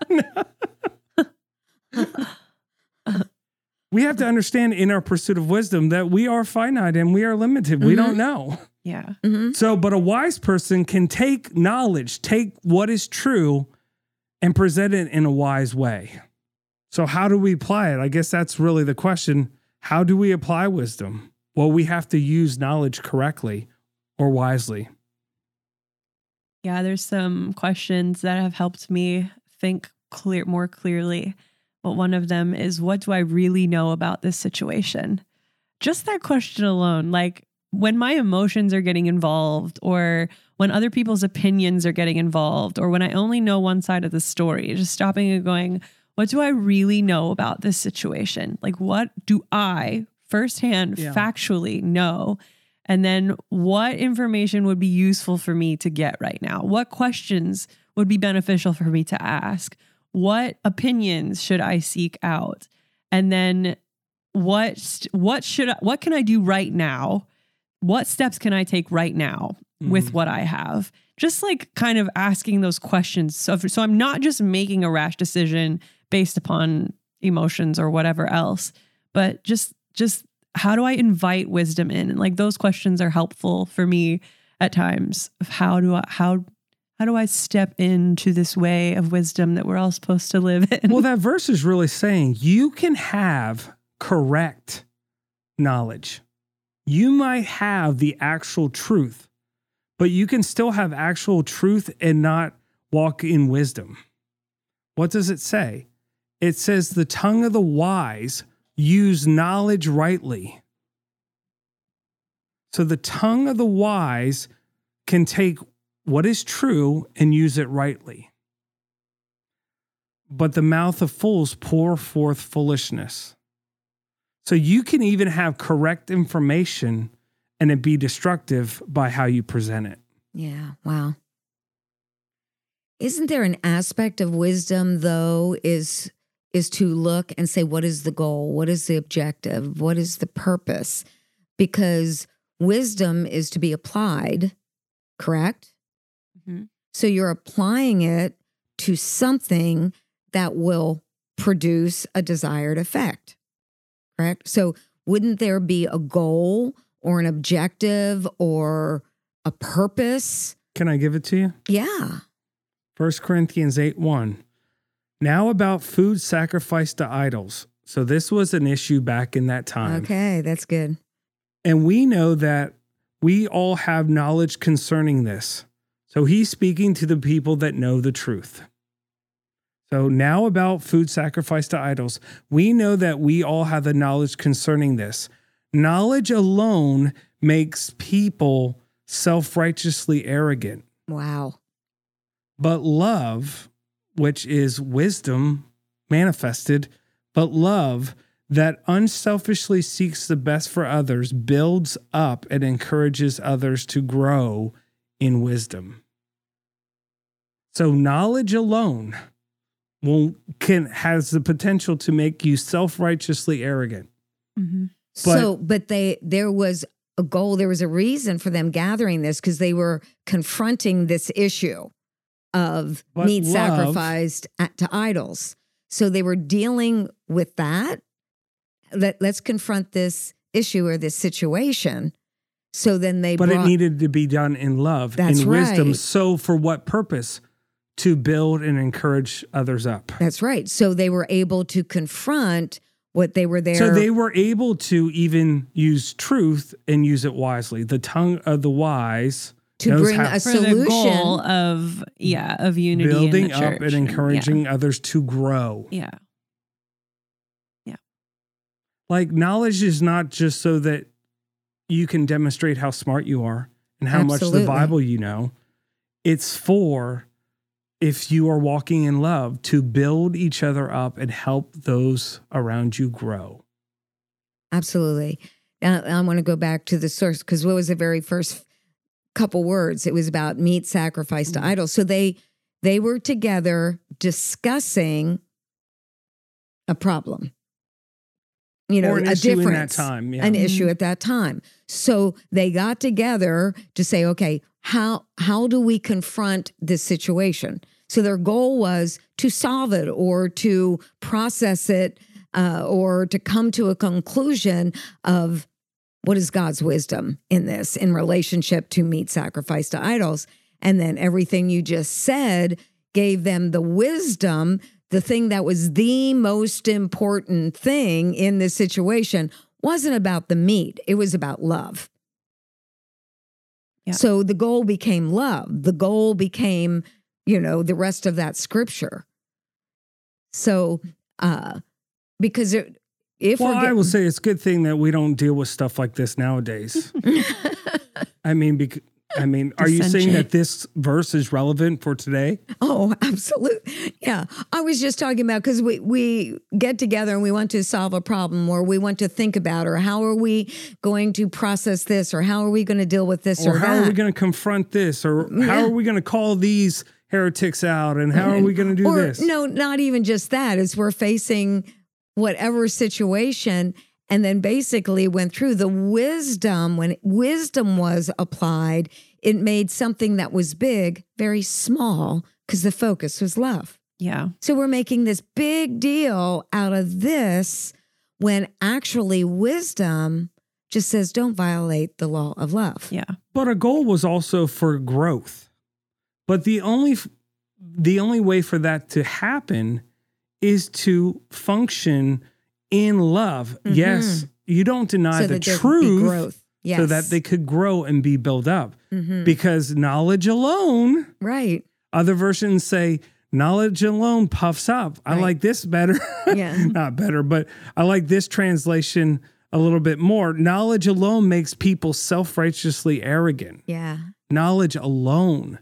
we 3.91 4.03
have 4.03 4.17
to 4.17 4.25
understand 4.25 4.73
in 4.73 4.91
our 4.91 5.01
pursuit 5.01 5.37
of 5.37 5.49
wisdom 5.49 5.89
that 5.89 6.09
we 6.09 6.27
are 6.27 6.43
finite 6.43 6.95
and 6.95 7.13
we 7.13 7.23
are 7.23 7.35
limited. 7.35 7.83
We 7.83 7.95
don't 7.95 8.17
know. 8.17 8.57
Yeah. 8.83 9.13
hmm 9.23 9.51
So, 9.51 9.75
but 9.75 9.93
a 9.93 9.97
wise 9.97 10.39
person 10.39 10.85
can 10.85 11.07
take 11.07 11.55
knowledge, 11.55 12.21
take 12.21 12.53
what 12.63 12.89
is 12.89 13.07
true, 13.07 13.67
and 14.41 14.55
present 14.55 14.93
it 14.93 15.09
in 15.11 15.25
a 15.25 15.31
wise 15.31 15.75
way. 15.75 16.21
So, 16.91 17.05
how 17.05 17.27
do 17.27 17.37
we 17.37 17.53
apply 17.53 17.91
it? 17.93 17.99
I 17.99 18.07
guess 18.07 18.31
that's 18.31 18.59
really 18.59 18.83
the 18.83 18.95
question. 18.95 19.51
How 19.81 20.03
do 20.03 20.17
we 20.17 20.31
apply 20.31 20.67
wisdom? 20.67 21.28
Well, 21.59 21.73
we 21.73 21.83
have 21.83 22.07
to 22.09 22.17
use 22.17 22.57
knowledge 22.57 23.01
correctly 23.03 23.67
or 24.17 24.29
wisely. 24.29 24.87
Yeah, 26.63 26.83
there's 26.83 27.03
some 27.03 27.51
questions 27.51 28.21
that 28.21 28.39
have 28.39 28.53
helped 28.53 28.89
me 28.89 29.29
think 29.59 29.91
clear 30.09 30.45
more 30.45 30.69
clearly. 30.69 31.35
But 31.83 31.97
one 31.97 32.13
of 32.13 32.29
them 32.29 32.53
is 32.53 32.79
what 32.79 33.01
do 33.01 33.11
I 33.11 33.17
really 33.17 33.67
know 33.67 33.91
about 33.91 34.21
this 34.21 34.37
situation? 34.37 35.19
Just 35.81 36.05
that 36.05 36.23
question 36.23 36.63
alone, 36.63 37.11
like 37.11 37.45
when 37.71 37.97
my 37.97 38.13
emotions 38.13 38.73
are 38.73 38.79
getting 38.79 39.07
involved 39.07 39.79
or 39.81 40.29
when 40.55 40.71
other 40.71 40.89
people's 40.89 41.23
opinions 41.23 41.85
are 41.85 41.91
getting 41.91 42.15
involved 42.15 42.79
or 42.79 42.89
when 42.89 43.01
I 43.01 43.11
only 43.11 43.41
know 43.41 43.59
one 43.59 43.81
side 43.81 44.05
of 44.05 44.11
the 44.11 44.21
story, 44.21 44.73
just 44.75 44.93
stopping 44.93 45.29
and 45.29 45.43
going, 45.43 45.81
what 46.15 46.29
do 46.29 46.39
I 46.39 46.47
really 46.47 47.01
know 47.01 47.31
about 47.31 47.59
this 47.59 47.75
situation? 47.75 48.57
Like 48.61 48.79
what 48.79 49.09
do 49.25 49.45
I 49.51 50.05
firsthand 50.29 50.97
Yeah. 50.97 51.13
factually 51.13 51.81
know? 51.81 52.37
And 52.85 53.05
then 53.05 53.35
what 53.49 53.95
information 53.97 54.65
would 54.65 54.79
be 54.79 54.87
useful 54.87 55.37
for 55.37 55.53
me 55.53 55.77
to 55.77 55.89
get 55.89 56.15
right 56.19 56.41
now? 56.41 56.61
What 56.63 56.89
questions 56.89 57.67
would 57.95 58.07
be 58.07 58.17
beneficial 58.17 58.73
for 58.73 58.85
me 58.85 59.03
to 59.05 59.21
ask? 59.21 59.75
what 60.11 60.57
opinions 60.65 61.39
should 61.39 61.61
I 61.61 61.77
seek 61.77 62.17
out? 62.23 62.67
And 63.11 63.31
then 63.31 63.75
what 64.33 65.05
what 65.11 65.43
should 65.43 65.69
I, 65.69 65.75
what 65.81 66.01
can 66.01 66.13
I 66.13 66.23
do 66.23 66.41
right 66.41 66.73
now? 66.73 67.27
What 67.81 68.07
steps 68.07 68.39
can 68.39 68.51
I 68.51 68.63
take 68.63 68.89
right 68.89 69.15
now 69.15 69.55
with 69.79 70.09
Mhm. 70.09 70.13
what 70.13 70.27
I 70.27 70.39
have? 70.39 70.91
Just 71.17 71.43
like 71.43 71.71
kind 71.75 71.99
of 71.99 72.09
asking 72.15 72.61
those 72.61 72.79
questions. 72.79 73.35
So 73.35 73.55
so 73.57 73.83
I'm 73.83 73.97
not 73.97 74.21
just 74.21 74.41
making 74.41 74.83
a 74.83 74.89
rash 74.89 75.15
decision 75.15 75.79
based 76.09 76.37
upon 76.37 76.93
emotions 77.21 77.77
or 77.77 77.91
whatever 77.91 78.25
else, 78.31 78.73
but 79.13 79.43
just 79.43 79.73
just 79.93 80.25
how 80.55 80.75
do 80.75 80.83
I 80.83 80.93
invite 80.93 81.49
wisdom 81.49 81.91
in? 81.91 82.09
And 82.09 82.19
like 82.19 82.35
those 82.35 82.57
questions 82.57 83.01
are 83.01 83.09
helpful 83.09 83.65
for 83.67 83.85
me 83.85 84.21
at 84.59 84.73
times 84.73 85.29
of 85.39 85.47
how 85.47 85.79
do 85.79 85.95
I 85.95 86.03
how 86.07 86.45
how 86.99 87.05
do 87.05 87.15
I 87.15 87.25
step 87.25 87.73
into 87.77 88.33
this 88.33 88.57
way 88.57 88.93
of 88.95 89.13
wisdom 89.13 89.55
that 89.55 89.65
we're 89.65 89.77
all 89.77 89.91
supposed 89.91 90.31
to 90.31 90.41
live 90.41 90.69
in? 90.71 90.91
Well, 90.91 91.01
that 91.01 91.19
verse 91.19 91.47
is 91.47 91.63
really 91.63 91.87
saying 91.87 92.37
you 92.39 92.71
can 92.71 92.95
have 92.95 93.73
correct 93.99 94.83
knowledge. 95.57 96.21
You 96.85 97.11
might 97.11 97.45
have 97.45 97.99
the 97.99 98.17
actual 98.19 98.69
truth, 98.69 99.29
but 99.97 100.09
you 100.09 100.27
can 100.27 100.43
still 100.43 100.71
have 100.71 100.91
actual 100.91 101.43
truth 101.43 101.89
and 102.01 102.21
not 102.21 102.53
walk 102.91 103.23
in 103.23 103.47
wisdom. 103.47 103.97
What 104.95 105.11
does 105.11 105.29
it 105.29 105.39
say? 105.39 105.87
It 106.41 106.57
says 106.57 106.89
the 106.89 107.05
tongue 107.05 107.45
of 107.45 107.53
the 107.53 107.61
wise 107.61 108.43
use 108.79 109.27
knowledge 109.27 109.87
rightly. 109.87 110.61
So 112.73 112.83
the 112.83 112.97
tongue 112.97 113.47
of 113.47 113.57
the 113.57 113.65
wise 113.65 114.47
can 115.07 115.25
take 115.25 115.59
what 116.05 116.25
is 116.25 116.43
true 116.43 117.07
and 117.15 117.33
use 117.33 117.57
it 117.57 117.67
rightly 117.69 118.29
but 120.29 120.53
the 120.53 120.61
mouth 120.61 121.01
of 121.01 121.11
fools 121.11 121.55
pour 121.55 121.97
forth 121.97 122.39
foolishness. 122.39 123.35
So 124.45 124.55
you 124.55 124.83
can 124.83 125.01
even 125.01 125.27
have 125.27 125.57
correct 125.57 126.11
information 126.11 127.09
and 127.59 127.71
it 127.71 127.81
be 127.81 127.97
destructive 127.97 128.81
by 128.87 129.09
how 129.09 129.25
you 129.25 129.43
present 129.43 129.87
it. 129.87 129.99
Yeah. 130.33 130.71
Wow. 130.85 131.15
Isn't 132.99 133.27
there 133.27 133.43
an 133.43 133.57
aspect 133.63 134.21
of 134.21 134.35
wisdom 134.35 134.99
though 134.99 135.55
is 135.63 136.11
is 136.53 136.69
to 136.71 136.93
look 136.93 137.31
and 137.37 137.49
say 137.49 137.63
what 137.63 137.83
is 137.83 138.03
the 138.03 138.11
goal? 138.11 138.53
What 138.53 138.69
is 138.69 138.87
the 138.87 138.95
objective? 138.95 139.79
What 139.79 139.97
is 139.97 140.17
the 140.17 140.27
purpose? 140.27 141.05
Because 141.57 142.27
wisdom 142.59 143.25
is 143.25 143.49
to 143.51 143.59
be 143.59 143.71
applied, 143.71 144.55
correct? 145.17 145.73
Mhm. 146.47 146.69
So 146.93 147.07
you're 147.07 147.29
applying 147.29 148.01
it 148.01 148.37
to 148.79 148.95
something 148.95 149.93
that 150.31 150.55
will 150.55 151.03
produce 151.37 152.07
a 152.15 152.21
desired 152.21 152.77
effect. 152.77 153.35
Correct? 154.17 154.47
So 154.47 154.75
wouldn't 155.05 155.39
there 155.39 155.59
be 155.59 155.85
a 155.85 155.97
goal 155.99 156.75
or 157.01 157.19
an 157.19 157.25
objective 157.25 158.27
or 158.37 159.03
a 159.45 159.51
purpose? 159.51 160.55
Can 160.75 160.87
I 160.87 160.97
give 160.97 161.15
it 161.15 161.23
to 161.25 161.37
you? 161.37 161.53
Yeah. 161.67 162.19
1 162.97 163.11
Corinthians 163.21 163.79
8 163.79 163.97
1. 163.97 164.43
Now 165.21 165.49
about 165.49 165.83
food 165.83 166.21
sacrificed 166.21 166.97
to 166.97 167.11
idols. 167.11 167.67
So 167.83 168.03
this 168.03 168.31
was 168.31 168.53
an 168.53 168.67
issue 168.67 169.01
back 169.01 169.35
in 169.35 169.47
that 169.47 169.65
time. 169.65 170.03
Okay, 170.03 170.41
that's 170.41 170.65
good. 170.65 170.97
And 171.65 171.83
we 171.85 172.05
know 172.05 172.35
that 172.35 172.73
we 173.21 173.47
all 173.47 173.75
have 173.75 174.07
knowledge 174.07 174.59
concerning 174.59 175.23
this. 175.23 175.65
So 176.07 176.25
he's 176.25 176.49
speaking 176.49 176.93
to 176.95 177.05
the 177.05 177.17
people 177.17 177.55
that 177.57 177.75
know 177.75 177.99
the 177.99 178.11
truth. 178.11 178.63
So 179.89 180.07
now 180.07 180.45
about 180.45 180.83
food 180.83 181.09
sacrificed 181.09 181.71
to 181.71 181.79
idols. 181.79 182.19
We 182.49 182.73
know 182.73 182.95
that 182.95 183.19
we 183.19 183.43
all 183.43 183.65
have 183.65 183.83
the 183.83 183.93
knowledge 183.93 184.37
concerning 184.37 184.95
this. 184.95 185.29
Knowledge 185.73 186.31
alone 186.31 187.13
makes 187.41 187.91
people 187.97 188.79
self 189.07 189.57
righteously 189.57 190.25
arrogant, 190.25 190.85
Wow. 191.07 191.55
but 192.59 192.81
love, 192.81 193.69
which 194.19 194.45
is 194.45 194.81
wisdom 194.81 195.65
manifested, 196.09 196.89
but 197.33 197.51
love 197.51 198.15
that 198.49 198.81
unselfishly 198.87 199.81
seeks 199.81 200.27
the 200.27 200.35
best 200.35 200.69
for 200.69 200.85
others 200.85 201.31
builds 201.31 201.97
up 202.11 202.45
and 202.51 202.63
encourages 202.63 203.39
others 203.41 203.85
to 203.85 204.01
grow 204.01 204.73
in 205.19 205.41
wisdom. 205.41 206.03
So 207.75 207.91
knowledge 207.91 208.53
alone 208.53 209.15
will 210.01 210.35
can 210.59 210.87
has 210.87 211.29
the 211.29 211.41
potential 211.41 211.95
to 211.97 212.11
make 212.11 212.43
you 212.43 212.57
self-righteously 212.57 213.63
arrogant. 213.63 214.09
Mhm. 214.57 214.89
so, 215.13 215.57
but 215.57 215.87
they 215.87 216.17
there 216.21 216.51
was 216.51 216.83
a 217.17 217.23
goal, 217.23 217.55
there 217.55 217.67
was 217.67 217.81
a 217.81 217.87
reason 217.87 218.37
for 218.39 218.49
them 218.49 218.71
gathering 218.71 219.21
this 219.21 219.39
because 219.39 219.59
they 219.59 219.73
were 219.73 220.01
confronting 220.25 221.07
this 221.07 221.31
issue 221.35 221.89
of 222.53 223.03
But 223.13 223.25
meat 223.25 223.43
love- 223.43 223.53
sacrificed 223.53 224.47
at, 224.57 224.77
to 224.77 224.89
idols. 224.91 225.55
So 225.89 226.09
they 226.09 226.21
were 226.21 226.35
dealing 226.35 227.09
with 227.27 227.55
that. 227.55 228.01
Let, 228.91 229.21
let's 229.21 229.41
confront 229.41 229.91
this 229.91 230.33
issue 230.53 230.85
or 230.87 230.97
this 230.97 231.15
situation. 231.15 232.13
So 232.73 232.97
then 232.97 233.21
they 233.21 233.35
But 233.35 233.49
brought, 233.49 233.65
it 233.65 233.67
needed 233.67 233.99
to 233.99 234.09
be 234.09 234.27
done 234.27 234.55
in 234.55 234.77
love, 234.77 235.15
That's 235.15 235.41
in 235.41 235.49
wisdom. 235.49 235.93
So 235.95 236.37
for 236.37 236.55
what 236.55 236.85
purpose? 236.85 237.41
To 237.97 238.15
build 238.15 238.61
and 238.61 238.79
encourage 238.79 239.43
others 239.53 239.85
up. 239.85 240.13
That's 240.19 240.41
right. 240.41 240.69
So 240.69 240.93
they 240.93 241.09
were 241.09 241.27
able 241.29 241.65
to 241.65 241.83
confront 241.83 242.79
what 243.11 243.33
they 243.33 243.45
were 243.45 243.59
there. 243.59 243.75
So 243.75 243.91
they 243.91 244.09
were 244.09 244.31
able 244.33 244.75
to 244.75 245.09
even 245.09 245.67
use 245.73 246.13
truth 246.13 246.73
and 246.87 247.05
use 247.05 247.25
it 247.25 247.33
wisely. 247.33 247.83
The 247.83 247.99
tongue 247.99 248.37
of 248.45 248.61
the 248.61 248.69
wise 248.69 249.53
to 249.79 249.89
knows 249.89 250.01
bring 250.01 250.15
how- 250.19 250.35
a 250.35 250.39
For 250.39 250.51
the 250.51 250.57
solution. 250.59 250.85
goal 250.87 251.41
of 251.41 252.03
yeah 252.17 252.55
of 252.59 252.77
unity, 252.77 253.09
in 253.09 253.15
building 253.15 253.47
the 253.49 253.53
up 253.55 253.59
church. 253.79 253.81
and 253.81 253.93
encouraging 254.09 254.67
others 254.67 254.99
to 254.99 255.21
grow. 255.23 255.87
Yeah. 255.91 256.11
Yeah. 257.85 257.95
Like 259.09 259.31
knowledge 259.31 259.81
is 259.83 260.01
not 260.01 260.29
just 260.29 260.61
so 260.61 260.79
that 260.79 261.07
you 261.87 262.07
can 262.07 262.25
demonstrate 262.25 262.77
how 262.77 262.91
smart 262.91 263.25
you 263.25 263.43
are 263.43 263.69
and 263.99 264.09
how 264.09 264.23
much 264.23 264.41
the 264.41 264.65
Bible 264.65 265.01
you 265.01 265.17
know. 265.17 265.51
It's 266.23 266.55
for 266.55 267.25
if 268.01 268.31
you 268.31 268.49
are 268.49 268.59
walking 268.59 269.03
in 269.05 269.19
love 269.19 269.61
to 269.63 269.81
build 269.81 270.35
each 270.35 270.61
other 270.63 270.91
up 270.93 271.17
and 271.17 271.31
help 271.31 271.73
those 271.73 272.41
around 272.51 272.97
you 272.99 273.09
grow. 273.09 273.65
Absolutely. 274.71 275.39
Now, 275.81 276.01
I 276.01 276.21
want 276.21 276.37
to 276.37 276.43
go 276.43 276.55
back 276.55 276.85
to 276.85 276.97
the 276.97 277.09
source 277.09 277.39
because 277.39 277.65
what 277.65 277.75
was 277.75 277.87
the 277.87 277.95
very 277.95 278.21
first 278.21 278.65
couple 279.39 279.63
words? 279.63 280.05
It 280.05 280.13
was 280.13 280.27
about 280.27 280.59
meat 280.59 280.85
sacrificed 280.85 281.53
Mm-hmm. 281.53 281.63
to 281.63 281.67
idols. 281.71 281.91
So 281.91 282.03
they 282.03 282.35
they 282.83 282.99
were 282.99 283.19
together 283.19 283.99
discussing 284.19 285.39
a 286.87 286.95
problem. 286.95 287.51
You 288.91 289.01
know, 289.03 289.15
a 289.15 289.21
issue 289.21 289.21
in 289.21 289.25
that 289.25 289.41
difference, 289.41 289.95
time. 289.95 290.33
Yeah. 290.33 290.45
an 290.45 290.55
issue 290.55 290.87
at 290.89 290.99
that 290.99 291.19
time. 291.19 291.61
So 291.87 292.35
they 292.51 292.71
got 292.71 292.99
together 292.99 293.75
to 293.95 294.03
say, 294.03 294.25
okay, 294.25 294.61
how 294.81 295.25
how 295.37 295.67
do 295.67 295.79
we 295.79 295.99
confront 295.99 296.71
this 296.79 297.03
situation? 297.03 297.81
So 298.09 298.21
their 298.23 298.37
goal 298.37 298.79
was 298.79 299.19
to 299.37 299.49
solve 299.49 299.93
it 299.93 300.07
or 300.07 300.49
to 300.49 300.99
process 301.19 301.89
it 301.89 302.19
uh, 302.55 302.83
or 302.87 303.27
to 303.27 303.37
come 303.37 303.69
to 303.71 303.89
a 303.89 303.95
conclusion 303.95 304.93
of 305.23 305.67
what 306.23 306.37
is 306.37 306.51
God's 306.51 306.83
wisdom 306.83 307.39
in 307.49 307.65
this 307.65 307.95
in 307.95 308.13
relationship 308.13 308.89
to 308.91 309.03
meat 309.03 309.29
sacrifice 309.29 309.89
to 309.89 310.03
idols. 310.03 310.47
And 310.81 310.99
then 310.99 311.17
everything 311.17 311.69
you 311.69 311.81
just 311.81 312.11
said 312.11 312.79
gave 313.13 313.43
them 313.43 313.71
the 313.71 313.81
wisdom, 313.81 314.79
the 315.09 315.21
thing 315.21 315.49
that 315.49 315.65
was 315.65 315.93
the 315.93 316.33
most 316.33 316.87
important 316.87 317.75
thing 317.75 318.33
in 318.33 318.59
this 318.59 318.73
situation 318.73 319.51
wasn't 319.81 320.15
about 320.15 320.49
the 320.49 320.55
meat, 320.55 320.99
it 321.07 321.15
was 321.15 321.33
about 321.33 321.63
love. 321.63 322.09
Yeah. 324.05 324.13
So 324.13 324.43
the 324.43 324.53
goal 324.53 324.83
became 324.83 325.29
love. 325.29 325.83
The 325.83 325.93
goal 325.93 326.33
became, 326.33 327.03
you 327.45 327.59
know, 327.59 327.83
the 327.83 327.95
rest 327.95 328.25
of 328.25 328.35
that 328.35 328.55
scripture. 328.55 329.25
So, 330.51 331.01
uh, 331.39 331.79
because 332.39 332.73
it, 332.73 332.98
if 333.39 333.59
well, 333.59 333.73
we're 333.73 333.89
I 333.89 333.93
will 333.93 334.03
say 334.03 334.23
it's 334.23 334.37
a 334.37 334.41
good 334.41 334.59
thing 334.59 334.83
that 334.83 334.97
we 334.97 335.11
don't 335.11 335.35
deal 335.35 335.53
with 335.53 335.69
stuff 335.69 335.97
like 335.97 336.15
this 336.15 336.37
nowadays. 336.37 337.13
I 338.43 338.53
mean, 338.53 338.77
bec- 338.77 339.03
I 339.37 339.45
mean, 339.45 339.73
are 339.77 339.87
you 339.87 340.01
saying 340.03 340.33
that 340.33 340.49
this 340.49 340.87
verse 340.95 341.35
is 341.35 341.53
relevant 341.53 342.01
for 342.01 342.15
today? 342.15 342.57
Oh, 342.81 343.13
absolutely. 343.21 344.15
Yeah. 344.21 344.45
I 344.73 344.81
was 344.81 344.99
just 344.99 345.19
talking 345.19 345.41
about 345.41 345.61
because 345.61 345.83
we, 345.83 345.99
we 345.99 346.59
get 346.77 346.97
together 346.97 347.33
and 347.33 347.43
we 347.43 347.51
want 347.51 347.69
to 347.71 347.83
solve 347.83 348.13
a 348.15 348.21
problem 348.21 348.67
or 348.67 348.81
we 348.81 348.97
want 348.97 349.19
to 349.19 349.27
think 349.27 349.55
about 349.55 349.85
or 349.85 349.97
how 349.97 350.23
are 350.23 350.33
we 350.33 350.73
going 351.03 351.33
to 351.33 351.47
process 351.47 352.05
this 352.05 352.33
or 352.33 352.41
how 352.41 352.65
are 352.65 352.71
we 352.71 352.83
going 352.83 352.97
to 352.97 353.05
deal 353.05 353.27
with 353.27 353.43
this 353.43 353.67
or, 353.67 353.75
Or 353.75 353.77
how 353.77 353.93
that. 353.93 354.03
are 354.03 354.07
we 354.07 354.13
going 354.13 354.33
to 354.33 354.37
confront 354.37 354.91
this? 354.91 355.23
Or 355.23 355.45
mm, 355.45 355.63
how 355.63 355.83
are 355.83 355.89
we 355.89 356.03
going 356.03 356.15
to 356.15 356.23
call 356.23 356.55
these 356.55 357.05
heretics 357.27 357.83
out 357.83 358.17
and 358.17 358.33
how 358.33 358.49
are 358.49 358.59
we 358.59 358.73
going 358.73 358.89
to 358.89 358.95
do 358.95 359.07
or 359.07 359.21
this? 359.21 359.39
no, 359.39 359.67
not 359.67 359.99
even 359.99 360.23
just 360.23 360.49
that. 360.49 360.79
Is 360.79 360.97
we're 360.97 361.11
facing 361.11 361.83
whatever 362.39 362.87
situation, 362.87 363.93
and 364.29 364.45
then 364.45 364.59
basically 364.59 365.27
went 365.27 365.53
through 365.53 365.75
the 365.75 365.87
wisdom. 365.87 366.97
When 366.97 367.15
wisdom 367.21 367.97
was 367.97 368.29
applied, 368.37 369.09
it 369.41 369.55
made 369.55 369.89
something 369.89 370.35
that 370.37 370.51
was 370.51 370.73
big 370.73 371.23
very 371.37 371.61
small 371.61 372.45
because 372.67 372.83
the 372.83 372.91
focus 372.91 373.41
was 373.41 373.57
love. 373.57 373.97
Yeah. 374.19 374.49
So 374.61 374.75
we're 374.75 374.87
making 374.87 375.23
this 375.23 375.41
big 375.41 375.99
deal 375.99 376.67
out 376.73 376.93
of 376.93 377.21
this 377.21 377.93
when 378.39 378.67
actually 378.81 379.43
wisdom 379.43 380.49
just 380.89 381.09
says 381.09 381.31
don't 381.31 381.55
violate 381.55 382.17
the 382.17 382.27
law 382.27 382.53
of 382.57 382.73
love. 382.73 383.07
Yeah. 383.11 383.25
But 383.53 383.67
a 383.67 383.75
goal 383.75 384.03
was 384.03 384.25
also 384.25 384.67
for 384.67 384.97
growth. 384.97 385.69
But 386.47 386.63
the 386.63 386.81
only 386.81 387.15
the 387.79 388.19
only 388.19 388.39
way 388.39 388.61
for 388.61 388.77
that 388.79 389.09
to 389.09 389.23
happen 389.23 390.01
is 390.61 390.89
to 390.89 391.41
function 391.51 392.43
in 392.91 393.19
love. 393.19 393.77
Mhm. 393.85 393.95
Yes, 393.95 394.45
you 394.65 394.83
don't 394.83 395.09
deny 395.09 395.41
so 395.41 395.47
the 395.47 395.53
that 395.55 395.63
there 395.63 395.77
could 395.77 395.99
be 396.01 396.05
truth 396.07 396.21
growth. 396.23 396.63
Yes. 396.81 396.97
so 396.99 397.05
that 397.07 397.25
they 397.25 397.41
could 397.41 397.65
grow 397.65 398.05
and 398.05 398.23
be 398.23 398.37
built 398.37 398.65
up. 398.67 398.95
Mhm. 399.11 399.43
Because 399.43 399.93
knowledge 399.95 400.47
alone, 400.47 401.27
right. 401.41 401.83
other 402.13 402.33
versions 402.35 402.85
say 402.85 403.19
knowledge 403.51 404.01
alone 404.01 404.47
puffs 404.47 404.87
up. 404.87 405.19
I 405.25 405.33
Right. 405.33 405.41
like 405.41 405.59
this 405.61 405.83
better. 405.85 406.17
Yeah. 406.55 406.85
Not 406.85 407.15
better, 407.17 407.43
but 407.43 407.67
I 407.97 408.03
like 408.03 408.27
this 408.27 408.47
translation 408.47 409.41
a 409.73 409.77
little 409.77 409.99
bit 409.99 410.19
more. 410.19 410.53
Knowledge 410.53 411.05
alone 411.05 411.47
makes 411.49 411.73
people 411.73 412.13
self-righteously 412.13 413.21
arrogant. 413.23 413.83
Yeah. 413.85 414.17
Knowledge 414.49 414.95
alone. 414.95 415.79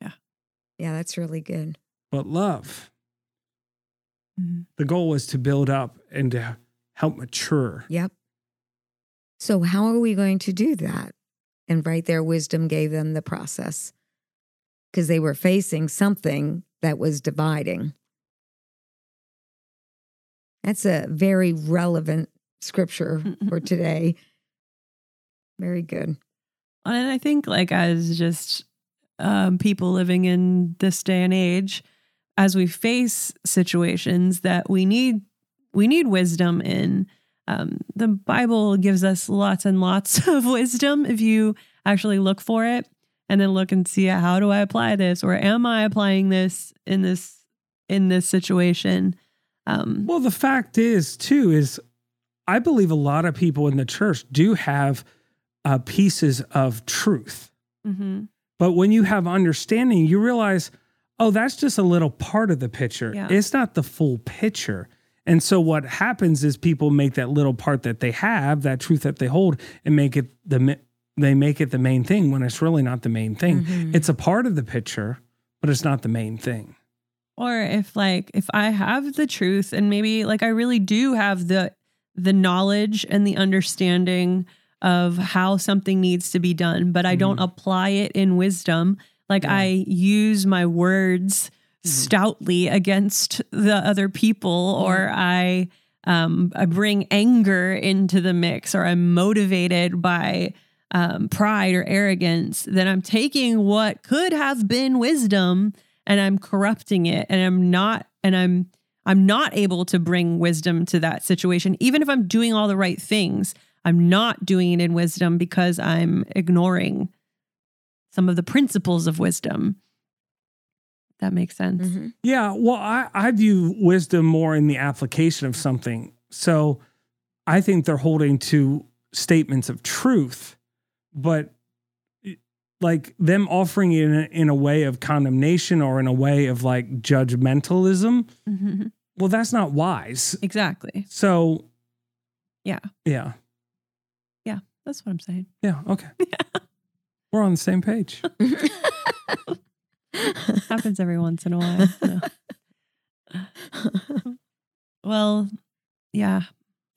Yeah. 0.00 0.12
Yeah, 0.78 0.92
that's 0.92 1.18
really 1.18 1.40
good. 1.40 1.76
but 2.12 2.26
love. 2.28 2.90
Mhm. 4.40 4.66
The 4.76 4.84
goal 4.84 5.08
was 5.08 5.26
to 5.28 5.38
build 5.38 5.70
up 5.70 5.98
and 6.10 6.30
to 6.32 6.58
help 6.94 7.16
mature. 7.16 7.84
Yep. 7.88 8.12
So, 9.38 9.60
how 9.60 9.86
are 9.86 9.98
we 9.98 10.14
going 10.14 10.38
to 10.40 10.52
do 10.52 10.74
that? 10.76 11.14
And 11.68 11.84
right 11.86 12.04
there, 12.04 12.22
wisdom 12.22 12.68
gave 12.68 12.90
them 12.90 13.14
the 13.14 13.22
process 13.22 13.92
because 14.90 15.08
they 15.08 15.18
were 15.18 15.34
facing 15.34 15.88
something 15.88 16.62
that 16.82 16.98
was 16.98 17.20
dividing. 17.20 17.94
That's 20.62 20.84
a 20.86 21.06
very 21.08 21.52
relevant 21.52 22.30
scripture 22.60 23.22
for 23.48 23.60
today. 23.60 24.16
Very 25.58 25.82
good. 25.82 26.16
And 26.86 27.10
I 27.10 27.18
think, 27.18 27.46
like, 27.46 27.72
as 27.72 28.18
just 28.18 28.64
um, 29.18 29.58
people 29.58 29.92
living 29.92 30.24
in 30.24 30.76
this 30.78 31.02
day 31.02 31.22
and 31.22 31.32
age, 31.32 31.82
as 32.36 32.56
we 32.56 32.66
face 32.66 33.32
situations 33.46 34.40
that 34.40 34.68
we 34.68 34.84
need, 34.84 35.20
we 35.72 35.86
need 35.88 36.06
wisdom 36.08 36.60
in. 36.60 37.06
Um, 37.46 37.78
the 37.94 38.08
Bible 38.08 38.76
gives 38.76 39.04
us 39.04 39.28
lots 39.28 39.64
and 39.66 39.80
lots 39.80 40.26
of 40.28 40.44
wisdom 40.46 41.04
if 41.06 41.20
you 41.20 41.54
actually 41.84 42.18
look 42.18 42.40
for 42.40 42.64
it 42.64 42.88
and 43.28 43.40
then 43.40 43.50
look 43.50 43.70
and 43.72 43.86
see 43.86 44.06
how 44.06 44.40
do 44.40 44.50
I 44.50 44.58
apply 44.58 44.96
this 44.96 45.22
or 45.22 45.34
am 45.34 45.66
I 45.66 45.84
applying 45.84 46.28
this 46.30 46.72
in 46.86 47.02
this 47.02 47.40
in 47.88 48.08
this 48.08 48.26
situation? 48.28 49.14
Um, 49.66 50.04
Well, 50.06 50.20
the 50.20 50.30
fact 50.30 50.78
is, 50.78 51.16
too, 51.16 51.50
is 51.50 51.80
I 52.46 52.58
believe 52.58 52.90
a 52.90 52.94
lot 52.96 53.24
of 53.24 53.34
people 53.34 53.68
in 53.68 53.76
the 53.76 53.84
church 53.86 54.24
do 54.32 54.54
have 54.54 55.04
uh, 55.64 55.78
pieces 55.78 56.40
of 56.52 56.84
truth. 56.86 57.50
mhm. 57.86 58.28
But 58.58 58.72
when 58.72 58.92
you 58.92 59.02
have 59.02 59.26
understanding, 59.26 60.06
you 60.06 60.18
realize, 60.18 60.70
oh, 61.18 61.30
that's 61.30 61.56
just 61.56 61.78
a 61.78 61.82
little 61.82 62.10
part 62.10 62.50
of 62.50 62.60
the 62.60 62.68
picture. 62.68 63.12
Yeah. 63.14 63.28
It's 63.30 63.52
not 63.52 63.74
the 63.74 63.82
full 63.82 64.18
picture. 64.18 64.88
And 65.26 65.42
so 65.42 65.60
what 65.60 65.84
happens 65.84 66.44
is 66.44 66.56
people 66.56 66.90
make 66.90 67.14
that 67.14 67.30
little 67.30 67.54
part 67.54 67.82
that 67.84 68.00
they 68.00 68.10
have, 68.10 68.62
that 68.62 68.78
truth 68.80 69.02
that 69.02 69.18
they 69.18 69.26
hold, 69.26 69.60
and 69.84 69.96
make 69.96 70.16
it 70.16 70.26
the 70.44 70.78
they 71.16 71.32
make 71.34 71.60
it 71.60 71.70
the 71.70 71.78
main 71.78 72.02
thing 72.04 72.30
when 72.32 72.42
it's 72.42 72.60
really 72.60 72.82
not 72.82 73.02
the 73.02 73.08
main 73.08 73.34
thing. 73.36 73.62
Mhm. 73.64 73.94
It's 73.94 74.08
a 74.08 74.14
part 74.14 74.46
of 74.46 74.56
the 74.56 74.64
picture, 74.64 75.20
but 75.60 75.70
it's 75.70 75.84
not 75.84 76.02
the 76.02 76.08
main 76.08 76.36
thing. 76.38 76.74
or 77.36 77.60
if 77.62 77.96
like 77.96 78.30
if 78.32 78.46
i 78.54 78.70
have 78.70 79.14
the 79.14 79.26
truth 79.26 79.72
and 79.72 79.90
maybe 79.90 80.24
like 80.24 80.40
i 80.44 80.46
really 80.46 80.78
do 80.78 81.14
have 81.14 81.48
the 81.48 81.72
the 82.14 82.32
knowledge 82.32 83.04
and 83.10 83.26
the 83.26 83.36
understanding 83.36 84.46
of 84.82 85.16
how 85.18 85.56
something 85.56 86.00
needs 86.00 86.30
to 86.30 86.38
be 86.38 86.54
done 86.54 86.92
but 86.92 87.04
i 87.04 87.16
don't 87.16 87.40
apply 87.40 87.88
it 87.88 88.12
in 88.12 88.36
wisdom 88.36 88.96
like 89.34 89.44
Yeah. 89.44 89.54
i 89.66 89.84
use 89.86 90.46
my 90.46 90.64
words 90.66 91.50
Mhm. 91.84 91.88
stoutly 91.88 92.68
against 92.68 93.42
the 93.50 93.76
other 93.90 94.08
people 94.08 94.60
or 94.86 95.10
i 95.12 95.68
um 96.14 96.52
i 96.56 96.64
bring 96.66 97.06
anger 97.10 97.72
into 97.74 98.20
the 98.20 98.32
mix 98.32 98.74
or 98.74 98.82
i'm 98.86 99.12
motivated 99.14 100.00
by 100.00 100.52
um, 100.96 101.28
pride 101.28 101.74
or 101.74 101.82
arrogance, 101.88 102.68
then 102.70 102.86
I'm 102.86 103.02
taking 103.02 103.64
what 103.64 104.04
could 104.04 104.32
have 104.32 104.68
been 104.68 105.00
wisdom 105.00 105.72
and 106.06 106.20
I'm 106.20 106.38
corrupting 106.38 107.06
it 107.06 107.26
and 107.28 107.40
I'm 107.40 107.68
not 107.68 108.06
and 108.22 108.36
I'm 108.36 108.70
I'm 109.04 109.26
not 109.26 109.56
able 109.56 109.84
to 109.86 109.98
bring 109.98 110.38
wisdom 110.38 110.86
to 110.86 111.00
that 111.00 111.24
situation 111.24 111.76
even 111.80 112.00
if 112.00 112.08
I'm 112.08 112.28
doing 112.28 112.52
all 112.54 112.68
the 112.68 112.76
right 112.76 113.00
things. 113.02 113.54
I'm 113.84 114.08
not 114.08 114.46
doing 114.46 114.72
it 114.74 114.80
in 114.84 114.94
wisdom 114.94 115.36
because 115.36 115.80
I'm 115.80 116.24
ignoring 116.36 117.08
some 118.14 118.28
of 118.28 118.36
the 118.36 118.42
principles 118.42 119.06
of 119.06 119.18
wisdom. 119.18 119.76
That 121.20 121.32
makes 121.32 121.56
sense. 121.56 121.86
Mhm. 121.86 122.12
Yeah, 122.22 122.52
well, 122.56 122.76
I, 122.76 123.08
I 123.14 123.30
view 123.30 123.74
wisdom 123.78 124.24
more 124.26 124.54
in 124.54 124.66
the 124.66 124.76
application 124.76 125.46
of 125.46 125.56
something. 125.56 126.12
So 126.30 126.80
I 127.46 127.60
think 127.60 127.84
they're 127.86 127.96
holding 127.96 128.38
to 128.50 128.84
statements 129.12 129.68
of 129.68 129.82
truth, 129.82 130.56
but 131.14 131.54
like 132.80 133.14
them 133.18 133.48
offering 133.48 133.92
it 133.92 134.02
in 134.04 134.14
a, 134.14 134.28
in 134.30 134.48
a 134.48 134.54
way 134.54 134.82
of 134.82 135.00
condemnation 135.00 135.80
or 135.80 135.98
in 136.00 136.06
a 136.06 136.12
way 136.12 136.46
of 136.46 136.62
like 136.62 137.00
judgmentalism, 137.00 138.28
Mhm. 138.48 138.92
well, 139.16 139.28
that's 139.28 139.52
not 139.52 139.72
wise. 139.72 140.36
Exactly. 140.42 141.06
So, 141.08 141.64
yeah. 142.64 142.80
Yeah. 143.04 143.34
yeah, 144.44 144.58
That's 144.84 145.04
what 145.06 145.10
I'm 145.12 145.20
saying. 145.20 145.46
yeah, 145.62 145.80
okay. 145.88 146.08
We're 147.34 147.42
on 147.42 147.50
the 147.50 147.56
same 147.56 147.82
page. 147.82 148.22
Happens 150.68 151.00
every 151.00 151.18
once 151.18 151.44
in 151.44 151.52
a 151.52 151.58
while. 151.58 151.88
No. 152.00 152.20
Well, 155.02 155.48
yeah. 156.12 156.42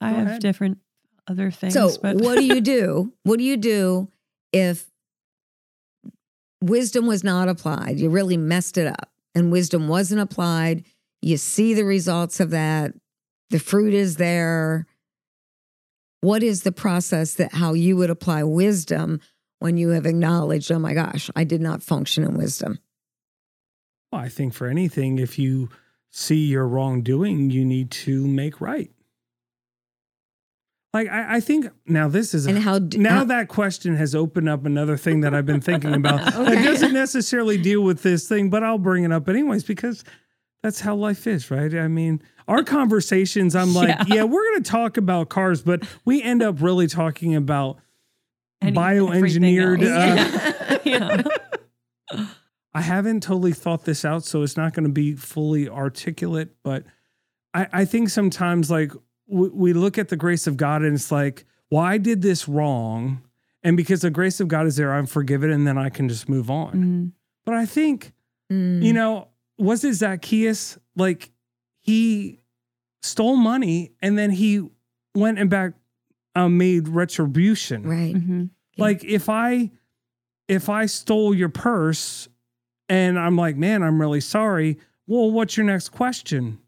I 0.00 0.12
Go 0.12 0.16
have 0.16 0.26
ahead. 0.28 0.40
different 0.40 0.78
other 1.26 1.50
things. 1.50 1.74
So, 1.74 1.90
but 2.00 2.18
what 2.18 2.38
do 2.38 2.44
you 2.44 2.60
do? 2.60 3.12
What 3.24 3.40
do 3.40 3.44
you 3.44 3.56
do 3.56 4.12
if 4.52 4.88
wisdom 6.62 7.08
was 7.08 7.24
not 7.24 7.48
applied? 7.48 7.98
You 7.98 8.08
really 8.08 8.36
messed 8.36 8.78
it 8.78 8.86
up, 8.86 9.10
and 9.34 9.50
wisdom 9.50 9.88
wasn't 9.88 10.20
applied. 10.20 10.84
You 11.20 11.36
see 11.36 11.74
the 11.74 11.84
results 11.84 12.38
of 12.38 12.50
that. 12.50 12.94
The 13.50 13.58
fruit 13.58 13.92
is 13.92 14.18
there. 14.18 14.86
What 16.20 16.44
is 16.44 16.62
the 16.62 16.72
process 16.72 17.34
that 17.34 17.54
how 17.54 17.74
you 17.74 17.96
would 17.96 18.10
apply 18.10 18.44
wisdom 18.44 19.18
when 19.60 19.76
you 19.76 19.90
have 19.90 20.06
acknowledged, 20.06 20.70
oh 20.72 20.78
my 20.78 20.94
gosh, 20.94 21.30
I 21.36 21.44
did 21.44 21.60
not 21.60 21.82
function 21.82 22.24
in 22.24 22.36
wisdom? 22.36 22.78
Well, 24.12 24.22
I 24.22 24.28
think 24.28 24.54
for 24.54 24.66
anything, 24.68 25.18
if 25.18 25.38
you 25.38 25.68
see 26.10 26.46
your 26.46 26.66
wrongdoing, 26.66 27.50
you 27.50 27.64
need 27.64 27.90
to 27.90 28.26
make 28.26 28.60
right. 28.60 28.90
Like 30.94 31.08
I, 31.08 31.36
I 31.36 31.40
think 31.40 31.66
now 31.86 32.08
this 32.08 32.32
is 32.32 32.46
a, 32.46 32.50
And 32.50 32.58
how 32.60 32.78
d- 32.78 32.96
now 32.98 33.18
how- 33.18 33.24
that 33.24 33.48
question 33.48 33.94
has 33.96 34.14
opened 34.14 34.48
up 34.48 34.64
another 34.64 34.96
thing 34.96 35.20
that 35.20 35.34
I've 35.34 35.44
been 35.46 35.60
thinking 35.60 35.94
about. 35.94 36.20
It 36.48 36.64
doesn't 36.64 36.94
necessarily 36.94 37.58
deal 37.58 37.82
with 37.82 38.02
this 38.02 38.26
thing, 38.26 38.48
but 38.48 38.62
I'll 38.64 38.78
bring 38.78 39.04
it 39.04 39.12
up 39.12 39.28
anyways 39.28 39.64
because 39.64 40.02
that's 40.62 40.80
how 40.80 40.94
life 40.96 41.26
is, 41.26 41.50
right? 41.50 41.72
I 41.74 41.88
mean, 41.88 42.22
our 42.48 42.64
conversations, 42.64 43.54
I'm 43.54 43.74
like, 43.74 43.88
Yeah. 44.08 44.14
yeah, 44.16 44.22
we're 44.24 44.42
going 44.50 44.62
to 44.62 44.70
talk 44.70 44.96
about 44.96 45.28
cars, 45.28 45.60
but 45.60 45.82
we 46.06 46.22
end 46.22 46.42
up 46.42 46.62
really 46.62 46.86
talking 46.86 47.34
about 47.36 47.78
Any- 48.60 48.76
bioengineered. 48.76 49.82
Uh, 49.82 50.78
yeah. 50.84 51.22
I 52.74 52.80
haven't 52.80 53.22
totally 53.22 53.52
thought 53.52 53.84
this 53.84 54.04
out, 54.04 54.24
so 54.24 54.42
it's 54.42 54.56
not 54.56 54.74
going 54.74 54.84
to 54.86 54.92
be 54.92 55.14
fully 55.14 55.68
articulate. 55.68 56.50
But 56.62 56.84
I, 57.54 57.66
I 57.72 57.84
think 57.84 58.08
sometimes, 58.10 58.70
like, 58.70 58.92
we, 59.26 59.48
we 59.48 59.72
look 59.72 59.98
at 59.98 60.08
the 60.08 60.16
grace 60.16 60.46
of 60.46 60.56
God 60.56 60.82
and 60.82 60.94
it's 60.94 61.10
like, 61.10 61.44
well, 61.70 61.82
I 61.82 61.98
did 61.98 62.22
this 62.22 62.48
wrong. 62.48 63.22
And 63.62 63.76
because 63.76 64.02
the 64.02 64.10
grace 64.10 64.40
of 64.40 64.48
God 64.48 64.66
is 64.66 64.76
there, 64.76 64.92
I'm 64.92 65.06
forgiven 65.06 65.50
and 65.50 65.66
then 65.66 65.76
I 65.76 65.88
can 65.90 66.08
just 66.08 66.28
move 66.28 66.50
on. 66.50 66.72
Mhm. 66.74 67.12
But 67.44 67.54
I 67.54 67.66
think, 67.66 68.12
Mm. 68.50 68.82
you 68.82 68.92
know, 68.94 69.28
was 69.58 69.84
it 69.84 69.92
Zacchaeus? 69.94 70.78
Like, 70.96 71.30
he 71.80 72.40
stole 73.02 73.36
money 73.36 73.92
and 74.00 74.16
then 74.16 74.30
he 74.30 74.66
went 75.14 75.38
and 75.38 75.50
back 75.50 75.72
uh, 76.38 76.48
made 76.48 76.88
retribution. 76.88 77.82
right. 77.82 78.14
Mhm. 78.14 78.50
Like 78.76 79.04
if 79.04 79.28
I 79.28 79.70
if 80.48 80.68
I 80.68 80.86
stole 80.86 81.34
your 81.34 81.48
purse 81.50 82.28
And 82.90 83.18
I'm 83.18 83.36
like, 83.36 83.56
man, 83.56 83.82
I'm 83.82 84.00
really 84.00 84.20
sorry. 84.22 84.78
Well, 85.06 85.30
what's 85.30 85.56
your 85.58 85.66
next 85.66 85.90
question? 85.90 86.58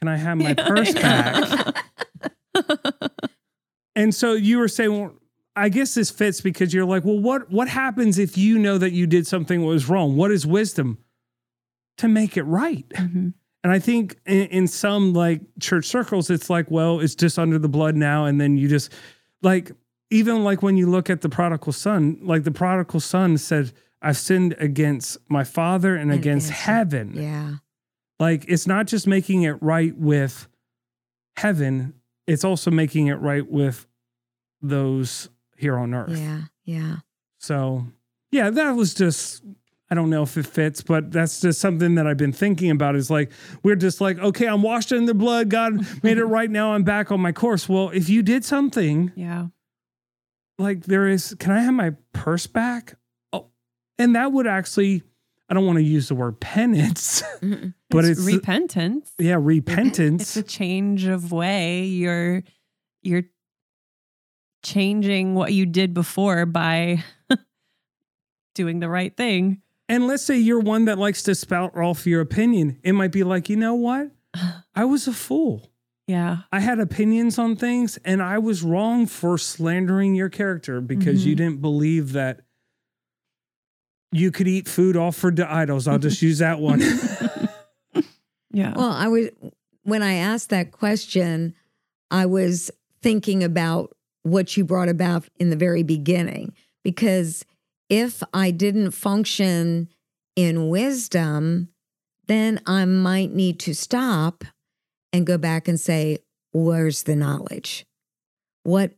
Can 0.00 0.08
I 0.08 0.16
have 0.16 0.36
my 0.36 0.52
purse 0.68 0.92
back? 0.92 1.76
And 3.94 4.14
so 4.14 4.34
you 4.34 4.58
were 4.58 4.68
saying, 4.68 4.92
well, 4.92 5.14
I 5.54 5.70
guess 5.70 5.94
this 5.94 6.10
fits 6.10 6.42
because 6.42 6.74
you're 6.74 6.84
like, 6.84 7.04
well, 7.06 7.18
what 7.18 7.50
what 7.50 7.66
happens 7.68 8.18
if 8.18 8.36
you 8.36 8.58
know 8.58 8.76
that 8.76 8.92
you 8.92 9.06
did 9.06 9.26
something 9.26 9.60
that 9.60 9.66
was 9.66 9.88
wrong? 9.88 10.16
What 10.16 10.30
is 10.30 10.46
wisdom? 10.46 10.98
To 11.98 12.08
make 12.08 12.36
it 12.36 12.42
right. 12.42 12.86
Mhm. 12.90 13.32
And 13.66 13.72
I 13.72 13.80
think 13.80 14.16
in, 14.26 14.46
in 14.46 14.66
some 14.68 15.12
like 15.12 15.40
church 15.58 15.86
circles, 15.86 16.30
it's 16.30 16.48
like, 16.48 16.70
well, 16.70 17.00
it's 17.00 17.16
just 17.16 17.36
under 17.36 17.58
the 17.58 17.68
blood 17.68 17.96
now. 17.96 18.24
And 18.26 18.40
then 18.40 18.56
you 18.56 18.68
just 18.68 18.92
like, 19.42 19.72
even 20.08 20.44
like 20.44 20.62
when 20.62 20.76
you 20.76 20.88
look 20.88 21.10
at 21.10 21.20
the 21.22 21.28
prodigal 21.28 21.72
son, 21.72 22.16
like 22.22 22.44
the 22.44 22.52
prodigal 22.52 23.00
son 23.00 23.36
said, 23.36 23.72
I've 24.00 24.18
sinned 24.18 24.54
against 24.60 25.18
my 25.28 25.42
father 25.42 25.96
and, 25.96 26.12
And 26.12 26.20
against 26.20 26.46
against- 26.46 26.62
heaven. 26.62 27.12
Yeah. 27.16 27.54
Like 28.20 28.44
it's 28.46 28.68
not 28.68 28.86
just 28.86 29.08
making 29.08 29.42
it 29.42 29.60
right 29.60 29.96
with 29.98 30.46
heaven, 31.36 31.94
it's 32.28 32.44
also 32.44 32.70
making 32.70 33.08
it 33.08 33.14
right 33.20 33.50
with 33.50 33.88
those 34.62 35.28
here 35.56 35.76
on 35.76 35.92
earth. 35.92 36.16
Yeah. 36.16 36.42
Yeah. 36.64 36.96
So, 37.38 37.86
yeah, 38.30 38.48
that 38.50 38.76
was 38.76 38.94
just 38.94 39.42
I 39.88 39.94
don't 39.94 40.10
know 40.10 40.22
if 40.24 40.36
it 40.36 40.46
fits, 40.46 40.82
but 40.82 41.12
that's 41.12 41.40
just 41.40 41.60
something 41.60 41.94
that 41.94 42.06
I've 42.08 42.16
been 42.16 42.32
thinking 42.32 42.70
about 42.70 42.96
is 42.96 43.08
like 43.10 43.30
we're 43.62 43.76
just 43.76 44.00
like, 44.00 44.18
okay, 44.18 44.46
I'm 44.46 44.62
washed 44.62 44.90
in 44.92 45.04
the 45.06 45.14
blood, 45.14 45.48
God 45.48 45.86
made 46.02 46.18
it 46.18 46.24
right 46.24 46.50
now, 46.50 46.72
I'm 46.72 46.82
back 46.82 47.12
on 47.12 47.20
my 47.20 47.32
course. 47.32 47.68
Well, 47.68 47.90
if 47.90 48.08
you 48.08 48.22
did 48.22 48.44
something 48.44 49.12
Yeah. 49.14 49.46
like 50.58 50.86
there 50.86 51.06
is 51.06 51.36
can 51.38 51.52
I 51.52 51.60
have 51.60 51.74
my 51.74 51.92
purse 52.12 52.46
back? 52.48 52.94
Oh, 53.32 53.46
and 53.98 54.16
that 54.16 54.32
would 54.32 54.46
actually 54.48 55.02
I 55.48 55.54
don't 55.54 55.64
want 55.66 55.76
to 55.76 55.84
use 55.84 56.08
the 56.08 56.16
word 56.16 56.40
penance, 56.40 57.22
but 57.90 58.04
it's, 58.04 58.20
repentance. 58.20 59.12
yeah, 59.16 59.36
repentance. 59.40 60.22
It's 60.22 60.36
a 60.36 60.42
change 60.42 61.04
of 61.04 61.30
way. 61.30 61.84
You're 61.84 62.42
you're 63.02 63.22
changing 64.64 65.36
what 65.36 65.52
you 65.52 65.66
did 65.66 65.94
before 65.94 66.46
by 66.46 67.04
doing 68.56 68.80
the 68.80 68.88
right 68.88 69.16
thing. 69.16 69.62
And 69.88 70.06
let's 70.06 70.24
say 70.24 70.36
you're 70.36 70.58
one 70.60 70.86
that 70.86 70.98
likes 70.98 71.22
to 71.24 71.34
spout 71.34 71.76
off 71.76 72.06
your 72.06 72.20
opinion. 72.20 72.78
It 72.82 72.92
might 72.92 73.12
be 73.12 73.22
like, 73.22 73.48
you 73.48 73.56
know 73.56 73.74
what? 73.74 74.10
I 74.74 74.84
was 74.84 75.06
a 75.06 75.12
fool. 75.12 75.70
Yeah. 76.08 76.38
I 76.52 76.60
had 76.60 76.78
opinions 76.80 77.38
on 77.38 77.56
things 77.56 77.96
and 78.04 78.22
I 78.22 78.38
was 78.38 78.62
wrong 78.62 79.06
for 79.06 79.38
slandering 79.38 80.14
your 80.14 80.28
character 80.28 80.80
because 80.80 81.24
you 81.26 81.34
Mhm. 81.34 81.38
didn't 81.38 81.60
believe 81.62 82.12
that 82.12 82.40
you 84.12 84.30
could 84.30 84.46
eat 84.48 84.68
food 84.68 84.96
offered 84.96 85.36
to 85.36 85.52
idols. 85.52 85.88
I'll 85.88 85.98
just 85.98 86.22
use 86.22 86.38
that 86.38 86.60
one. 86.60 86.82
Yeah. 88.52 88.72
Well, 88.74 88.90
I 88.92 89.08
was 89.08 89.28
when 89.82 90.02
I 90.02 90.14
asked 90.14 90.48
that 90.48 90.72
question, 90.72 91.54
I 92.10 92.24
was 92.24 92.70
thinking 93.02 93.44
about 93.44 93.94
what 94.22 94.56
you 94.56 94.64
brought 94.64 94.88
about 94.88 95.28
in 95.38 95.50
the 95.50 95.56
very 95.56 95.82
beginning 95.82 96.54
because 96.82 97.44
if 97.88 98.22
I 98.34 98.50
didn't 98.50 98.90
function 98.92 99.88
in 100.34 100.68
wisdom, 100.68 101.68
then 102.26 102.60
I 102.66 102.84
might 102.84 103.32
need 103.32 103.58
to 103.60 103.74
stop 103.74 104.44
and 105.12 105.26
go 105.26 105.38
back 105.38 105.68
and 105.68 105.78
say, 105.78 106.18
where's 106.52 107.04
the 107.04 107.16
knowledge? 107.16 107.86
What 108.64 108.92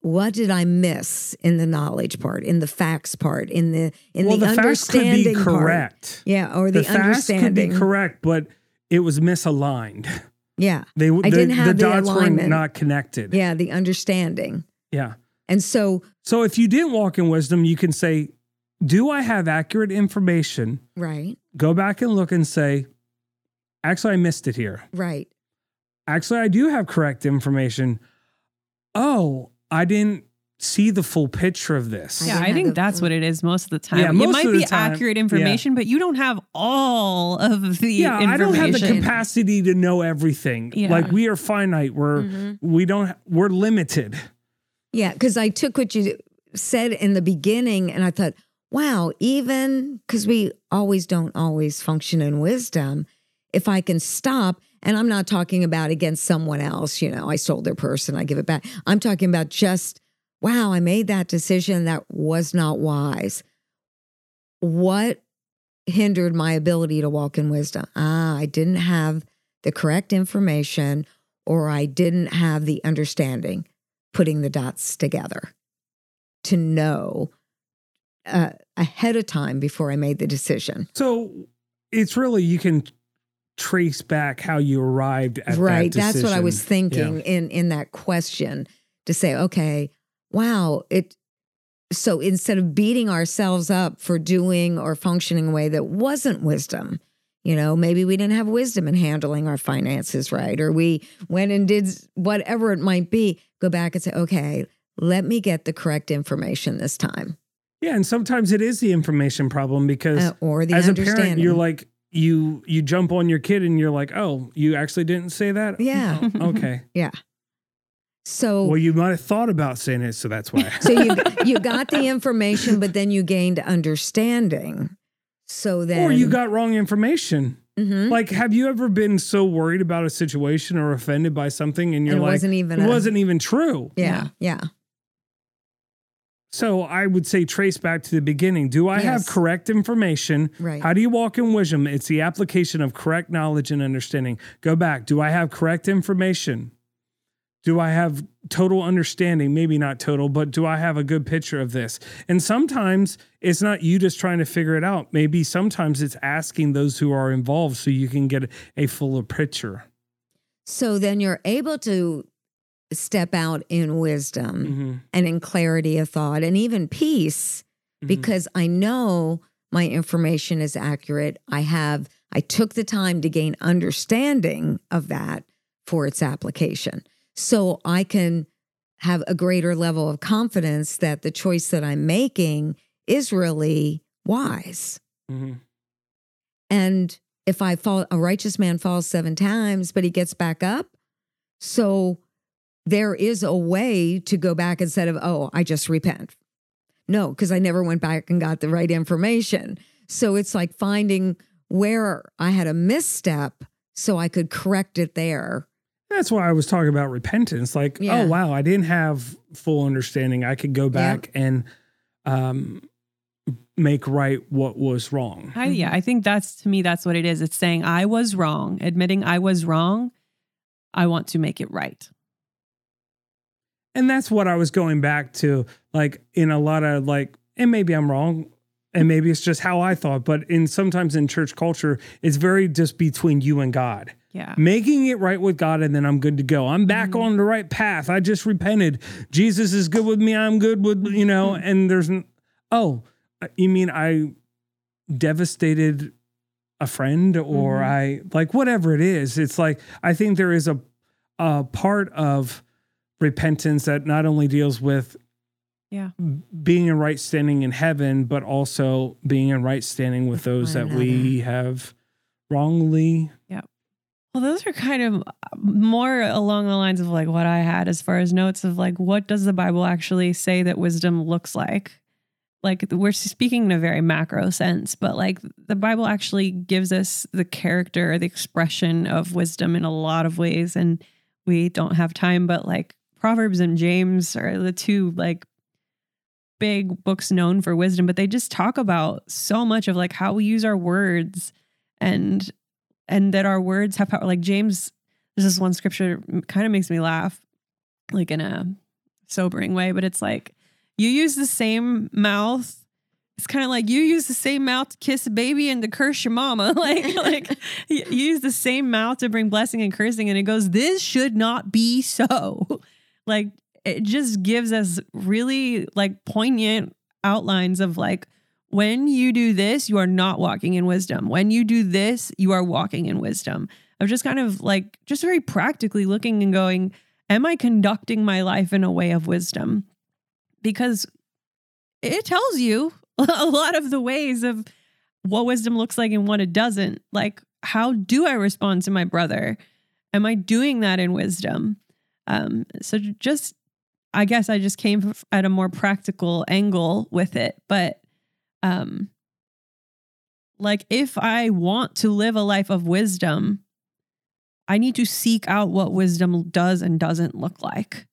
what 0.00 0.34
did 0.34 0.50
I 0.50 0.66
miss 0.66 1.34
in 1.40 1.56
the 1.56 1.64
knowledge 1.66 2.20
part, 2.20 2.44
in 2.44 2.58
the 2.58 2.66
facts 2.66 3.14
part, 3.16 3.48
in 3.50 3.72
the 3.72 3.90
in 4.12 4.26
well, 4.26 4.36
the, 4.36 4.48
the 4.48 4.54
facts 4.54 4.84
could 4.86 5.00
be 5.00 5.06
understanding 5.08 5.34
part? 5.36 5.46
correct. 5.46 6.22
Yeah, 6.26 6.54
or 6.54 6.70
the, 6.70 6.80
The, 6.80 6.84
facts 6.84 7.26
could 7.26 7.54
be 7.54 7.68
correct, 7.68 8.18
but 8.20 8.46
it 8.90 9.00
was 9.00 9.18
misaligned. 9.20 10.06
Yeah, 10.56 10.84
They 10.94 11.08
the, 11.08 11.22
didn't 11.22 11.50
have 11.50 11.66
the 11.66 11.74
dots 11.74 12.06
were 12.06 12.14
alignment. 12.14 12.48
not 12.48 12.74
connected. 12.74 13.32
yeah, 13.34 13.54
the 13.54 13.72
understanding. 13.72 14.62
yeah. 14.92 15.14
And 15.48 15.62
so, 15.62 16.02
So 16.22 16.42
if 16.42 16.56
you 16.58 16.68
didn't 16.68 16.92
walk 16.92 17.18
in 17.18 17.28
wisdom, 17.28 17.64
you 17.64 17.76
can 17.76 17.92
say, 17.92 18.30
Do 18.84 19.10
I 19.10 19.20
have 19.22 19.46
accurate 19.48 19.92
information? 19.92 20.80
right, 20.96 21.36
Go 21.56 21.74
back 21.74 22.02
and 22.02 22.12
look 22.12 22.32
and 22.32 22.46
say, 22.46 22.86
Actually, 23.82 24.14
I 24.14 24.16
missed 24.16 24.46
it 24.48 24.56
here. 24.56 24.84
right. 24.92 25.28
Actually, 26.06 26.40
I 26.40 26.48
do 26.48 26.68
have 26.68 26.86
correct 26.86 27.24
information. 27.24 27.98
Oh, 28.94 29.50
I 29.70 29.86
didn't 29.86 30.24
see 30.58 30.90
the 30.90 31.02
full 31.02 31.28
picture 31.28 31.76
of 31.76 31.88
this. 31.90 32.22
Yeah, 32.26 32.38
I 32.38 32.52
think 32.52 32.74
that's 32.74 33.00
what 33.02 33.10
it 33.10 33.22
is 33.22 33.42
most 33.42 33.64
of 33.64 33.70
the 33.70 33.78
time. 33.78 34.00
Yeah, 34.00 34.10
it 34.10 34.28
might 34.30 34.50
be 34.50 34.64
time, 34.66 34.92
accurate 34.92 35.16
yeah. 35.16 35.22
information, 35.22 35.74
but 35.74 35.86
you 35.86 35.98
don't 35.98 36.14
have 36.16 36.40
all 36.54 37.38
of 37.38 37.78
the 37.78 37.90
Yeah, 37.92 38.18
I 38.18 38.36
don't 38.36 38.54
have 38.54 38.72
the 38.72 38.80
capacity 38.86 39.62
to 39.62 39.74
know 39.74 40.02
everything. 40.02 40.72
Yeah. 40.76 40.90
Like 40.90 41.10
we 41.10 41.26
are 41.28 41.36
finite. 41.36 41.94
We're 41.94 42.22
Mhm. 42.22 42.58
we 42.60 42.84
don't 42.84 43.14
we're 43.28 43.48
limited. 43.48 44.14
Yeah, 44.94 45.12
because 45.12 45.36
I 45.36 45.48
took 45.48 45.76
what 45.76 45.96
you 45.96 46.16
said 46.54 46.92
in 46.92 47.14
the 47.14 47.22
beginning 47.22 47.90
and 47.90 48.04
I 48.04 48.12
thought, 48.12 48.34
wow, 48.70 49.10
even 49.18 50.00
because 50.06 50.24
we 50.24 50.52
always 50.70 51.04
don't 51.04 51.34
always 51.34 51.82
function 51.82 52.22
in 52.22 52.38
wisdom, 52.38 53.06
if 53.52 53.66
I 53.66 53.80
can 53.80 53.98
stop, 53.98 54.60
and 54.84 54.96
I'm 54.96 55.08
not 55.08 55.26
talking 55.26 55.64
about 55.64 55.90
against 55.90 56.24
someone 56.24 56.60
else, 56.60 57.02
you 57.02 57.10
know, 57.10 57.28
I 57.28 57.36
stole 57.36 57.60
their 57.60 57.74
purse 57.74 58.08
and 58.08 58.16
I 58.16 58.22
give 58.22 58.38
it 58.38 58.46
back. 58.46 58.64
I'm 58.86 59.00
talking 59.00 59.28
about 59.28 59.48
just, 59.48 60.00
wow, 60.40 60.72
I 60.72 60.78
made 60.78 61.08
that 61.08 61.26
decision 61.26 61.86
that 61.86 62.04
was 62.08 62.54
not 62.54 62.78
wise. 62.78 63.42
What 64.60 65.24
hindered 65.86 66.36
my 66.36 66.52
ability 66.52 67.00
to 67.00 67.10
walk 67.10 67.36
in 67.36 67.50
wisdom? 67.50 67.86
Ah, 67.96 68.36
I 68.36 68.46
didn't 68.46 68.76
have 68.76 69.24
the 69.64 69.72
correct 69.72 70.12
information 70.12 71.04
or 71.46 71.68
I 71.68 71.86
didn't 71.86 72.28
have 72.28 72.64
the 72.64 72.80
understanding 72.84 73.66
putting 74.14 74.40
the 74.40 74.48
dots 74.48 74.96
together 74.96 75.52
to 76.44 76.56
know 76.56 77.30
uh, 78.26 78.50
ahead 78.76 79.16
of 79.16 79.26
time 79.26 79.60
before 79.60 79.90
I 79.90 79.96
made 79.96 80.18
the 80.18 80.26
decision. 80.26 80.88
So 80.94 81.30
it's 81.92 82.16
really 82.16 82.42
you 82.42 82.58
can 82.58 82.84
trace 83.56 84.02
back 84.02 84.40
how 84.40 84.58
you 84.58 84.80
arrived 84.80 85.40
at 85.40 85.58
right. 85.58 85.92
that 85.92 86.14
That's 86.14 86.22
what 86.22 86.32
I 86.32 86.40
was 86.40 86.62
thinking 86.62 87.20
in 87.20 87.50
in 87.50 87.68
that 87.68 87.92
question 87.92 88.66
to 89.06 89.12
say, 89.14 89.34
okay, 89.34 89.90
wow, 90.32 90.82
it 90.88 91.14
so 91.92 92.20
instead 92.20 92.58
of 92.58 92.74
beating 92.74 93.10
ourselves 93.10 93.70
up 93.70 94.00
for 94.00 94.18
doing 94.18 94.78
or 94.78 94.94
functioning 94.94 95.44
in 95.44 95.50
a 95.50 95.54
way 95.54 95.68
that 95.68 95.86
wasn't 95.86 96.42
wisdom, 96.42 97.00
you 97.44 97.54
know, 97.54 97.76
maybe 97.76 98.04
we 98.04 98.16
didn't 98.16 98.34
have 98.36 98.48
wisdom 98.48 98.88
in 98.88 98.94
handling 98.94 99.46
our 99.46 99.58
finances 99.58 100.32
right, 100.32 100.60
or 100.60 100.72
we 100.72 101.06
went 101.28 101.52
and 101.52 101.68
did 101.68 101.86
whatever 102.14 102.72
it 102.72 102.78
might 102.80 103.10
be, 103.10 103.40
go 103.60 103.68
back 103.68 103.94
and 103.94 104.02
say, 104.02 104.10
okay, 104.12 104.66
let 104.96 105.24
me 105.24 105.40
get 105.40 105.64
the 105.64 105.72
correct 105.72 106.10
information 106.10 106.78
this 106.78 106.96
time. 106.96 107.36
Yeah, 107.80 107.94
and 107.94 108.06
sometimes 108.06 108.50
it 108.50 108.62
is 108.62 108.80
the 108.80 108.92
information 108.92 109.48
problem 109.50 109.86
because 109.86 110.24
Uh, 110.24 110.32
or 110.40 110.64
the 110.64 110.74
as 110.74 110.88
a 110.88 110.94
parent, 110.94 111.38
you're 111.38 111.54
like 111.54 111.86
you 112.10 112.62
you 112.66 112.80
jump 112.80 113.12
on 113.12 113.28
your 113.28 113.40
kid 113.40 113.62
and 113.62 113.78
you're 113.78 113.90
like, 113.90 114.12
oh, 114.16 114.50
you 114.54 114.74
actually 114.76 115.04
didn't 115.04 115.30
say 115.30 115.52
that. 115.52 115.80
yeah. 115.80 116.20
Okay. 116.40 116.82
Yeah. 116.94 117.10
So 118.26 118.64
Well, 118.64 118.78
you 118.78 118.94
might 118.94 119.10
have 119.10 119.20
thought 119.20 119.50
about 119.50 119.76
saying 119.76 120.00
it, 120.00 120.14
so 120.14 120.28
that's 120.28 120.50
why. 120.50 120.70
so 120.80 120.92
you 120.92 121.14
you 121.44 121.58
got 121.58 121.88
the 121.88 122.06
information, 122.06 122.80
but 122.80 122.94
then 122.94 123.10
you 123.10 123.22
gained 123.22 123.58
understanding. 123.58 124.96
So 125.56 125.84
then, 125.84 126.02
or 126.02 126.12
you 126.12 126.28
got 126.28 126.50
wrong 126.50 126.74
information. 126.74 127.56
Mhm. 127.78 128.10
Like, 128.10 128.30
have 128.30 128.52
you 128.52 128.68
ever 128.68 128.88
been 128.88 129.18
so 129.18 129.44
worried 129.44 129.80
about 129.80 130.04
a 130.04 130.10
situation 130.10 130.76
or 130.78 130.92
offended 130.92 131.32
by 131.34 131.48
something, 131.48 131.94
and 131.94 132.06
you're 132.06 132.14
And 132.16 132.22
it 132.22 132.24
like, 132.26 132.32
wasn't 132.34 132.54
even 132.54 132.80
it 132.80 132.84
a- 132.84 132.88
wasn't 132.88 133.16
even 133.16 133.38
true? 133.38 133.90
yeah, 133.96 134.28
yeah, 134.40 134.60
So 136.52 136.82
I 136.82 137.06
would 137.06 137.26
say 137.26 137.44
trace 137.44 137.78
back 137.78 138.04
to 138.04 138.10
the 138.12 138.20
beginning. 138.20 138.68
Do 138.68 138.88
I 138.88 139.00
have 139.00 139.26
correct 139.26 139.68
information? 139.68 140.50
Right. 140.60 140.80
How 140.82 140.92
do 140.92 141.00
you 141.00 141.10
walk 141.10 141.36
in 141.36 141.52
wisdom? 141.52 141.86
It's 141.88 142.06
the 142.06 142.20
application 142.20 142.80
of 142.80 142.94
correct 142.94 143.28
knowledge 143.28 143.72
and 143.72 143.82
understanding. 143.82 144.38
Go 144.60 144.76
back. 144.76 145.04
Do 145.04 145.20
I 145.20 145.30
have 145.30 145.50
correct 145.50 145.88
information? 145.88 146.70
Do 147.64 147.80
I 147.80 147.90
have 147.90 148.22
total 148.50 148.82
understanding? 148.82 149.54
Maybe 149.54 149.78
not 149.78 149.98
total, 149.98 150.28
but 150.28 150.50
do 150.50 150.66
I 150.66 150.76
have 150.76 150.96
a 150.96 151.04
good 151.04 151.24
picture 151.26 151.60
of 151.60 151.72
this? 151.72 151.98
And 152.28 152.42
sometimes 152.42 153.18
it's 153.40 153.62
not 153.62 153.82
you 153.82 153.98
just 153.98 154.18
trying 154.20 154.38
to 154.38 154.44
figure 154.44 154.76
it 154.76 154.84
out. 154.84 155.12
Maybe 155.12 155.42
sometimes 155.44 156.02
it's 156.02 156.16
asking 156.22 156.72
those 156.72 156.98
who 156.98 157.12
are 157.12 157.30
involved 157.32 157.76
so 157.76 157.90
you 157.90 158.08
can 158.08 158.28
get 158.28 158.50
a 158.76 158.86
fuller 158.86 159.22
picture. 159.22 159.84
So 160.66 160.98
then 160.98 161.20
you're 161.20 161.40
able 161.44 161.78
to 161.78 162.26
step 162.92 163.34
out 163.34 163.62
in 163.68 163.98
wisdom 163.98 164.66
Mhm. 164.66 165.00
and 165.12 165.26
in 165.26 165.40
clarity 165.40 165.98
of 165.98 166.08
thought 166.08 166.42
and 166.44 166.56
even 166.56 166.86
peace 166.88 167.64
Mhm. 168.02 168.08
because 168.08 168.46
I 168.54 168.66
know 168.66 169.40
my 169.72 169.88
information 169.88 170.60
is 170.60 170.76
accurate. 170.76 171.38
I 171.48 171.60
have 171.60 172.08
I 172.36 172.40
took 172.40 172.74
the 172.74 172.82
time 172.84 173.20
to 173.20 173.28
gain 173.28 173.54
understanding 173.60 174.80
of 174.90 175.06
that 175.08 175.44
for 175.86 176.04
its 176.06 176.20
application. 176.22 177.04
So 177.34 177.80
I 177.84 178.04
can 178.04 178.46
have 178.98 179.22
a 179.26 179.34
greater 179.34 179.74
level 179.74 180.08
of 180.08 180.20
confidence 180.20 180.96
that 180.98 181.22
the 181.22 181.30
choice 181.30 181.68
that 181.68 181.84
I'm 181.84 182.06
making 182.06 182.76
is 183.06 183.32
really 183.32 184.02
wise. 184.24 184.98
Mhm. 185.30 185.60
And 186.70 187.18
if 187.46 187.60
I 187.60 187.76
fall, 187.76 188.06
a 188.10 188.18
righteous 188.18 188.58
man 188.58 188.78
falls 188.78 189.06
seven 189.06 189.34
times, 189.34 189.92
but 189.92 190.04
he 190.04 190.10
gets 190.10 190.32
back 190.32 190.62
up. 190.62 190.96
So 191.60 192.18
there 192.86 193.14
is 193.14 193.42
a 193.42 193.54
way 193.54 194.18
to 194.20 194.36
go 194.36 194.54
back 194.54 194.80
instead 194.80 195.08
of, 195.08 195.16
oh, 195.20 195.50
I 195.52 195.62
just 195.62 195.88
repent. 195.88 196.36
No, 197.06 197.30
because 197.30 197.52
I 197.52 197.58
never 197.58 197.82
went 197.82 198.00
back 198.00 198.30
and 198.30 198.40
got 198.40 198.60
the 198.60 198.68
right 198.68 198.90
information. 198.90 199.78
So 200.08 200.36
it's 200.36 200.54
like 200.54 200.74
finding 200.74 201.36
where 201.68 202.24
I 202.38 202.50
had 202.50 202.66
a 202.66 202.74
misstep 202.74 203.64
so 203.94 204.16
I 204.16 204.28
could 204.28 204.50
correct 204.50 204.98
it 204.98 205.14
there. 205.14 205.68
That's 206.14 206.30
why 206.30 206.48
I 206.48 206.52
was 206.52 206.66
talking 206.66 206.88
about 206.88 207.10
repentance. 207.10 207.74
Like, 207.74 207.98
Yeah. 208.00 208.20
oh 208.22 208.26
wow, 208.26 208.52
I 208.52 208.62
didn't 208.62 208.86
have 208.86 209.36
full 209.52 209.84
understanding. 209.84 210.44
I 210.44 210.54
could 210.54 210.72
go 210.72 210.88
back 210.88 211.30
and 211.34 211.64
um 212.24 212.82
make 213.76 214.06
right 214.06 214.40
what 214.50 214.78
was 214.78 215.12
wrong. 215.12 215.52
I, 215.56 215.66
yeah, 215.66 215.90
I 215.92 216.00
think 216.00 216.22
that's 216.24 216.54
to 216.62 216.68
me, 216.68 216.82
that's 216.82 217.04
what 217.04 217.16
it 217.16 217.24
is. 217.24 217.42
It's 217.42 217.56
saying 217.56 217.84
I 217.84 218.06
was 218.06 218.34
wrong, 218.34 218.78
admitting 218.80 219.24
I 219.24 219.38
was 219.40 219.64
wrong. 219.64 220.12
I 220.94 221.08
want 221.08 221.26
to 221.28 221.38
make 221.38 221.60
it 221.60 221.70
right. 221.72 222.08
And 223.94 224.08
that's 224.08 224.30
what 224.30 224.48
I 224.48 224.56
was 224.56 224.70
going 224.70 225.00
back 225.00 225.32
to, 225.34 225.66
like 225.92 226.20
in 226.34 226.50
a 226.50 226.58
lot 226.58 226.82
of 226.82 227.04
like, 227.06 227.36
and 227.56 227.70
maybe 227.70 227.92
I'm 227.92 228.10
wrong, 228.10 228.46
and 228.92 229.08
maybe 229.08 229.30
it's 229.30 229.40
just 229.40 229.60
how 229.60 229.80
I 229.80 229.94
thought, 229.94 230.24
but 230.24 230.48
in 230.50 230.66
sometimes 230.66 231.14
in 231.16 231.28
church 231.28 231.54
culture, 231.56 231.98
it's 232.22 232.36
very 232.36 232.68
just 232.68 232.96
between 232.98 233.40
you 233.40 233.60
and 233.60 233.72
God. 233.72 234.12
Yeah. 234.34 234.54
Making 234.58 235.06
it 235.06 235.18
right 235.20 235.40
with 235.40 235.56
God, 235.56 235.80
and 235.80 235.94
then 235.94 236.04
I'm 236.04 236.18
good 236.18 236.36
to 236.38 236.42
go. 236.42 236.66
I'm 236.66 236.84
back 236.86 237.10
Mhm. 237.10 237.20
on 237.22 237.36
the 237.36 237.44
right 237.44 237.70
path. 237.70 238.10
I 238.10 238.18
just 238.20 238.44
repented. 238.44 239.00
Jesus 239.30 239.72
is 239.72 239.88
good 239.88 240.04
with 240.04 240.20
me. 240.20 240.34
I'm 240.34 240.58
good 240.58 240.84
with, 240.84 241.06
you 241.06 241.24
know, 241.24 241.54
and 241.54 241.88
there's, 241.88 242.10
n- 242.10 242.24
oh, 242.72 243.04
you 243.56 243.68
mean 243.68 243.90
I 243.90 244.32
devastated 245.16 246.12
a 246.80 246.86
friend 246.88 247.36
or 247.36 247.78
Mhm. 247.78 247.84
I, 247.84 248.20
like, 248.32 248.52
whatever 248.54 248.92
it 248.94 249.00
is. 249.00 249.38
It's 249.38 249.58
like, 249.58 249.80
I 250.02 250.14
think 250.14 250.36
there 250.36 250.52
is 250.52 250.66
a, 250.66 250.80
a 251.38 251.62
part 251.64 252.12
of 252.12 252.62
repentance 253.20 253.84
that 253.84 254.04
not 254.04 254.26
only 254.26 254.48
deals 254.48 254.80
with 254.80 255.16
Yeah. 255.90 256.10
being 256.62 256.86
in 256.88 256.98
right 256.98 257.20
standing 257.20 257.62
in 257.62 257.70
heaven, 257.70 258.24
but 258.24 258.42
also 258.42 259.16
being 259.24 259.50
in 259.50 259.62
right 259.62 259.84
standing 259.84 260.26
with 260.26 260.42
those 260.42 260.72
that 260.74 260.88
we 260.88 261.40
have 261.40 261.94
wrongly. 262.50 263.30
Well, 264.34 264.42
those 264.42 264.66
are 264.66 264.72
kind 264.72 265.02
of 265.02 265.22
uh, 265.26 265.32
more 265.56 266.20
along 266.22 266.66
the 266.66 266.76
lines 266.76 266.98
of 267.00 267.08
like 267.08 267.28
what 267.28 267.46
I 267.46 267.60
had 267.60 267.86
as 267.86 268.02
far 268.02 268.18
as 268.18 268.32
notes 268.32 268.64
of 268.64 268.76
like, 268.76 268.98
what 268.98 269.28
does 269.28 269.44
the 269.44 269.52
Bible 269.52 269.84
actually 269.84 270.32
say 270.32 270.64
that 270.64 270.76
wisdom 270.76 271.22
looks 271.22 271.54
like? 271.54 272.00
Like, 272.64 272.84
we're 272.90 273.12
speaking 273.12 273.66
in 273.66 273.72
a 273.72 273.78
very 273.78 274.00
macro 274.00 274.50
sense, 274.50 274.96
but 274.96 275.16
like 275.16 275.38
the 275.68 275.76
Bible 275.76 276.06
actually 276.06 276.50
gives 276.50 276.92
us 276.92 277.26
the 277.32 277.44
character, 277.44 278.18
the 278.18 278.26
expression 278.26 279.06
of 279.06 279.34
wisdom 279.34 279.76
in 279.76 279.84
a 279.84 279.92
lot 279.92 280.26
of 280.26 280.38
ways. 280.38 280.74
And 280.74 281.04
we 281.46 281.68
don't 281.68 281.94
have 281.94 282.12
time, 282.12 282.48
but 282.48 282.66
like 282.66 282.96
Proverbs 283.20 283.60
and 283.60 283.78
James 283.78 284.34
are 284.34 284.58
the 284.58 284.72
two 284.72 285.12
like 285.12 285.46
big 286.58 287.04
books 287.04 287.30
known 287.30 287.60
for 287.62 287.76
wisdom, 287.76 288.06
but 288.06 288.16
they 288.16 288.26
just 288.26 288.50
talk 288.50 288.78
about 288.78 289.30
so 289.30 289.64
much 289.64 289.86
of 289.86 289.94
like 289.94 290.12
how 290.12 290.32
we 290.32 290.44
use 290.44 290.64
our 290.64 290.76
words 290.76 291.52
and 292.00 292.50
and 293.08 293.34
that 293.34 293.46
our 293.46 293.60
words 293.60 293.96
have 293.96 294.08
power. 294.08 294.24
Like 294.24 294.40
James, 294.40 294.92
there's 295.36 295.44
this 295.44 295.58
one 295.58 295.72
scripture 295.72 296.22
kind 296.48 296.66
of 296.66 296.72
makes 296.72 296.90
me 296.90 297.00
laugh, 297.00 297.40
like 298.12 298.30
in 298.30 298.40
a 298.40 298.66
sobering 299.28 299.74
way, 299.74 299.92
but 299.92 300.04
it's 300.04 300.22
like 300.22 300.54
you 300.96 301.08
use 301.08 301.34
the 301.34 301.46
same 301.46 302.08
mouth. 302.12 302.80
It's 303.36 303.48
kind 303.48 303.64
of 303.64 303.70
like 303.70 303.88
you 303.88 304.00
use 304.00 304.28
the 304.28 304.34
same 304.34 304.64
mouth 304.64 304.90
to 304.90 304.96
kiss 304.98 305.26
a 305.26 305.30
baby 305.30 305.68
and 305.68 305.82
to 305.82 305.88
curse 305.88 306.24
your 306.24 306.30
mama. 306.32 306.72
like, 306.76 307.14
like 307.16 307.58
you 307.88 308.04
use 308.08 308.40
the 308.40 308.52
same 308.52 308.90
mouth 308.90 309.18
to 309.18 309.28
bring 309.28 309.48
blessing 309.48 309.82
and 309.82 309.92
cursing, 309.92 310.28
and 310.28 310.38
it 310.38 310.42
goes, 310.42 310.70
"This 310.70 311.02
should 311.02 311.36
not 311.36 311.72
be 311.72 312.00
so." 312.02 312.80
like 313.26 313.48
it 313.84 314.02
just 314.02 314.42
gives 314.42 314.72
us 314.72 315.00
really 315.12 315.86
like 315.94 316.24
poignant 316.24 316.94
outlines 317.22 317.80
of 317.80 317.98
like 317.98 318.26
when 318.74 319.06
you 319.06 319.32
do 319.32 319.52
this, 319.52 319.88
you 319.88 319.98
are 319.98 320.06
not 320.06 320.40
walking 320.40 320.74
in 320.74 320.84
wisdom. 320.84 321.28
When 321.28 321.52
you 321.52 321.62
do 321.62 321.84
this, 321.84 322.32
you 322.38 322.50
are 322.50 322.64
walking 322.64 323.06
in 323.06 323.20
wisdom. 323.20 323.68
I'm 324.00 324.08
just 324.08 324.24
kind 324.24 324.40
of 324.40 324.62
like, 324.62 324.98
just 325.06 325.22
very 325.22 325.40
practically 325.40 326.04
looking 326.06 326.42
and 326.42 326.52
going, 326.52 326.92
Am 327.30 327.46
I 327.46 327.54
conducting 327.54 328.24
my 328.24 328.42
life 328.42 328.72
in 328.72 328.82
a 328.82 328.90
way 328.90 329.12
of 329.12 329.28
wisdom? 329.28 329.84
Because 330.60 331.06
it 332.02 332.24
tells 332.24 332.58
you 332.58 332.92
a 333.18 333.46
lot 333.46 333.76
of 333.76 333.92
the 333.92 334.00
ways 334.00 334.42
of 334.42 334.64
what 335.22 335.46
wisdom 335.46 335.78
looks 335.78 335.96
like 335.96 336.10
and 336.10 336.26
what 336.26 336.40
it 336.40 336.52
doesn't. 336.52 337.00
Like, 337.12 337.40
how 337.62 337.92
do 337.92 338.26
I 338.26 338.32
respond 338.32 338.82
to 338.82 338.90
my 338.90 339.04
brother? 339.04 339.56
Am 340.12 340.26
I 340.26 340.34
doing 340.34 340.80
that 340.80 340.98
in 340.98 341.12
wisdom? 341.12 341.76
Um, 342.26 342.66
so 342.82 342.98
just, 343.20 343.54
I 344.12 344.24
guess 344.24 344.48
I 344.48 344.58
just 344.58 344.78
came 344.78 345.14
at 345.30 345.44
a 345.44 345.48
more 345.48 345.68
practical 345.68 346.44
angle 346.48 347.06
with 347.12 347.36
it, 347.36 347.54
but 347.68 348.00
um 348.64 349.10
like 350.58 350.84
if 350.90 351.16
i 351.18 351.50
want 351.50 351.94
to 351.94 352.10
live 352.10 352.36
a 352.36 352.42
life 352.42 352.70
of 352.70 352.86
wisdom 352.86 353.60
i 354.68 354.78
need 354.78 354.94
to 354.94 355.04
seek 355.04 355.46
out 355.48 355.68
what 355.68 355.92
wisdom 355.92 356.48
does 356.50 356.82
and 356.82 356.98
doesn't 357.00 357.34
look 357.34 357.62
like 357.62 358.06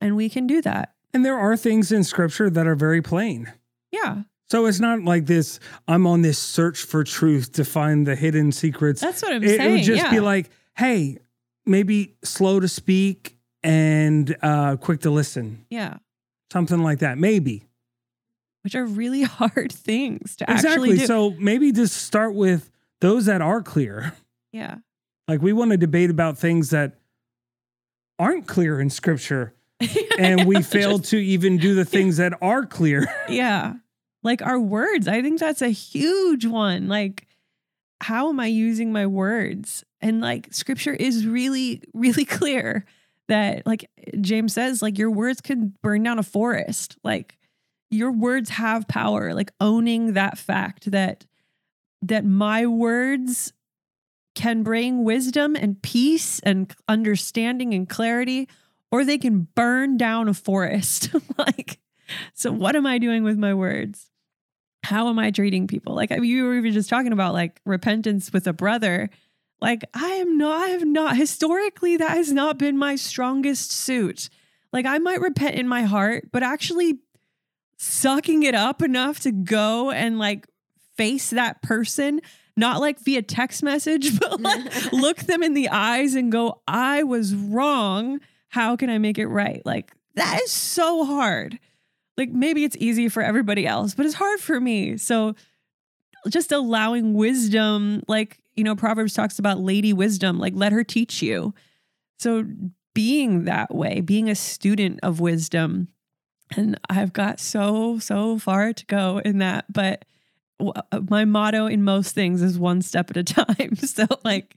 and 0.00 0.16
we 0.16 0.28
can 0.28 0.46
do 0.46 0.60
that 0.62 0.94
And 1.12 1.24
there 1.24 1.38
are 1.38 1.56
things 1.56 1.92
in 1.92 2.02
scripture 2.04 2.48
that 2.50 2.66
are 2.66 2.74
very 2.76 3.02
plain. 3.02 3.52
yeah 3.90 4.22
So 4.50 4.66
it's 4.66 4.80
not 4.80 5.02
like 5.04 5.26
this, 5.26 5.60
I'm 5.86 6.06
on 6.06 6.22
this 6.22 6.38
search 6.38 6.82
for 6.84 7.04
truth 7.04 7.52
to 7.52 7.64
find 7.64 8.06
the 8.06 8.16
hidden 8.16 8.52
secrets. 8.52 9.00
that's 9.00 9.22
what 9.22 9.32
i'm 9.32 9.42
it, 9.44 9.60
it 9.60 9.70
would 9.70 9.82
just 9.84 10.02
yeah. 10.04 10.10
be 10.10 10.20
like, 10.20 10.50
hey, 10.76 11.18
maybe 11.66 12.16
slow 12.24 12.60
to 12.60 12.68
speak 12.68 13.36
and 13.62 14.34
uh, 14.42 14.76
quick 14.76 15.00
to 15.02 15.10
listen. 15.10 15.64
yeah 15.70 15.98
Something 16.52 16.82
like 16.82 16.98
that. 16.98 17.16
Maybe. 17.16 17.64
Which 18.62 18.74
are 18.74 18.84
really 18.86 19.22
hard 19.38 19.72
things 19.72 20.36
to 20.36 20.44
Exactly. 20.50 20.90
actually 20.90 20.98
do. 20.98 21.06
So 21.06 21.30
maybe 21.38 21.72
just 21.72 21.96
start 21.96 22.34
with 22.34 22.70
those 23.00 23.26
that 23.26 23.42
are 23.42 23.62
clear. 23.62 24.14
yeah. 24.52 24.76
Like 25.28 25.40
we 25.40 25.52
want 25.52 25.70
to 25.70 25.76
debate 25.76 26.10
about 26.10 26.36
things 26.38 26.70
that 26.70 26.98
aren't 28.18 28.46
clear 28.46 28.80
in 28.80 28.90
scripture 28.90 29.54
and 30.18 30.46
we 30.46 30.62
fail 30.62 30.98
to 30.98 31.16
even 31.16 31.56
do 31.58 31.74
the 31.74 31.84
things 31.94 32.16
that 32.18 32.34
are 32.42 32.66
clear. 32.66 33.06
yeah. 33.28 33.74
Like 34.24 34.40
our 34.42 34.60
words 34.60 35.08
i 35.08 35.20
think 35.22 35.40
that's 35.40 35.62
a 35.62 35.68
huge 35.70 36.46
one. 36.46 36.88
Like 36.88 37.26
how 38.00 38.28
am 38.28 38.40
i 38.40 38.46
using 38.46 38.92
my 38.92 39.06
words? 39.06 39.84
And 40.00 40.20
like 40.20 40.52
scripture 40.52 40.92
is 40.92 41.26
really 41.26 41.82
really 41.94 42.24
clear 42.24 42.84
that 43.28 43.64
like 43.66 43.88
james 44.20 44.52
says 44.52 44.82
like 44.82 44.98
your 44.98 45.10
words 45.10 45.40
can 45.40 45.72
burn 45.82 46.02
down 46.02 46.18
a 46.18 46.22
forest. 46.24 46.96
Like 47.02 47.38
your 47.92 48.10
words 48.10 48.50
have 48.50 48.88
power 48.88 49.34
like 49.34 49.52
owning 49.60 50.14
that 50.14 50.38
fact 50.38 50.90
that 50.90 51.26
that 52.00 52.24
my 52.24 52.66
words 52.66 53.52
can 54.34 54.62
bring 54.62 55.04
wisdom 55.04 55.54
and 55.54 55.82
peace 55.82 56.40
and 56.40 56.74
understanding 56.88 57.74
and 57.74 57.88
clarity 57.88 58.48
or 58.90 59.04
they 59.04 59.18
can 59.18 59.46
burn 59.54 59.96
down 59.96 60.28
a 60.28 60.34
forest 60.34 61.10
like 61.38 61.78
so 62.34 62.52
what 62.52 62.76
am 62.76 62.86
I 62.86 62.98
doing 62.98 63.24
with 63.24 63.38
my 63.38 63.54
words? 63.54 64.08
How 64.84 65.08
am 65.08 65.18
I 65.18 65.30
treating 65.30 65.66
people? 65.66 65.94
Like 65.94 66.10
you 66.10 66.44
were 66.44 66.56
even 66.56 66.72
just 66.72 66.88
talking 66.88 67.12
about 67.12 67.34
like 67.34 67.60
repentance 67.64 68.32
with 68.32 68.46
a 68.46 68.52
brother. 68.52 69.10
Like 69.60 69.84
I 69.94 70.08
am 70.08 70.38
not, 70.38 70.56
I 70.56 70.68
have 70.68 70.84
not 70.84 71.16
historically 71.16 71.96
that 71.96 72.10
has 72.10 72.32
not 72.32 72.58
been 72.58 72.76
my 72.76 72.96
strongest 72.96 73.70
suit. 73.70 74.28
Like 74.72 74.86
I 74.86 74.98
might 74.98 75.20
repent 75.20 75.54
in 75.54 75.68
my 75.68 75.82
heart, 75.82 76.30
but 76.32 76.42
actually 76.42 76.98
sucking 77.82 78.44
it 78.44 78.54
up 78.54 78.80
enough 78.80 79.18
to 79.20 79.32
go 79.32 79.90
and 79.90 80.16
like 80.18 80.46
face 80.96 81.30
that 81.30 81.62
person, 81.62 82.20
not 82.56 82.80
like 82.80 83.00
via 83.00 83.22
text 83.22 83.62
message, 83.62 84.18
but 84.20 84.40
like 84.40 84.92
look 84.92 85.18
them 85.18 85.42
in 85.42 85.54
the 85.54 85.68
eyes 85.68 86.14
and 86.14 86.30
go, 86.30 86.62
I 86.68 87.02
was 87.02 87.34
wrong. 87.34 88.20
How 88.48 88.76
can 88.76 88.88
I 88.88 88.98
make 88.98 89.18
it 89.18 89.26
right? 89.26 89.62
Like 89.64 89.92
that 90.14 90.40
is 90.42 90.50
so 90.52 91.04
hard. 91.04 91.58
Like 92.16 92.30
maybe 92.30 92.64
it's 92.64 92.76
easy 92.78 93.08
for 93.08 93.22
everybody 93.22 93.66
else, 93.66 93.94
but 93.94 94.06
it's 94.06 94.14
hard 94.14 94.38
for 94.38 94.60
me. 94.60 94.96
So 94.96 95.34
just 96.28 96.52
allowing 96.52 97.14
wisdom, 97.14 98.02
like, 98.06 98.38
you 98.54 98.62
know, 98.62 98.76
Proverbs 98.76 99.14
talks 99.14 99.40
about 99.40 99.58
lady 99.58 99.92
wisdom, 99.92 100.38
like 100.38 100.52
let 100.54 100.70
her 100.70 100.84
teach 100.84 101.20
you. 101.20 101.52
So 102.18 102.44
being 102.94 103.44
that 103.44 103.74
way, 103.74 104.02
being 104.02 104.30
a 104.30 104.36
student 104.36 105.00
of 105.02 105.18
wisdom. 105.18 105.88
And 106.56 106.78
I've 106.88 107.12
got 107.12 107.40
so, 107.40 107.98
so 107.98 108.38
far 108.38 108.72
to 108.72 108.86
go 108.86 109.18
in 109.24 109.38
that. 109.38 109.72
But 109.72 110.04
w- 110.58 110.72
uh, 110.92 111.00
my 111.08 111.24
motto 111.24 111.66
in 111.66 111.84
most 111.84 112.14
things 112.14 112.42
is 112.42 112.58
one 112.58 112.82
step 112.82 113.10
at 113.10 113.16
a 113.16 113.24
time. 113.24 113.76
So, 113.76 114.06
like, 114.24 114.56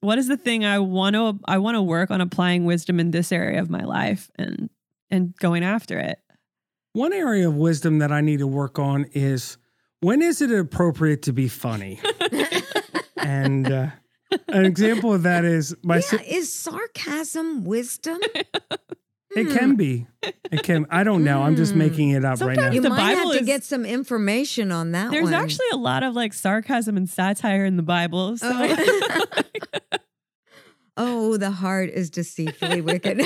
what 0.00 0.18
is 0.18 0.28
the 0.28 0.36
thing 0.36 0.64
I 0.64 0.78
want 0.78 1.14
to 1.14 1.38
I 1.44 1.58
want 1.58 1.74
to 1.74 1.82
work 1.82 2.10
on 2.10 2.20
applying 2.20 2.64
wisdom 2.64 3.00
in 3.00 3.10
this 3.10 3.32
area 3.32 3.60
of 3.60 3.68
my 3.70 3.82
life 3.82 4.30
and 4.36 4.70
and 5.10 5.36
going 5.38 5.64
after 5.64 5.98
it. 5.98 6.20
One 6.92 7.12
area 7.12 7.48
of 7.48 7.54
wisdom 7.54 7.98
that 7.98 8.12
I 8.12 8.20
need 8.20 8.38
to 8.38 8.46
work 8.46 8.78
on 8.78 9.06
is 9.12 9.56
when 10.00 10.22
is 10.22 10.40
it 10.40 10.52
appropriate 10.52 11.22
to 11.22 11.32
be 11.32 11.48
funny? 11.48 12.00
and 13.16 13.70
uh, 13.70 13.86
an 14.48 14.64
example 14.64 15.12
of 15.12 15.24
that 15.24 15.44
is 15.44 15.74
my 15.82 15.96
yeah, 15.96 16.00
si- 16.00 16.16
is 16.36 16.52
sarcasm 16.52 17.64
wisdom? 17.64 18.18
It 19.36 19.50
can 19.56 19.76
be 19.76 20.06
it 20.50 20.62
can 20.62 20.86
i 20.90 21.04
don't 21.04 21.22
know 21.22 21.42
i'm 21.42 21.54
just 21.56 21.72
Hmm. 21.72 21.78
making 21.78 22.10
it 22.10 22.24
up 22.24 22.40
right 22.40 22.56
now 22.56 22.70
You 22.70 22.80
The 22.80 22.90
might 22.90 23.14
Bible 23.14 23.30
have 23.30 23.38
to 23.38 23.40
is- 23.40 23.46
get 23.46 23.64
some 23.64 23.84
information 23.84 24.72
on 24.72 24.92
that 24.92 25.10
There's 25.10 25.24
one. 25.24 25.34
actually 25.34 25.66
a 25.72 25.76
lot 25.76 26.02
of 26.02 26.14
like 26.14 26.32
sarcasm 26.32 26.96
and 26.96 27.08
satire 27.08 27.64
in 27.64 27.76
the 27.76 27.82
Bible. 27.82 28.36
So 28.38 28.48
Oh. 28.50 29.42
oh, 30.96 31.36
the 31.36 31.50
heart 31.50 31.90
is 31.90 32.10
deceitfully 32.10 32.80
wicked. 32.80 33.20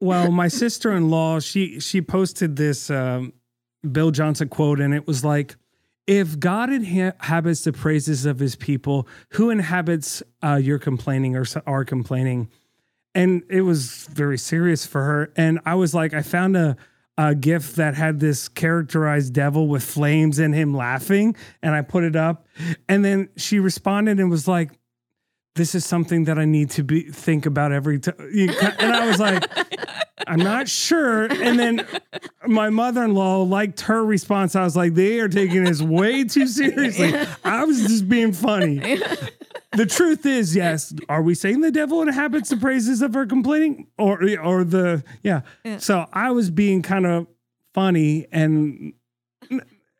well 0.00 0.30
my 0.32 0.48
sister-in-law 0.48 1.38
she 1.40 1.78
she 1.80 2.02
posted 2.02 2.56
this 2.56 2.90
um, 2.90 3.32
bill 3.90 4.10
johnson 4.10 4.48
quote 4.48 4.80
and 4.80 4.92
it 4.94 5.06
was 5.06 5.24
like 5.24 5.54
if 6.08 6.38
god 6.40 6.70
inhabits 6.72 7.62
the 7.64 7.72
praises 7.72 8.26
of 8.26 8.38
his 8.40 8.56
people 8.56 9.06
who 9.30 9.50
inhabits 9.50 10.20
uh, 10.42 10.56
your 10.56 10.78
complaining 10.78 11.36
or 11.36 11.42
s- 11.42 11.56
are 11.66 11.84
complaining 11.84 12.48
and 13.14 13.42
it 13.48 13.62
was 13.62 14.06
very 14.10 14.38
serious 14.38 14.86
for 14.86 15.02
her. 15.02 15.32
And 15.36 15.60
i 15.66 15.74
was 15.74 15.94
like 15.94 16.14
i 16.14 16.22
found 16.22 16.56
a 16.56 16.76
a 17.18 17.34
gift 17.34 17.76
that 17.76 17.94
had 17.94 18.20
this 18.20 18.48
characterized 18.48 19.34
devil 19.34 19.68
with 19.68 19.82
flames 19.82 20.38
and 20.38 20.54
him 20.54 20.74
laughing 20.74 21.36
and 21.62 21.74
i 21.74 21.82
put 21.82 22.04
it 22.04 22.16
up. 22.16 22.46
And 22.88 23.04
then 23.04 23.28
she 23.36 23.58
responded 23.58 24.18
and 24.18 24.30
was 24.30 24.48
like 24.48 24.70
this 25.54 25.74
is 25.74 25.84
something 25.84 26.24
that 26.24 26.38
i 26.38 26.44
need 26.44 26.70
to 26.70 26.82
be 26.82 27.02
think 27.02 27.46
about 27.46 27.72
every 27.72 27.98
time 27.98 28.14
and 28.18 28.92
i 28.92 29.06
was 29.06 29.20
like 29.20 29.44
i'm 30.26 30.38
not 30.38 30.68
sure 30.68 31.24
and 31.24 31.58
then 31.58 31.86
my 32.46 32.70
mother-in-law 32.70 33.42
liked 33.42 33.80
her 33.82 34.04
response 34.04 34.56
i 34.56 34.62
was 34.62 34.76
like 34.76 34.94
they 34.94 35.20
are 35.20 35.28
taking 35.28 35.64
this 35.64 35.82
way 35.82 36.24
too 36.24 36.46
seriously 36.46 37.14
i 37.44 37.64
was 37.64 37.82
just 37.82 38.08
being 38.08 38.32
funny 38.32 38.98
the 39.72 39.86
truth 39.86 40.26
is, 40.26 40.54
yes. 40.54 40.94
Are 41.08 41.22
we 41.22 41.34
saying 41.34 41.62
the 41.62 41.70
devil 41.70 42.02
inhabits 42.02 42.50
the 42.50 42.56
praises 42.56 43.00
of 43.00 43.14
her 43.14 43.26
complaining, 43.26 43.86
or 43.98 44.22
or 44.42 44.64
the 44.64 45.02
yeah? 45.22 45.42
Yeah. 45.64 45.78
So 45.78 46.06
I 46.12 46.30
was 46.30 46.50
being 46.50 46.82
kind 46.82 47.06
of 47.06 47.26
funny, 47.72 48.26
and 48.30 48.92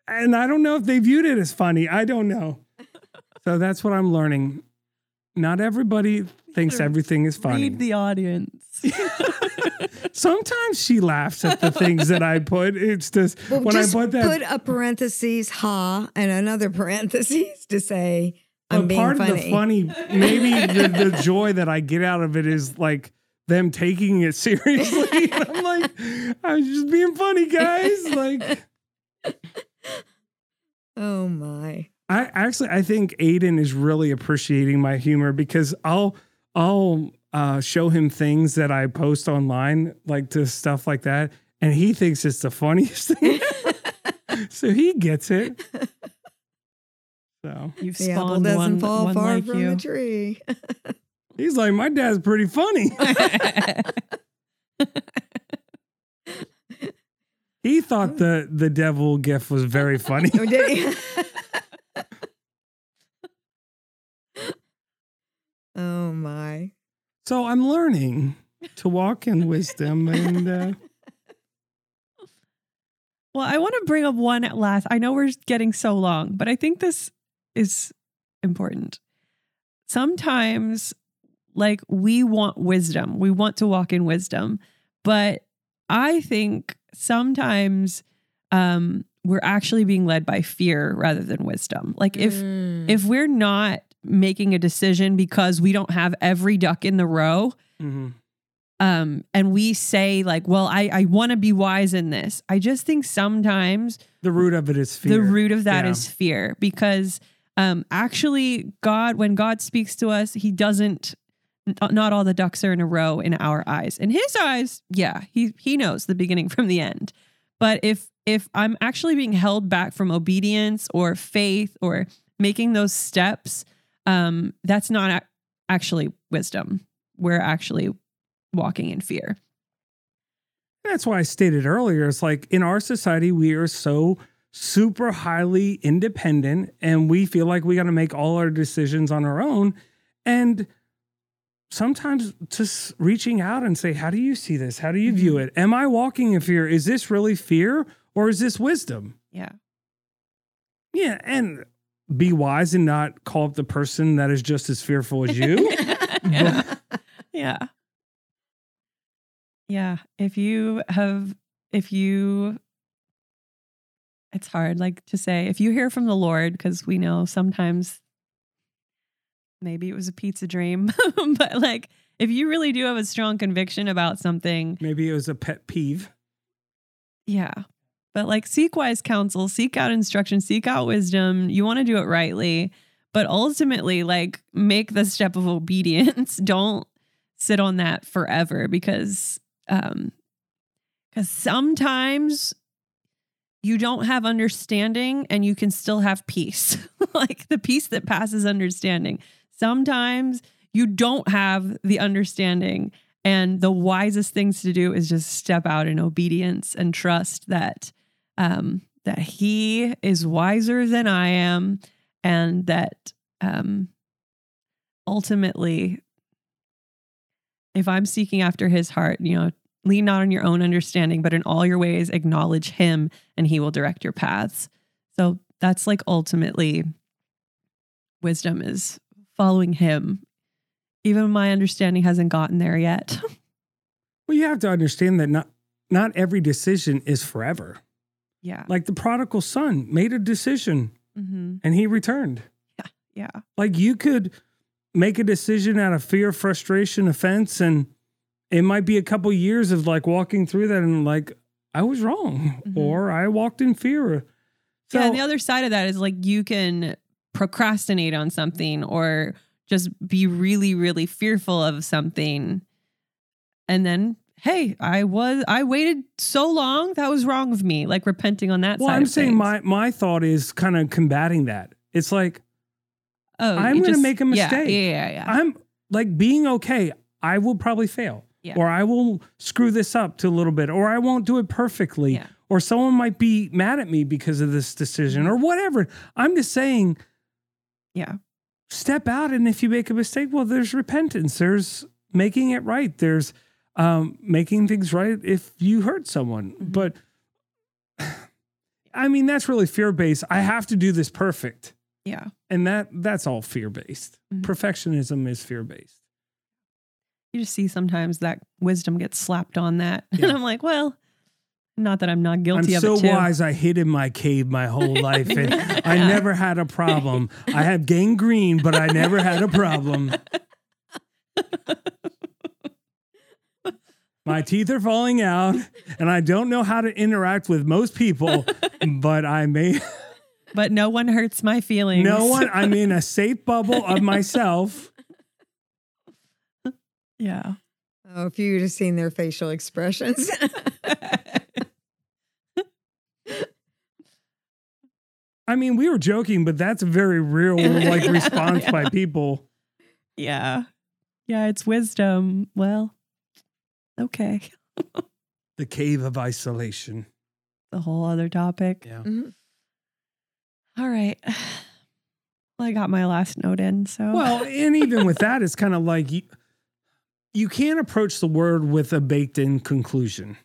and 0.06 0.36
I 0.36 0.46
don't 0.46 0.62
know 0.62 0.76
if 0.76 0.84
they 0.84 0.98
viewed 0.98 1.24
it 1.24 1.38
as 1.38 1.52
funny. 1.52 1.88
I 1.88 2.04
don't 2.04 2.28
know. 2.28 2.60
So 3.44 3.58
that's 3.58 3.82
what 3.82 3.92
I'm 3.92 4.12
learning. 4.12 4.62
Not 5.34 5.60
everybody 5.60 6.24
thinks 6.54 6.78
everything 6.80 7.24
is 7.24 7.36
funny. 7.36 7.62
read 7.62 7.78
the 7.78 7.92
audience. 7.94 8.82
Sometimes 10.12 10.82
she 10.82 11.00
laughs 11.00 11.44
at 11.44 11.60
the 11.60 11.70
things 11.70 12.08
that 12.08 12.22
I 12.22 12.38
put. 12.38 12.76
It's 12.76 13.10
just 13.10 13.38
well, 13.50 13.60
when 13.62 13.74
just 13.74 13.94
I 13.96 14.00
put 14.02 14.10
that. 14.12 14.24
put 14.40 14.42
a 14.50 14.58
parentheses 14.58 15.48
ha 15.48 16.08
and 16.14 16.30
another 16.30 16.68
parentheses 16.70 17.64
to 17.66 17.80
say 17.80 18.34
I'm 18.70 18.82
but 18.82 18.88
being 18.88 19.00
part 19.00 19.16
funny. 19.18 19.30
of 19.30 19.36
the 19.44 19.50
funny, 19.50 19.82
maybe 20.10 20.50
the, 20.72 20.88
the 20.88 21.18
joy 21.22 21.54
that 21.54 21.68
I 21.68 21.80
get 21.80 22.02
out 22.02 22.22
of 22.22 22.36
it 22.36 22.46
is 22.46 22.78
like 22.78 23.12
them 23.48 23.70
taking 23.70 24.20
it 24.22 24.34
seriously. 24.36 25.32
I'm 25.32 25.62
like, 25.64 25.90
I 26.44 26.54
was 26.56 26.66
just 26.66 26.90
being 26.90 27.14
funny, 27.14 27.46
guys. 27.48 28.04
Like, 28.10 28.64
Oh 30.96 31.26
my. 31.28 31.88
I 32.12 32.30
actually 32.34 32.68
I 32.68 32.82
think 32.82 33.14
Aiden 33.18 33.58
is 33.58 33.72
really 33.72 34.10
appreciating 34.10 34.80
my 34.80 34.98
humor 34.98 35.32
because 35.32 35.74
I'll 35.84 36.14
I'll 36.54 37.10
uh, 37.32 37.60
show 37.60 37.88
him 37.88 38.10
things 38.10 38.56
that 38.56 38.70
I 38.70 38.86
post 38.86 39.28
online, 39.28 39.94
like 40.06 40.28
to 40.30 40.44
stuff 40.46 40.86
like 40.86 41.02
that, 41.02 41.32
and 41.62 41.72
he 41.72 41.94
thinks 41.94 42.24
it's 42.26 42.40
the 42.40 42.50
funniest 42.50 43.08
thing. 43.18 43.40
so 44.50 44.70
he 44.70 44.92
gets 44.94 45.30
it. 45.30 45.64
So 47.44 47.72
You've 47.80 47.96
The 47.96 48.10
apple 48.12 48.40
doesn't 48.40 48.56
one, 48.56 48.80
fall 48.80 49.04
one 49.06 49.14
far 49.14 49.34
like 49.34 49.46
from 49.46 49.58
you. 49.60 49.70
the 49.70 49.76
tree. 49.76 50.40
he's 51.38 51.56
like, 51.56 51.72
my 51.72 51.88
dad's 51.88 52.18
pretty 52.18 52.46
funny. 52.46 52.90
He 57.62 57.80
thought 57.80 58.18
the 58.18 58.48
the 58.50 58.68
devil 58.68 59.18
gift 59.18 59.50
was 59.50 59.64
very 59.64 59.96
funny. 59.96 60.30
Oh, 65.76 66.08
did 66.08 66.16
he? 66.16 66.22
my. 66.22 66.70
So 67.26 67.46
I'm 67.46 67.66
learning 67.68 68.36
to 68.76 68.88
walk 68.88 69.26
in 69.26 69.46
wisdom 69.46 70.08
and 70.08 70.48
uh, 70.48 70.72
Well, 73.34 73.46
I 73.46 73.56
want 73.58 73.74
to 73.80 73.84
bring 73.86 74.04
up 74.04 74.14
one 74.14 74.44
at 74.44 74.58
last. 74.58 74.86
I 74.90 74.98
know 74.98 75.12
we're 75.14 75.30
getting 75.46 75.72
so 75.72 75.94
long, 75.94 76.32
but 76.34 76.48
I 76.48 76.56
think 76.56 76.80
this 76.80 77.10
is 77.54 77.90
important. 78.42 79.00
Sometimes, 79.88 80.92
like, 81.54 81.80
we 81.88 82.22
want 82.24 82.58
wisdom, 82.58 83.18
we 83.18 83.30
want 83.30 83.56
to 83.58 83.66
walk 83.66 83.92
in 83.92 84.04
wisdom, 84.04 84.58
but 85.02 85.44
I 85.88 86.20
think 86.20 86.76
sometimes 86.94 88.02
um, 88.50 89.04
we're 89.24 89.40
actually 89.42 89.84
being 89.84 90.04
led 90.04 90.26
by 90.26 90.42
fear 90.42 90.92
rather 90.94 91.22
than 91.22 91.44
wisdom. 91.44 91.94
Like, 91.96 92.16
if 92.18 92.34
Mm. 92.34 92.90
if 92.90 93.04
we're 93.04 93.28
not 93.28 93.82
making 94.04 94.54
a 94.54 94.58
decision 94.58 95.16
because 95.16 95.60
we 95.60 95.72
don't 95.72 95.90
have 95.90 96.14
every 96.20 96.56
duck 96.56 96.84
in 96.84 96.96
the 96.96 97.06
row, 97.06 97.52
mhm. 97.80 98.14
um, 98.80 99.24
and 99.32 99.52
we 99.52 99.72
say 99.74 100.22
like, 100.22 100.48
"Well, 100.48 100.66
I 100.66 100.88
I 100.92 101.04
want 101.04 101.30
to 101.30 101.36
be 101.36 101.52
wise 101.52 101.94
in 101.94 102.10
this." 102.10 102.42
I 102.48 102.58
just 102.58 102.84
think 102.86 103.04
sometimes 103.04 103.98
the 104.22 104.32
root 104.32 104.54
of 104.54 104.68
it 104.68 104.76
is 104.76 104.96
fear. 104.96 105.12
the 105.12 105.22
root 105.22 105.52
of 105.52 105.64
that 105.64 105.86
is 105.86 106.04
Yeah. 106.06 106.12
fear 106.12 106.56
because 106.60 107.20
um, 107.56 107.84
actually, 107.90 108.72
God, 108.80 109.16
when 109.16 109.34
God 109.34 109.60
speaks 109.60 109.94
to 109.96 110.08
us, 110.08 110.34
He 110.34 110.50
doesn't. 110.50 111.14
Not 111.92 112.12
all 112.12 112.24
the 112.24 112.34
ducks 112.34 112.64
are 112.64 112.72
in 112.72 112.80
a 112.80 112.86
row 112.86 113.20
in 113.20 113.34
our 113.34 113.62
eyes. 113.68 113.96
In 113.96 114.10
His 114.10 114.34
eyes, 114.34 114.82
yeah, 114.90 115.22
He 115.30 115.54
He 115.60 115.76
knows 115.76 116.06
the 116.06 116.14
beginning 116.16 116.48
from 116.48 116.66
the 116.66 116.80
end. 116.80 117.12
But 117.60 117.78
if 117.84 118.08
if 118.26 118.48
I'm 118.54 118.76
actually 118.80 119.14
being 119.14 119.32
held 119.32 119.68
back 119.68 119.92
from 119.92 120.10
obedience 120.10 120.88
or 120.92 121.14
faith 121.14 121.76
or 121.80 122.06
making 122.40 122.72
those 122.72 122.92
steps, 122.92 123.64
um, 124.06 124.54
that's 124.64 124.90
not 124.90 125.10
ac- 125.10 125.26
actually 125.68 126.12
wisdom. 126.30 126.86
We're 127.16 127.40
actually 127.40 127.90
walking 128.52 128.90
in 128.90 129.00
fear. 129.00 129.38
That's 130.84 131.06
why 131.06 131.18
I 131.18 131.22
stated 131.22 131.64
earlier. 131.64 132.08
It's 132.08 132.22
like 132.22 132.46
in 132.50 132.62
our 132.62 132.80
society, 132.80 133.30
we 133.30 133.52
are 133.52 133.66
so 133.68 134.18
super 134.50 135.12
highly 135.12 135.74
independent 135.74 136.74
and 136.80 137.08
we 137.08 137.24
feel 137.24 137.46
like 137.46 137.64
we 137.64 137.76
got 137.76 137.84
to 137.84 137.92
make 137.92 138.14
all 138.14 138.36
our 138.36 138.50
decisions 138.50 139.10
on 139.10 139.24
our 139.24 139.40
own. 139.40 139.74
And 140.26 140.66
sometimes 141.70 142.34
just 142.48 142.94
reaching 142.98 143.40
out 143.40 143.62
and 143.62 143.78
say, 143.78 143.92
How 143.92 144.10
do 144.10 144.18
you 144.18 144.34
see 144.34 144.56
this? 144.56 144.80
How 144.80 144.92
do 144.92 144.98
you 144.98 145.12
view 145.12 145.38
it? 145.38 145.52
Am 145.56 145.72
I 145.72 145.86
walking 145.86 146.32
in 146.32 146.40
fear? 146.40 146.68
Is 146.68 146.84
this 146.84 147.10
really 147.10 147.34
fear 147.34 147.86
or 148.14 148.28
is 148.28 148.40
this 148.40 148.60
wisdom? 148.60 149.18
Yeah. 149.30 149.52
Yeah. 150.92 151.18
And 151.24 151.64
be 152.14 152.32
wise 152.32 152.74
and 152.74 152.84
not 152.84 153.24
call 153.24 153.46
up 153.46 153.54
the 153.54 153.64
person 153.64 154.16
that 154.16 154.30
is 154.30 154.42
just 154.42 154.68
as 154.70 154.82
fearful 154.82 155.28
as 155.28 155.38
you. 155.38 155.70
yeah. 156.28 156.74
yeah. 157.32 157.58
Yeah. 159.68 159.96
If 160.18 160.36
you 160.36 160.82
have, 160.88 161.34
if 161.72 161.92
you, 161.92 162.58
it's 164.32 164.48
hard 164.48 164.78
like 164.80 165.04
to 165.06 165.16
say, 165.16 165.46
if 165.46 165.60
you 165.60 165.70
hear 165.70 165.88
from 165.90 166.06
the 166.06 166.16
Lord, 166.16 166.52
because 166.52 166.86
we 166.86 166.98
know 166.98 167.24
sometimes 167.24 168.00
maybe 169.62 169.88
it 169.88 169.94
was 169.94 170.08
a 170.08 170.12
pizza 170.12 170.46
dream, 170.46 170.90
but 171.38 171.60
like 171.60 171.88
if 172.18 172.30
you 172.30 172.48
really 172.48 172.72
do 172.72 172.84
have 172.84 172.96
a 172.96 173.04
strong 173.04 173.38
conviction 173.38 173.88
about 173.88 174.18
something, 174.18 174.76
Maybe 174.80 175.08
it 175.08 175.12
was 175.14 175.28
a 175.28 175.34
pet 175.34 175.66
peeve. 175.66 176.10
yeah. 177.26 177.52
But 178.14 178.28
like 178.28 178.46
seek 178.46 178.76
wise 178.76 179.00
counsel, 179.00 179.48
seek 179.48 179.76
out 179.76 179.90
instruction, 179.90 180.40
seek 180.40 180.66
out 180.66 180.86
wisdom. 180.86 181.48
You 181.48 181.64
want 181.64 181.78
to 181.78 181.84
do 181.84 181.96
it 181.96 182.04
rightly, 182.04 182.72
but 183.12 183.26
ultimately, 183.26 184.02
like 184.02 184.42
make 184.52 184.92
the 184.92 185.04
step 185.04 185.36
of 185.36 185.46
obedience. 185.48 186.36
Don't 186.36 186.86
sit 187.36 187.58
on 187.58 187.76
that 187.76 188.06
forever 188.06 188.68
because 188.68 189.40
um 189.68 190.12
because 191.10 191.28
sometimes 191.28 192.54
you 193.62 193.78
don't 193.78 194.06
have 194.06 194.24
understanding 194.24 195.26
and 195.30 195.44
you 195.44 195.54
can 195.54 195.70
still 195.70 196.00
have 196.00 196.26
peace. 196.26 196.76
like 197.14 197.48
the 197.48 197.58
peace 197.58 197.88
that 197.88 198.06
passes 198.06 198.44
understanding. 198.44 199.18
Sometimes 199.50 200.42
you 200.72 200.86
don't 200.86 201.28
have 201.28 201.76
the 201.84 201.98
understanding 201.98 202.90
and 203.24 203.60
the 203.60 203.70
wisest 203.70 204.34
things 204.34 204.62
to 204.62 204.72
do 204.72 204.92
is 204.92 205.08
just 205.08 205.32
step 205.32 205.66
out 205.66 205.86
in 205.86 206.00
obedience 206.00 206.74
and 206.74 206.92
trust 206.92 207.48
that 207.48 207.92
um, 208.38 208.82
that 209.04 209.18
He 209.18 209.94
is 210.02 210.26
wiser 210.26 210.86
than 210.86 211.06
I 211.06 211.28
am, 211.28 211.80
and 212.22 212.66
that 212.66 213.12
um, 213.40 213.88
ultimately, 215.06 216.00
if 217.74 217.88
I'm 217.88 218.06
seeking 218.06 218.42
after 218.42 218.68
His 218.68 218.90
heart, 218.90 219.20
you 219.20 219.36
know, 219.36 219.50
lean 219.84 220.04
not 220.04 220.22
on 220.22 220.30
your 220.30 220.44
own 220.44 220.62
understanding, 220.62 221.22
but 221.22 221.34
in 221.34 221.42
all 221.44 221.66
your 221.66 221.78
ways 221.78 222.10
acknowledge 222.10 222.70
Him, 222.70 223.10
and 223.36 223.46
He 223.46 223.60
will 223.60 223.70
direct 223.70 224.04
your 224.04 224.12
paths. 224.12 224.68
So 225.16 225.38
that's 225.60 225.86
like 225.86 226.02
ultimately 226.06 226.84
wisdom 228.22 228.62
is 228.62 228.98
following 229.36 229.74
him. 229.74 230.20
Even 231.04 231.30
my 231.30 231.50
understanding 231.50 232.04
hasn't 232.04 232.30
gotten 232.30 232.58
there 232.58 232.78
yet. 232.78 233.18
Well, 234.28 234.38
you 234.38 234.44
have 234.44 234.60
to 234.60 234.68
understand 234.68 235.18
that 235.18 235.28
not 235.28 235.48
not 235.90 236.16
every 236.16 236.40
decision 236.40 237.02
is 237.04 237.24
forever. 237.24 237.78
Yeah. 238.42 238.64
Like 238.68 238.84
the 238.86 238.92
prodigal 238.92 239.40
son 239.40 239.86
made 239.92 240.12
a 240.12 240.18
decision 240.18 240.90
hmm 241.16 241.56
and 241.62 241.74
he 241.74 241.86
returned. 241.86 242.42
Yeah. 242.78 242.86
Yeah. 243.14 243.40
Like 243.56 243.78
you 243.78 243.96
could 243.96 244.32
make 244.94 245.18
a 245.18 245.24
decision 245.24 245.78
out 245.78 245.92
of 245.92 246.02
fear, 246.04 246.32
frustration, 246.32 247.08
offense, 247.08 247.60
and 247.60 247.86
it 248.50 248.62
might 248.62 248.84
be 248.84 248.98
a 248.98 249.02
couple 249.02 249.32
years 249.32 249.70
of 249.72 249.86
like 249.86 250.06
walking 250.06 250.46
through 250.46 250.68
that 250.68 250.82
and 250.82 251.04
like 251.04 251.32
I 251.74 251.82
was 251.82 252.00
wrong 252.00 252.62
Mhm. 252.66 252.76
or 252.76 253.10
I 253.10 253.28
walked 253.28 253.60
in 253.62 253.74
fear. 253.74 254.26
So 254.90 254.98
yeah. 254.98 255.06
And 255.06 255.14
the 255.14 255.20
other 255.20 255.38
side 255.38 255.64
of 255.64 255.70
that 255.70 255.88
is 255.88 255.96
like 255.98 256.24
you 256.26 256.44
can 256.44 256.96
procrastinate 257.32 258.12
on 258.12 258.28
something 258.30 258.84
or 258.84 259.34
just 259.68 259.88
be 260.06 260.26
really, 260.26 260.74
really 260.74 261.06
fearful 261.06 261.62
of 261.64 261.82
something. 261.84 262.60
And 263.68 263.86
then, 263.86 264.16
hey, 264.42 264.74
I 264.80 265.04
was, 265.04 265.44
I 265.46 265.62
waited 265.62 266.02
so 266.18 266.50
long. 266.50 266.94
That 266.94 267.08
was 267.08 267.24
wrong 267.24 267.52
of 267.52 267.62
me. 267.62 267.86
Like 267.86 268.06
repenting 268.06 268.50
on 268.50 268.62
that 268.62 268.80
well. 268.80 268.90
I'm 268.90 269.06
saying 269.06 269.30
things. 269.30 269.38
my 269.38 269.60
my 269.60 269.90
thought 269.92 270.24
is 270.24 270.52
kind 270.52 270.76
of 270.76 270.90
combating 270.90 271.44
that. 271.44 271.74
It's 271.92 272.10
like 272.10 272.42
oh, 273.38 273.56
I'm 273.56 273.80
gonna 273.82 273.98
make 273.98 274.20
a 274.20 274.24
yeah, 274.24 274.30
mistake. 274.30 274.68
Yeah. 274.68 274.90
Yeah. 274.90 275.10
Yeah. 275.10 275.24
I'm 275.28 275.56
like 275.90 276.18
being 276.18 276.46
okay. 276.46 276.92
I 277.22 277.38
will 277.38 277.54
probably 277.54 277.86
fail. 277.86 278.24
Yeah. 278.42 278.54
Or 278.56 278.68
I 278.68 278.82
will 278.82 279.22
screw 279.38 279.70
this 279.70 279.94
up 279.94 280.18
to 280.18 280.28
a 280.28 280.30
little 280.30 280.52
bit, 280.52 280.68
or 280.68 280.88
I 280.88 280.98
won't 280.98 281.24
do 281.24 281.38
it 281.38 281.48
perfectly, 281.48 282.14
Yeah. 282.14 282.26
or 282.48 282.58
someone 282.58 282.94
might 282.94 283.16
be 283.16 283.48
mad 283.52 283.78
at 283.78 283.88
me 283.88 284.02
because 284.02 284.40
of 284.40 284.50
this 284.50 284.74
decision, 284.74 285.28
or 285.28 285.34
mm-hmm. 285.34 285.44
whatever. 285.44 285.86
I'm 286.16 286.34
just 286.34 286.50
saying, 286.50 286.96
yeah. 287.94 288.14
step 288.68 289.06
out, 289.06 289.30
and 289.30 289.46
if 289.46 289.62
you 289.62 289.68
make 289.68 289.90
a 289.90 289.94
mistake, 289.94 290.30
well, 290.32 290.44
there's 290.44 290.74
repentance, 290.74 291.38
there's 291.38 291.86
making 292.12 292.50
it 292.50 292.64
right, 292.64 292.98
there's 292.98 293.32
um, 293.76 294.18
making 294.20 294.68
things 294.68 294.92
right 294.92 295.18
if 295.24 295.52
you 295.58 295.82
hurt 295.82 296.06
someone. 296.06 296.52
Mhm. 296.60 296.72
But 296.72 296.96
I 298.94 299.08
mean, 299.08 299.26
that's 299.26 299.48
really 299.48 299.66
fear 299.66 299.92
based. 299.92 300.24
I 300.30 300.40
have 300.40 300.66
to 300.66 300.76
do 300.76 300.92
this 300.92 301.08
perfect, 301.10 301.72
Yeah. 302.04 302.26
and 302.50 302.66
that 302.66 302.88
that's 302.92 303.26
all 303.26 303.40
fear 303.42 303.70
based. 303.70 304.18
Mhm. 304.32 304.42
Perfectionism 304.42 305.26
is 305.28 305.42
fear 305.44 305.64
based. 305.64 305.96
You 307.32 307.40
just 307.40 307.54
see 307.54 307.68
sometimes 307.68 308.18
that 308.18 308.40
wisdom 308.60 308.98
gets 308.98 309.16
slapped 309.18 309.56
on 309.56 309.78
that. 309.78 310.04
Yeah. 310.12 310.26
And 310.26 310.36
I'm 310.36 310.42
like, 310.42 310.62
well, 310.62 310.94
not 311.78 312.00
that 312.00 312.10
I'm 312.10 312.20
not 312.20 312.42
guilty 312.42 312.72
I'm 312.74 312.76
of 312.76 312.82
so 312.82 312.94
it 312.96 313.00
too. 313.00 313.08
wise. 313.08 313.40
I 313.40 313.52
hid 313.52 313.78
in 313.78 313.88
my 313.88 314.10
cave 314.10 314.48
my 314.48 314.66
whole 314.66 314.94
life, 315.00 315.30
and 315.30 315.54
I 315.86 315.96
never 315.96 316.34
had 316.34 316.58
a 316.58 316.66
problem. 316.66 317.30
I 317.48 317.62
have 317.62 317.86
gangrene, 317.86 318.58
but 318.58 318.74
I 318.74 318.88
never 318.88 319.22
had 319.22 319.42
a 319.42 319.48
problem. 319.48 320.12
My 324.24 324.40
teeth 324.42 324.70
are 324.70 324.78
falling 324.80 325.20
out, 325.20 325.56
and 325.98 326.08
I 326.10 326.20
don't 326.20 326.48
know 326.48 326.62
how 326.62 326.80
to 326.80 326.88
interact 326.96 327.48
with 327.48 327.64
most 327.66 327.94
people. 327.94 328.44
But 329.00 329.24
I 329.24 329.46
may 329.46 329.78
But 330.54 330.72
no 330.72 330.88
one 330.90 331.06
hurts 331.06 331.42
my 331.44 331.60
feelings. 331.60 332.02
no 332.04 332.26
one. 332.26 332.50
I'm 332.52 332.72
in 332.72 332.90
a 332.90 333.00
safe 333.16 333.44
bubble 333.44 333.84
of 333.86 334.02
myself. 334.02 334.90
yeah. 337.18 337.54
Oh, 338.14 338.26
if 338.26 338.38
you 338.40 338.54
would 338.54 338.62
have 338.62 338.72
seen 338.72 338.96
their 338.96 339.10
facial 339.12 339.50
expressions. 339.50 340.28
I 345.46 345.56
mean, 345.56 345.76
we 345.76 345.88
were 345.88 345.98
joking, 345.98 346.44
but 346.44 346.56
that's 346.56 346.82
a 346.82 346.86
very 346.86 347.20
real 347.20 347.56
like 347.58 348.08
response 348.10 348.64
by 348.70 348.88
people. 348.90 349.46
yeah. 350.16 350.64
Yeah, 351.28 351.46
it's 351.46 351.64
wisdom. 351.66 352.48
Well, 352.56 352.94
okay. 354.00 354.40
The 355.58 355.66
cave 355.66 356.02
of 356.02 356.16
isolation. 356.18 357.06
The 357.70 357.80
whole 357.80 358.04
other 358.04 358.28
topic. 358.28 358.84
Yeah. 358.86 359.02
Mhm. 359.02 359.32
All 360.78 360.88
right. 360.88 361.18
Well, 362.58 362.68
I 362.68 362.72
got 362.72 362.90
my 362.90 363.06
last 363.06 363.38
note 363.38 363.60
in. 363.60 363.86
So 363.86 364.12
Well, 364.12 364.44
and 364.44 364.76
even 364.76 365.04
with 365.06 365.18
that, 365.18 365.42
it's 365.42 365.54
kind 365.54 365.74
of 365.74 365.82
like 365.82 366.10
you, 366.10 366.22
you 367.34 367.48
can't 367.48 367.78
approach 367.80 368.20
the 368.20 368.26
word 368.26 368.64
with 368.64 368.92
a 368.92 369.00
baked 369.00 369.38
in 369.38 369.60
conclusion. 369.60 370.36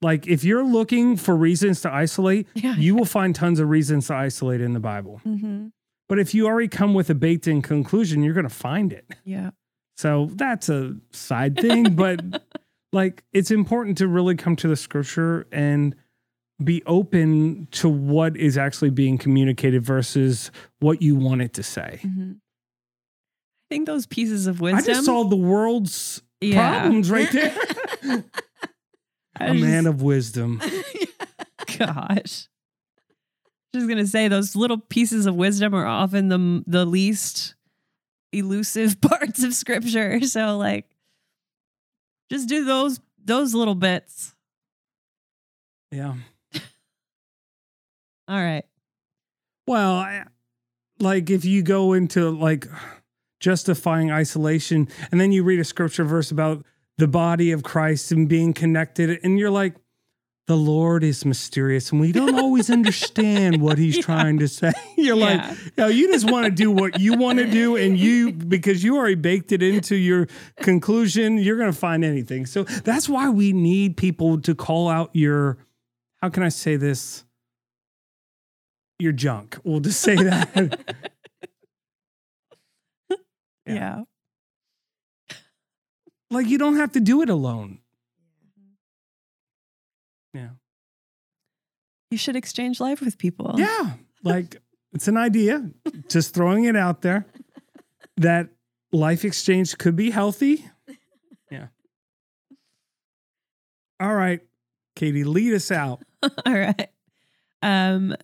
Like 0.00 0.26
if 0.26 0.44
you're 0.44 0.64
looking 0.64 1.16
for 1.16 1.34
reasons 1.36 1.80
to 1.82 1.92
isolate, 1.92 2.46
yeah. 2.54 2.76
you 2.76 2.94
will 2.94 3.04
find 3.04 3.34
tons 3.34 3.60
of 3.60 3.68
reasons 3.68 4.06
to 4.08 4.14
isolate 4.14 4.60
in 4.60 4.72
the 4.72 4.80
Bible. 4.80 5.18
hmm 5.24 5.68
But 6.08 6.18
if 6.18 6.34
you 6.34 6.46
already 6.46 6.68
come 6.68 6.94
with 6.94 7.10
a 7.10 7.14
baked 7.14 7.46
in 7.48 7.62
conclusion, 7.62 8.22
you're 8.22 8.34
going 8.34 8.48
to 8.48 8.54
find 8.54 8.92
it. 8.92 9.04
Yeah. 9.24 9.50
So 9.96 10.30
that's 10.34 10.68
a 10.68 10.96
side 11.12 11.58
thing, 11.58 11.94
but 11.96 12.20
like 12.92 13.24
it's 13.32 13.50
important 13.50 13.98
to 13.98 14.08
really 14.08 14.34
come 14.34 14.56
to 14.56 14.68
the 14.68 14.76
scripture 14.76 15.46
and 15.52 15.94
be 16.62 16.82
open 16.86 17.68
to 17.70 17.88
what 17.88 18.36
is 18.36 18.58
actually 18.58 18.90
being 18.90 19.16
communicated 19.18 19.84
versus 19.84 20.50
what 20.80 21.00
you 21.02 21.14
want 21.16 21.40
it 21.42 21.52
to 21.54 21.62
say. 21.62 22.00
hmm 22.02 22.32
I 23.70 23.74
think 23.74 23.86
those 23.86 24.06
pieces 24.06 24.46
of 24.46 24.60
wisdom. 24.62 24.78
I 24.78 24.82
just 24.94 25.04
solved 25.04 25.30
the 25.30 25.36
world's 25.36 26.22
Yeah. 26.40 26.80
problems 26.80 27.10
right 27.10 27.30
there. 27.32 27.54
A 29.40 29.52
was 29.52 29.60
man 29.60 29.86
of 29.86 30.00
wisdom. 30.02 30.60
gosh. 31.78 32.48
Just 33.74 33.86
gonna 33.86 34.06
say 34.06 34.26
those 34.28 34.56
little 34.56 34.78
pieces 34.78 35.26
of 35.26 35.34
wisdom 35.34 35.74
are 35.74 35.84
often 35.86 36.28
the 36.28 36.64
the 36.66 36.86
least 36.86 37.54
elusive 38.32 39.00
parts 39.02 39.42
of 39.44 39.52
scripture. 39.54 40.20
So 40.22 40.56
like, 40.56 40.86
just 42.30 42.48
do 42.48 42.64
those 42.64 43.00
those 43.24 43.54
little 43.54 43.74
bits. 43.74 44.34
Yeah. 45.90 46.14
All 48.28 48.36
right. 48.36 48.64
Well, 49.66 49.92
I, 49.96 50.24
like 50.98 51.30
if 51.30 51.44
you 51.44 51.62
go 51.62 51.92
into 51.92 52.30
like 52.30 52.66
justifying 53.40 54.10
isolation 54.10 54.88
and 55.10 55.20
then 55.20 55.32
you 55.32 55.44
read 55.44 55.60
a 55.60 55.64
scripture 55.64 56.04
verse 56.04 56.30
about 56.30 56.64
the 56.96 57.08
body 57.08 57.52
of 57.52 57.62
Christ 57.62 58.10
and 58.10 58.28
being 58.28 58.52
connected, 58.52 59.20
and 59.22 59.38
you're 59.38 59.50
like, 59.50 59.74
the 60.48 60.56
Lord 60.56 61.04
is 61.04 61.24
mysterious 61.24 61.92
and 61.92 62.00
we 62.00 62.10
don't 62.10 62.34
always 62.38 62.68
understand 62.78 63.62
what 63.62 63.78
he's 63.78 63.96
Yeah. 63.96 64.02
trying 64.02 64.38
to 64.40 64.48
say. 64.48 64.72
You're 64.96 65.14
like, 65.16 65.38
Yeah. 65.40 65.52
you, 65.54 65.70
know, 65.78 65.86
you 65.86 66.12
just 66.12 66.28
want 66.28 66.46
to 66.46 66.50
do 66.50 66.70
what 66.70 66.98
you 66.98 67.14
want 67.16 67.38
to 67.38 67.46
do, 67.48 67.76
and 67.76 67.96
you, 67.96 68.32
because 68.32 68.82
you 68.82 68.96
already 68.96 69.14
baked 69.14 69.52
it 69.52 69.62
into 69.62 69.94
your 69.94 70.26
conclusion, 70.56 71.38
you're 71.38 71.56
going 71.58 71.70
to 71.70 71.78
find 71.78 72.04
anything. 72.04 72.46
So 72.46 72.64
that's 72.64 73.08
why 73.08 73.28
we 73.28 73.52
need 73.52 73.96
people 73.96 74.40
to 74.40 74.54
call 74.54 74.88
out 74.88 75.10
your, 75.12 75.58
how 76.22 76.30
can 76.30 76.42
I 76.42 76.48
say 76.48 76.76
this? 76.76 77.24
Your 78.98 79.12
junk. 79.12 79.58
We'll 79.64 79.80
just 79.80 80.00
say 80.00 80.16
that. 80.16 80.80
Yeah. 83.66 83.74
Yeah. 83.74 85.36
like, 86.30 86.46
you 86.46 86.56
don't 86.56 86.76
have 86.76 86.92
to 86.92 87.00
do 87.00 87.20
it 87.20 87.28
alone. 87.28 87.80
You 92.10 92.18
should 92.18 92.36
exchange 92.36 92.80
life 92.80 93.00
with 93.00 93.18
people. 93.18 93.54
Yeah. 93.56 93.92
Like 94.22 94.60
it's 94.92 95.08
an 95.08 95.16
idea, 95.16 95.70
just 96.08 96.34
throwing 96.34 96.64
it 96.64 96.76
out 96.76 97.02
there 97.02 97.26
that 98.16 98.48
life 98.92 99.24
exchange 99.24 99.76
could 99.78 99.96
be 99.96 100.10
healthy. 100.10 100.64
Yeah. 101.50 101.68
All 104.00 104.14
right. 104.14 104.40
Katie, 104.96 105.24
lead 105.24 105.54
us 105.54 105.70
out. 105.70 106.02
All 106.22 106.52
right. 106.52 106.88
Um, 107.62 108.14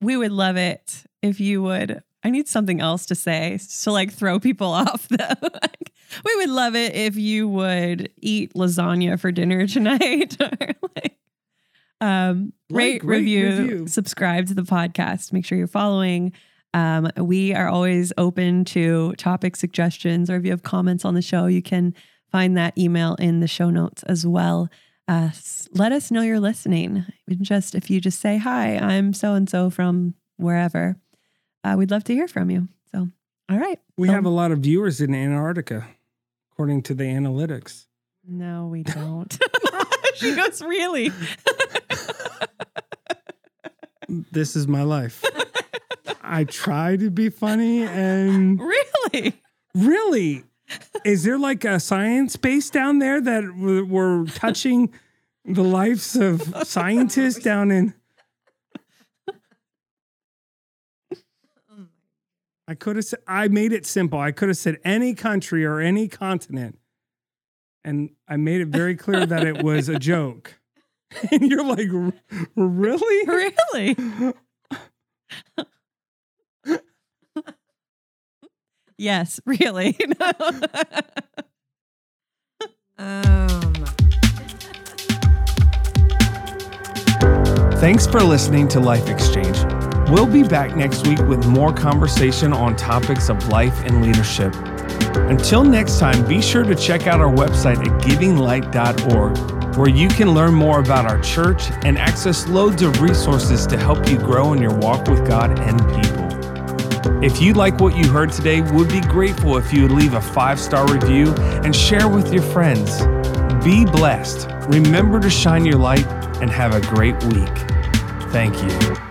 we 0.00 0.16
would 0.16 0.30
love 0.30 0.56
it 0.56 1.02
if 1.20 1.40
you 1.40 1.62
would. 1.62 2.02
I 2.22 2.30
need 2.30 2.46
something 2.46 2.80
else 2.80 3.06
to 3.06 3.14
say 3.16 3.58
to 3.82 3.90
like 3.90 4.12
throw 4.12 4.38
people 4.38 4.68
off 4.72 5.08
though. 5.08 5.16
like, 5.42 5.92
we 6.24 6.36
would 6.36 6.50
love 6.50 6.76
it 6.76 6.94
if 6.94 7.16
you 7.16 7.48
would 7.48 8.10
eat 8.20 8.54
lasagna 8.54 9.18
for 9.18 9.32
dinner 9.32 9.66
tonight. 9.66 10.36
or 10.40 10.50
like, 10.94 11.18
um, 12.00 12.52
Like, 12.70 13.02
rate, 13.02 13.04
review, 13.04 13.48
review. 13.48 13.86
subscribe 13.86 14.46
to 14.48 14.54
the 14.54 14.62
podcast. 14.62 15.32
Make 15.32 15.44
sure 15.46 15.56
you're 15.58 15.66
following. 15.66 16.32
Um, 16.72 17.10
we 17.16 17.54
are 17.54 17.68
always 17.68 18.12
open 18.18 18.64
to 18.66 19.12
topic 19.16 19.54
suggestions, 19.56 20.28
or 20.28 20.36
if 20.36 20.44
you 20.44 20.50
have 20.50 20.62
comments 20.64 21.04
on 21.04 21.14
the 21.14 21.22
show, 21.22 21.46
you 21.46 21.62
can 21.62 21.94
find 22.32 22.56
that 22.56 22.76
email 22.76 23.14
in 23.16 23.38
the 23.40 23.46
show 23.46 23.70
notes 23.70 24.02
as 24.04 24.26
well. 24.26 24.68
Uh, 25.06 25.30
let 25.72 25.92
us 25.92 26.10
know 26.10 26.22
you're 26.22 26.40
listening. 26.40 27.04
Just 27.40 27.74
if 27.74 27.90
you 27.90 28.00
just 28.00 28.20
say, 28.20 28.38
Hi, 28.38 28.76
I'm 28.76 29.12
so 29.12 29.34
and 29.34 29.48
so 29.48 29.70
from 29.70 30.14
wherever, 30.36 30.96
uh, 31.62 31.76
we'd 31.78 31.90
love 31.92 32.04
to 32.04 32.14
hear 32.14 32.26
from 32.26 32.50
you. 32.50 32.68
So, 32.90 33.08
all 33.48 33.58
right. 33.58 33.78
We 33.96 34.08
have 34.08 34.24
a 34.24 34.30
lot 34.30 34.50
of 34.50 34.58
viewers 34.60 35.00
in 35.00 35.14
Antarctica, 35.14 35.86
according 36.52 36.82
to 36.84 36.94
the 36.94 37.04
analytics. 37.04 37.86
No, 38.26 38.66
we 38.66 38.82
don't. 38.82 39.38
she 40.16 40.34
goes, 40.34 40.60
Really? 40.62 41.12
This 44.30 44.54
is 44.54 44.68
my 44.68 44.82
life. 44.82 45.24
I 46.22 46.44
try 46.44 46.96
to 46.96 47.10
be 47.10 47.28
funny 47.30 47.82
and 47.84 48.60
Really? 49.12 49.40
really, 49.74 50.44
is 51.04 51.24
there 51.24 51.38
like 51.38 51.64
a 51.64 51.78
science 51.80 52.36
base 52.36 52.70
down 52.70 52.98
there 52.98 53.20
that 53.20 53.54
we're 53.56 54.24
touching 54.26 54.92
the 55.44 55.62
lives 55.62 56.16
of 56.16 56.42
scientists 56.66 57.42
down 57.42 57.70
in? 57.70 57.94
I 62.66 62.74
could 62.74 62.96
have 62.96 63.04
said, 63.04 63.20
I 63.26 63.48
made 63.48 63.72
it 63.72 63.84
simple. 63.84 64.18
I 64.18 64.32
could 64.32 64.48
have 64.48 64.56
said 64.56 64.78
any 64.84 65.14
country 65.14 65.64
or 65.66 65.80
any 65.80 66.08
continent. 66.08 66.78
And 67.84 68.10
I 68.26 68.36
made 68.38 68.62
it 68.62 68.68
very 68.68 68.96
clear 68.96 69.26
that 69.26 69.44
it 69.44 69.62
was 69.62 69.90
a 69.90 69.98
joke. 69.98 70.58
And 71.30 71.50
you're 71.50 71.64
like, 71.64 71.88
really? 72.56 73.26
Really? 73.26 73.96
yes, 78.98 79.40
really. 79.46 79.96
Um, 82.96 83.74
Thanks 87.80 88.06
for 88.06 88.22
listening 88.22 88.68
to 88.68 88.78
Life 88.78 89.08
Exchange. 89.08 89.58
We'll 90.08 90.26
be 90.28 90.44
back 90.44 90.76
next 90.76 91.06
week 91.08 91.18
with 91.26 91.44
more 91.46 91.72
conversation 91.72 92.52
on 92.52 92.76
topics 92.76 93.28
of 93.28 93.48
life 93.48 93.76
and 93.84 94.00
leadership. 94.00 94.54
Until 95.28 95.64
next 95.64 95.98
time, 95.98 96.24
be 96.26 96.40
sure 96.40 96.62
to 96.62 96.74
check 96.76 97.06
out 97.08 97.20
our 97.20 97.34
website 97.34 97.78
at 97.78 98.00
givinglight.org, 98.00 99.36
where 99.76 99.88
you 99.88 100.08
can 100.08 100.32
learn 100.32 100.54
more 100.54 100.80
about 100.80 101.06
our 101.06 101.20
church 101.20 101.70
and 101.84 101.98
access 101.98 102.46
loads 102.46 102.82
of 102.82 103.00
resources 103.00 103.66
to 103.66 103.76
help 103.76 104.08
you 104.08 104.18
grow 104.18 104.52
in 104.52 104.62
your 104.62 104.74
walk 104.74 105.08
with 105.08 105.26
God 105.26 105.58
and 105.58 105.78
people. 106.02 107.22
If 107.24 107.40
you 107.40 107.54
like 107.54 107.80
what 107.80 107.96
you 107.96 108.08
heard 108.10 108.32
today, 108.32 108.60
we'd 108.60 108.88
be 108.88 109.00
grateful 109.00 109.56
if 109.56 109.72
you 109.72 109.82
would 109.82 109.92
leave 109.92 110.14
a 110.14 110.20
five 110.20 110.60
star 110.60 110.86
review 110.92 111.32
and 111.64 111.74
share 111.74 112.08
with 112.08 112.32
your 112.32 112.42
friends. 112.42 113.06
Be 113.64 113.84
blessed. 113.84 114.48
Remember 114.68 115.20
to 115.20 115.30
shine 115.30 115.64
your 115.64 115.78
light 115.78 116.06
and 116.40 116.50
have 116.50 116.74
a 116.74 116.80
great 116.80 117.22
week. 117.24 117.56
Thank 118.30 118.62
you. 118.62 119.03